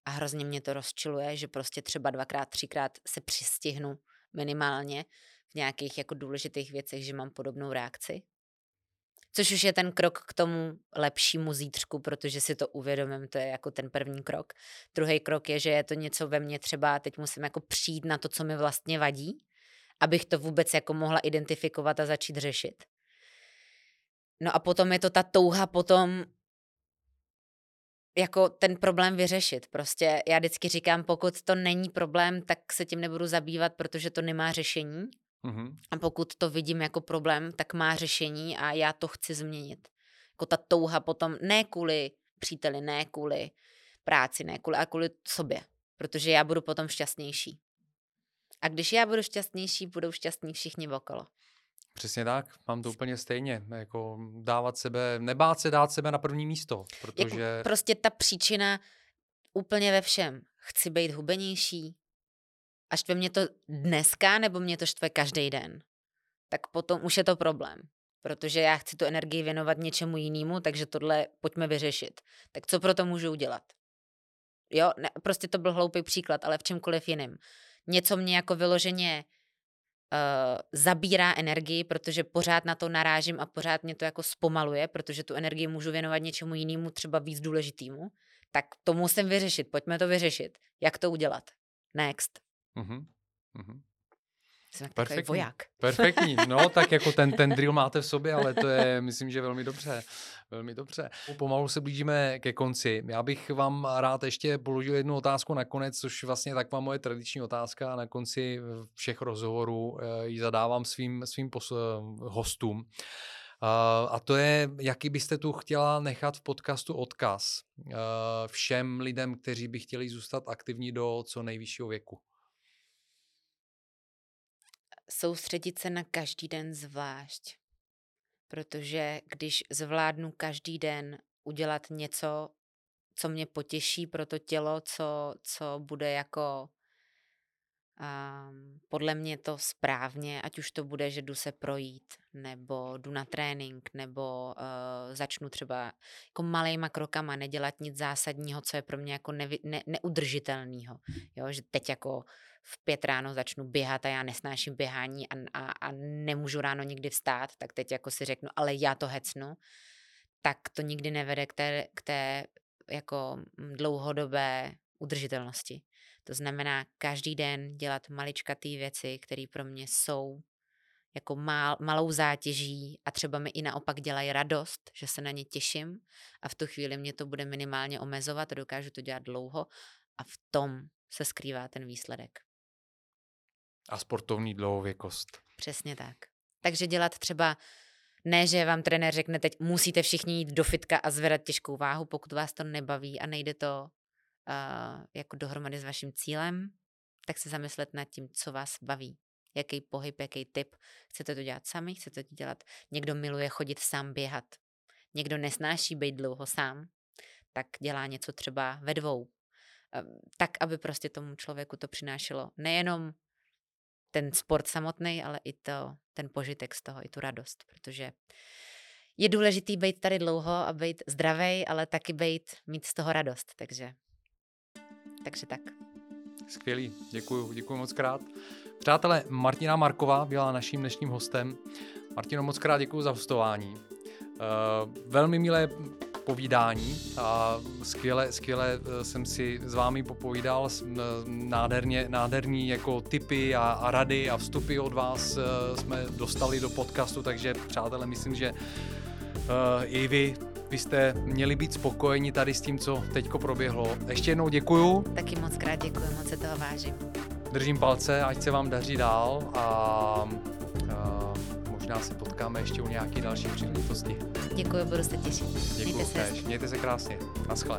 a 0.05 0.11
hrozně 0.11 0.45
mě 0.45 0.61
to 0.61 0.73
rozčiluje, 0.73 1.37
že 1.37 1.49
prostě 1.49 1.83
třeba 1.83 2.11
dvakrát, 2.11 2.49
třikrát 2.49 2.99
se 3.09 3.21
přistihnu 3.21 3.99
minimálně 4.33 5.05
v 5.51 5.55
nějakých 5.55 5.99
jako 5.99 6.15
důležitých 6.15 6.73
věcech, 6.73 7.05
že 7.05 7.15
mám 7.15 7.31
podobnou 7.31 7.73
reakci. 7.73 8.23
Což 9.33 9.53
už 9.53 9.65
je 9.65 9.73
ten 9.73 9.93
krok 9.93 10.19
k 10.29 10.35
tomu 10.35 10.79
lepšímu 10.97 11.53
zítřku, 11.53 11.99
protože 11.99 12.41
si 12.41 12.55
to 12.55 12.69
uvědomím, 12.69 13.29
to 13.29 13.39
je 13.39 13.47
jako 13.47 13.71
ten 13.71 13.91
první 13.91 14.23
krok. 14.23 14.53
Druhý 14.95 15.21
krok 15.21 15.49
je, 15.49 15.59
že 15.59 15.71
je 15.71 15.85
to 15.85 15.95
něco 15.95 16.29
ve 16.29 16.41
mně 16.41 16.59
třeba, 16.59 16.99
teď 16.99 17.19
musím 17.19 17.45
jako 17.45 17.61
přijít 17.61 18.05
na 18.05 18.19
to, 18.19 18.29
co 18.29 18.45
mi 18.45 18.57
vlastně 18.57 18.99
vadí, 18.99 19.41
abych 20.01 20.25
to 20.25 20.39
vůbec 20.39 20.75
jako 20.75 20.95
mohla 20.95 21.19
identifikovat 21.19 22.01
a 22.01 22.07
začít 22.07 22.37
řešit. 22.37 22.85
No 24.41 24.57
a 24.57 24.59
potom 24.59 24.93
je 24.93 24.99
to 24.99 25.11
ta 25.11 25.23
touha 25.23 25.67
potom 25.67 26.25
jako 28.19 28.49
ten 28.49 28.77
problém 28.77 29.17
vyřešit. 29.17 29.67
Prostě 29.67 30.23
já 30.29 30.39
vždycky 30.39 30.69
říkám, 30.69 31.05
pokud 31.05 31.43
to 31.43 31.55
není 31.55 31.89
problém, 31.89 32.43
tak 32.43 32.73
se 32.73 32.85
tím 32.85 33.01
nebudu 33.01 33.27
zabývat, 33.27 33.75
protože 33.75 34.11
to 34.11 34.23
nemá 34.23 34.53
řešení. 34.53 35.11
Mm-hmm. 35.45 35.77
A 35.91 35.97
pokud 35.97 36.35
to 36.35 36.51
vidím 36.51 36.83
jako 36.83 37.01
problém, 37.01 37.53
tak 37.53 37.75
má 37.75 37.97
řešení 37.97 38.59
a 38.59 38.73
já 38.73 38.93
to 38.93 39.09
chci 39.09 39.35
změnit. 39.35 39.89
Jako 40.31 40.47
ta 40.47 40.57
touha 40.57 41.01
potom, 41.01 41.37
ne 41.43 41.65
kvůli 41.65 42.11
příteli, 42.39 42.81
ne 42.81 43.05
kvůli 43.05 43.51
práci, 44.05 44.45
ne 44.45 44.59
kvůli, 44.59 44.77
a 44.77 44.87
kvůli 44.87 45.11
sobě. 45.29 45.61
Protože 45.97 46.31
já 46.31 46.45
budu 46.45 46.63
potom 46.63 46.89
šťastnější. 46.89 47.59
A 48.63 48.69
když 48.69 48.93
já 48.93 49.07
budu 49.07 49.23
šťastnější, 49.23 49.87
budou 49.87 50.13
šťastní 50.13 50.53
všichni 50.53 50.89
okolo. 50.89 51.27
Přesně 51.93 52.25
tak, 52.25 52.47
mám 52.69 52.83
to 52.83 52.91
úplně 52.91 53.17
stejně. 53.17 53.63
Jako 53.75 54.19
dávat 54.41 54.79
sebe, 54.79 55.01
nebát 55.19 55.61
se 55.61 55.71
dát 55.71 55.93
sebe 55.93 56.13
na 56.13 56.19
první 56.19 56.47
místo, 56.47 56.85
protože... 57.03 57.41
Jako 57.41 57.65
prostě 57.65 57.95
ta 57.95 58.11
příčina 58.11 58.81
úplně 59.53 59.93
ve 59.93 60.01
všem. 60.01 60.43
Chci 60.57 60.91
být 60.91 61.11
hubenější, 61.11 61.95
a 62.93 62.97
štve 62.97 63.15
mě 63.15 63.31
to 63.31 63.41
dneska, 63.69 64.39
nebo 64.39 64.61
mě 64.61 64.77
to 64.77 64.87
štve 64.87 65.11
každý 65.11 65.51
den, 65.51 65.83
tak 66.49 66.67
potom 66.67 67.05
už 67.05 67.17
je 67.17 67.25
to 67.25 67.37
problém. 67.37 67.81
Protože 68.23 68.61
já 68.61 68.77
chci 68.77 68.97
tu 68.97 69.05
energii 69.05 69.43
věnovat 69.43 69.79
něčemu 69.79 70.17
jinému, 70.17 70.61
takže 70.61 70.87
tohle 70.87 71.27
pojďme 71.41 71.67
vyřešit. 71.67 72.21
Tak 72.53 72.67
co 72.67 72.81
pro 72.81 72.95
to 72.95 73.07
můžu 73.07 73.31
udělat? 73.31 73.63
Jo, 74.71 74.93
ne, 74.97 75.11
prostě 75.23 75.49
to 75.49 75.59
byl 75.59 75.73
hloupý 75.73 76.03
příklad, 76.03 76.45
ale 76.45 76.59
v 76.59 76.63
čemkoliv 76.63 77.09
jiném. 77.09 77.37
Něco 77.87 78.17
mě 78.17 78.37
jako 78.37 78.57
vyloženě 78.57 79.25
uh, 79.25 80.61
zabírá 80.73 81.35
energii, 81.37 81.85
protože 81.85 82.25
pořád 82.25 82.65
na 82.65 82.75
to 82.75 82.89
narážím 82.89 83.41
a 83.41 83.47
pořád 83.47 83.83
mě 83.83 83.95
to 83.95 84.05
jako 84.05 84.23
zpomaluje, 84.23 84.89
protože 84.89 85.25
tu 85.25 85.35
energii 85.35 85.67
můžu 85.67 85.91
věnovat 85.91 86.19
něčemu 86.19 86.55
jinému, 86.55 86.91
třeba 86.91 87.19
víc 87.19 87.41
důležitému, 87.41 88.13
tak 88.51 88.65
to 88.85 88.95
musím 88.95 89.29
vyřešit, 89.29 89.71
pojďme 89.71 89.99
to 89.99 90.09
vyřešit. 90.09 90.59
Jak 90.81 90.99
to 90.99 91.11
udělat? 91.11 91.51
Next. 91.95 92.52
Uh-huh. 92.77 93.07
Uh-huh. 93.59 93.81
Jsem 94.75 94.89
Perfektní. 94.95 95.29
voják. 95.29 95.55
Perfektní, 95.81 96.37
no 96.49 96.69
tak 96.75 96.93
jako 96.93 97.13
ten, 97.13 97.33
ten 97.33 97.51
drill 97.51 97.73
máte 97.73 98.01
v 98.01 98.07
sobě, 98.07 98.35
ale 98.35 98.55
to 98.55 98.69
je, 98.69 99.01
myslím, 99.01 99.31
že 99.31 99.41
velmi 99.41 99.65
dobře. 99.65 100.03
Velmi 100.51 100.75
dobře. 100.75 101.11
Pomalu 101.39 101.69
se 101.69 101.81
blížíme 101.81 102.39
ke 102.39 102.53
konci. 102.53 103.03
Já 103.07 103.23
bych 103.23 103.51
vám 103.51 103.89
rád 103.97 104.23
ještě 104.23 104.59
položil 104.59 104.95
jednu 104.95 105.17
otázku 105.17 105.55
nakonec, 105.55 105.99
což 105.99 106.25
vlastně 106.25 106.55
taková 106.55 106.81
moje 106.81 106.99
tradiční 106.99 107.43
otázka. 107.43 107.97
Na 107.97 108.07
konci 108.07 108.61
všech 108.95 109.23
rozhovorů 109.23 109.99
eh, 110.01 110.29
ji 110.29 110.41
zadávám 110.41 110.85
svým, 110.85 111.27
svým 111.27 111.51
pos- 111.51 111.77
hostům. 112.21 112.85
A 114.11 114.21
to 114.25 114.37
je, 114.37 114.71
jaký 114.81 115.11
byste 115.11 115.39
tu 115.39 115.53
chtěla 115.53 116.01
nechat 116.01 116.37
v 116.37 116.43
podcastu 116.43 116.95
odkaz 116.95 117.61
eh, 117.91 117.95
všem 118.47 119.01
lidem, 119.01 119.35
kteří 119.35 119.69
by 119.69 119.79
chtěli 119.79 120.09
zůstat 120.09 120.45
aktivní 120.47 120.93
do 120.93 121.23
co 121.27 121.43
nejvyššího 121.43 121.89
věku 121.89 122.19
soustředit 125.13 125.79
se 125.79 125.91
na 125.91 126.05
každý 126.05 126.49
den 126.49 126.75
zvlášť. 126.75 127.57
Protože 128.49 129.21
když 129.27 129.65
zvládnu 129.71 130.33
každý 130.37 130.79
den 130.79 131.19
udělat 131.45 131.87
něco, 131.91 132.49
co 133.15 133.29
mě 133.29 133.47
potěší 133.47 134.07
pro 134.07 134.27
to 134.27 134.39
tělo, 134.39 134.81
co, 134.81 135.35
co 135.43 135.79
bude 135.79 136.11
jako 136.11 136.69
um, 138.01 138.81
podle 138.89 139.15
mě 139.15 139.39
to 139.39 139.59
správně, 139.59 140.43
ať 140.43 140.59
už 140.59 140.71
to 140.71 140.85
bude, 140.85 141.11
že 141.11 141.23
jdu 141.23 141.35
se 141.35 141.53
projít, 141.53 142.15
nebo 142.35 142.99
jdu 142.99 143.11
na 143.11 143.25
trénink, 143.25 143.91
nebo 143.95 144.55
uh, 144.57 145.15
začnu 145.15 145.49
třeba 145.49 145.93
jako 146.27 146.43
malejma 146.43 146.89
krokama 146.89 147.37
nedělat 147.37 147.75
nic 147.81 147.97
zásadního, 147.99 148.61
co 148.61 148.77
je 148.77 148.83
pro 148.83 148.99
mě 148.99 149.13
jako 149.13 149.33
nevi, 149.33 149.59
ne, 149.65 149.83
neudržitelného. 149.87 151.01
Jo, 151.37 151.53
že 151.53 151.63
teď 151.71 151.89
jako 151.89 152.25
v 152.63 152.85
pět 152.85 153.05
ráno 153.05 153.35
začnu 153.35 153.65
běhat 153.65 154.07
a 154.07 154.09
já 154.09 154.23
nesnáším 154.23 154.77
běhání 154.77 155.29
a, 155.29 155.35
a, 155.55 155.73
a 155.73 155.93
nemůžu 156.25 156.61
ráno 156.61 156.83
nikdy 156.83 157.11
vstát, 157.11 157.57
tak 157.59 157.73
teď 157.73 157.93
jako 157.93 158.11
si 158.11 158.25
řeknu, 158.25 158.49
ale 158.57 158.75
já 158.75 158.95
to 158.95 159.07
hecnu, 159.07 159.55
tak 160.43 160.59
to 160.73 160.83
nikdy 160.83 161.11
nevede 161.11 161.47
k 161.47 161.53
té, 161.53 161.87
k 161.95 162.03
té 162.03 162.45
jako 162.91 163.43
dlouhodobé 163.57 164.73
udržitelnosti. 164.99 165.83
To 166.25 166.35
znamená 166.35 166.85
každý 166.99 167.35
den 167.35 167.77
dělat 167.77 168.09
maličkatý 168.09 168.77
věci, 168.77 169.19
které 169.19 169.45
pro 169.51 169.65
mě 169.65 169.85
jsou 169.89 170.41
jako 171.15 171.37
mal, 171.37 171.77
malou 171.81 172.13
zátěží 172.13 173.01
a 173.05 173.11
třeba 173.11 173.39
mi 173.39 173.51
i 173.51 173.63
naopak 173.63 174.01
dělají 174.01 174.33
radost, 174.33 174.91
že 174.95 175.07
se 175.07 175.21
na 175.21 175.31
ně 175.31 175.45
těším 175.45 175.99
a 176.43 176.49
v 176.49 176.55
tu 176.55 176.67
chvíli 176.67 176.97
mě 176.97 177.13
to 177.13 177.27
bude 177.27 177.45
minimálně 177.45 178.01
omezovat 178.01 178.53
a 178.53 178.55
dokážu 178.55 178.91
to 178.91 179.01
dělat 179.01 179.23
dlouho 179.23 179.67
a 180.19 180.25
v 180.25 180.39
tom 180.51 180.81
se 181.11 181.25
skrývá 181.25 181.69
ten 181.69 181.87
výsledek. 181.87 182.41
A 183.93 183.99
sportovní 183.99 184.55
dlouhověkost. 184.55 185.39
Přesně 185.57 185.97
tak. 185.97 186.17
Takže 186.61 186.87
dělat 186.87 187.19
třeba 187.19 187.57
ne, 188.25 188.47
že 188.47 188.65
vám 188.65 188.83
trenér 188.83 189.15
řekne 189.15 189.39
teď 189.39 189.61
musíte 189.61 190.03
všichni 190.03 190.39
jít 190.39 190.53
do 190.53 190.65
fitka 190.65 190.97
a 190.97 191.11
zvedat 191.11 191.43
těžkou 191.43 191.77
váhu, 191.77 192.05
pokud 192.05 192.33
vás 192.33 192.53
to 192.53 192.65
nebaví 192.65 193.21
a 193.21 193.27
nejde 193.27 193.55
to 193.55 193.87
uh, 194.49 195.05
jako 195.15 195.37
dohromady 195.37 195.79
s 195.79 195.85
vaším 195.85 196.13
cílem, 196.13 196.71
tak 197.27 197.39
se 197.39 197.49
zamyslet 197.49 197.95
nad 197.95 198.05
tím, 198.05 198.29
co 198.33 198.53
vás 198.53 198.77
baví. 198.83 199.19
Jaký 199.55 199.81
pohyb, 199.81 200.21
jaký 200.21 200.45
typ. 200.45 200.77
Chcete 201.09 201.35
to 201.35 201.43
dělat 201.43 201.67
sami, 201.67 201.95
chcete 201.95 202.25
to 202.25 202.35
dělat. 202.35 202.65
Někdo 202.91 203.15
miluje 203.15 203.49
chodit 203.49 203.79
sám 203.79 204.13
běhat. 204.13 204.45
Někdo 205.15 205.39
nesnáší 205.39 205.97
být 205.97 206.13
dlouho 206.13 206.47
sám, 206.47 206.89
tak 207.53 207.67
dělá 207.81 208.07
něco 208.07 208.33
třeba 208.33 208.79
ve 208.83 208.95
dvou. 208.95 209.29
Tak, 210.37 210.51
aby 210.61 210.79
prostě 210.79 211.09
tomu 211.09 211.37
člověku 211.37 211.77
to 211.77 211.89
přinášelo 211.89 212.51
nejenom 212.57 213.13
ten 214.13 214.33
sport 214.33 214.69
samotný, 214.69 215.25
ale 215.25 215.41
i 215.45 215.53
to, 215.53 215.97
ten 216.15 216.29
požitek 216.33 216.75
z 216.75 216.83
toho, 216.83 217.05
i 217.05 217.09
tu 217.09 217.21
radost, 217.21 217.65
protože 217.67 218.13
je 219.17 219.29
důležitý 219.29 219.77
být 219.77 220.01
tady 220.01 220.19
dlouho 220.19 220.53
a 220.53 220.73
být 220.73 221.03
zdravý, 221.07 221.67
ale 221.67 221.87
taky 221.87 222.13
být, 222.13 222.43
mít 222.67 222.85
z 222.85 222.95
toho 222.95 223.13
radost, 223.13 223.53
takže, 223.57 223.93
takže 225.25 225.47
tak. 225.47 225.61
Skvělý, 226.49 226.93
děkuji, 227.11 227.53
děkuji 227.53 227.77
moc 227.77 227.93
krát. 227.93 228.21
Přátelé, 228.79 229.25
Martina 229.29 229.77
Marková 229.77 230.25
byla 230.25 230.53
naším 230.53 230.81
dnešním 230.81 231.09
hostem. 231.09 231.57
Martino, 232.17 232.43
moc 232.43 232.59
krát 232.59 232.79
děkuji 232.79 233.03
za 233.03 233.11
hostování. 233.11 233.75
Uh, 233.75 234.95
velmi 235.07 235.39
milé 235.39 235.69
povídání 236.25 236.99
a 237.19 237.57
skvěle, 237.83 238.33
skvěle 238.33 238.67
eh, 238.75 239.05
jsem 239.05 239.27
si 239.27 239.61
s 239.65 239.75
vámi 239.75 240.03
popovídal, 240.03 240.69
eh, 240.69 240.95
nádherně, 241.27 242.07
nádherní 242.09 242.69
jako 242.69 243.01
tipy 243.01 243.55
a, 243.55 243.63
a 243.63 243.91
rady 243.91 244.31
a 244.31 244.37
vstupy 244.37 244.79
od 244.79 244.93
vás 244.93 245.39
jsme 245.75 246.07
dostali 246.11 246.61
do 246.61 246.71
podcastu, 246.71 247.23
takže 247.23 247.55
přátelé, 247.55 248.07
myslím, 248.07 248.35
že 248.35 248.53
uh, 248.53 248.59
i 249.85 250.09
vy 250.09 250.35
byste 250.71 251.15
měli 251.25 251.57
být 251.57 251.73
spokojeni 251.73 252.33
tady 252.33 252.55
s 252.55 252.61
tím, 252.61 252.79
co 252.79 253.03
teďko 253.13 253.39
proběhlo. 253.39 253.97
Ještě 254.09 254.31
jednou 254.31 254.49
děkuju. 254.49 255.05
Taky 255.15 255.37
moc 255.37 255.57
krát 255.57 255.83
děkuji, 255.83 256.07
moc 256.19 256.29
se 256.29 256.37
toho 256.37 256.57
vážím. 256.57 256.95
Držím 257.53 257.79
palce, 257.79 258.23
ať 258.23 258.43
se 258.43 258.51
vám 258.51 258.71
daří 258.71 258.97
dál 258.97 259.51
a 259.55 260.29
možná 261.83 262.01
se 262.01 262.15
potkáme 262.15 262.61
ještě 262.61 262.83
u 262.83 262.89
nějaké 262.89 263.21
další 263.21 263.49
příležitosti. 263.49 264.17
Děkuji, 264.55 264.85
budu 264.85 265.05
se 265.05 265.17
těšit. 265.17 265.47
Děkuji, 265.77 265.95
Mějte 265.95 266.05
se, 266.05 266.43
Mějte 266.47 266.69
se 266.69 266.79
krásně. 266.79 267.19
Naschle. 267.49 267.79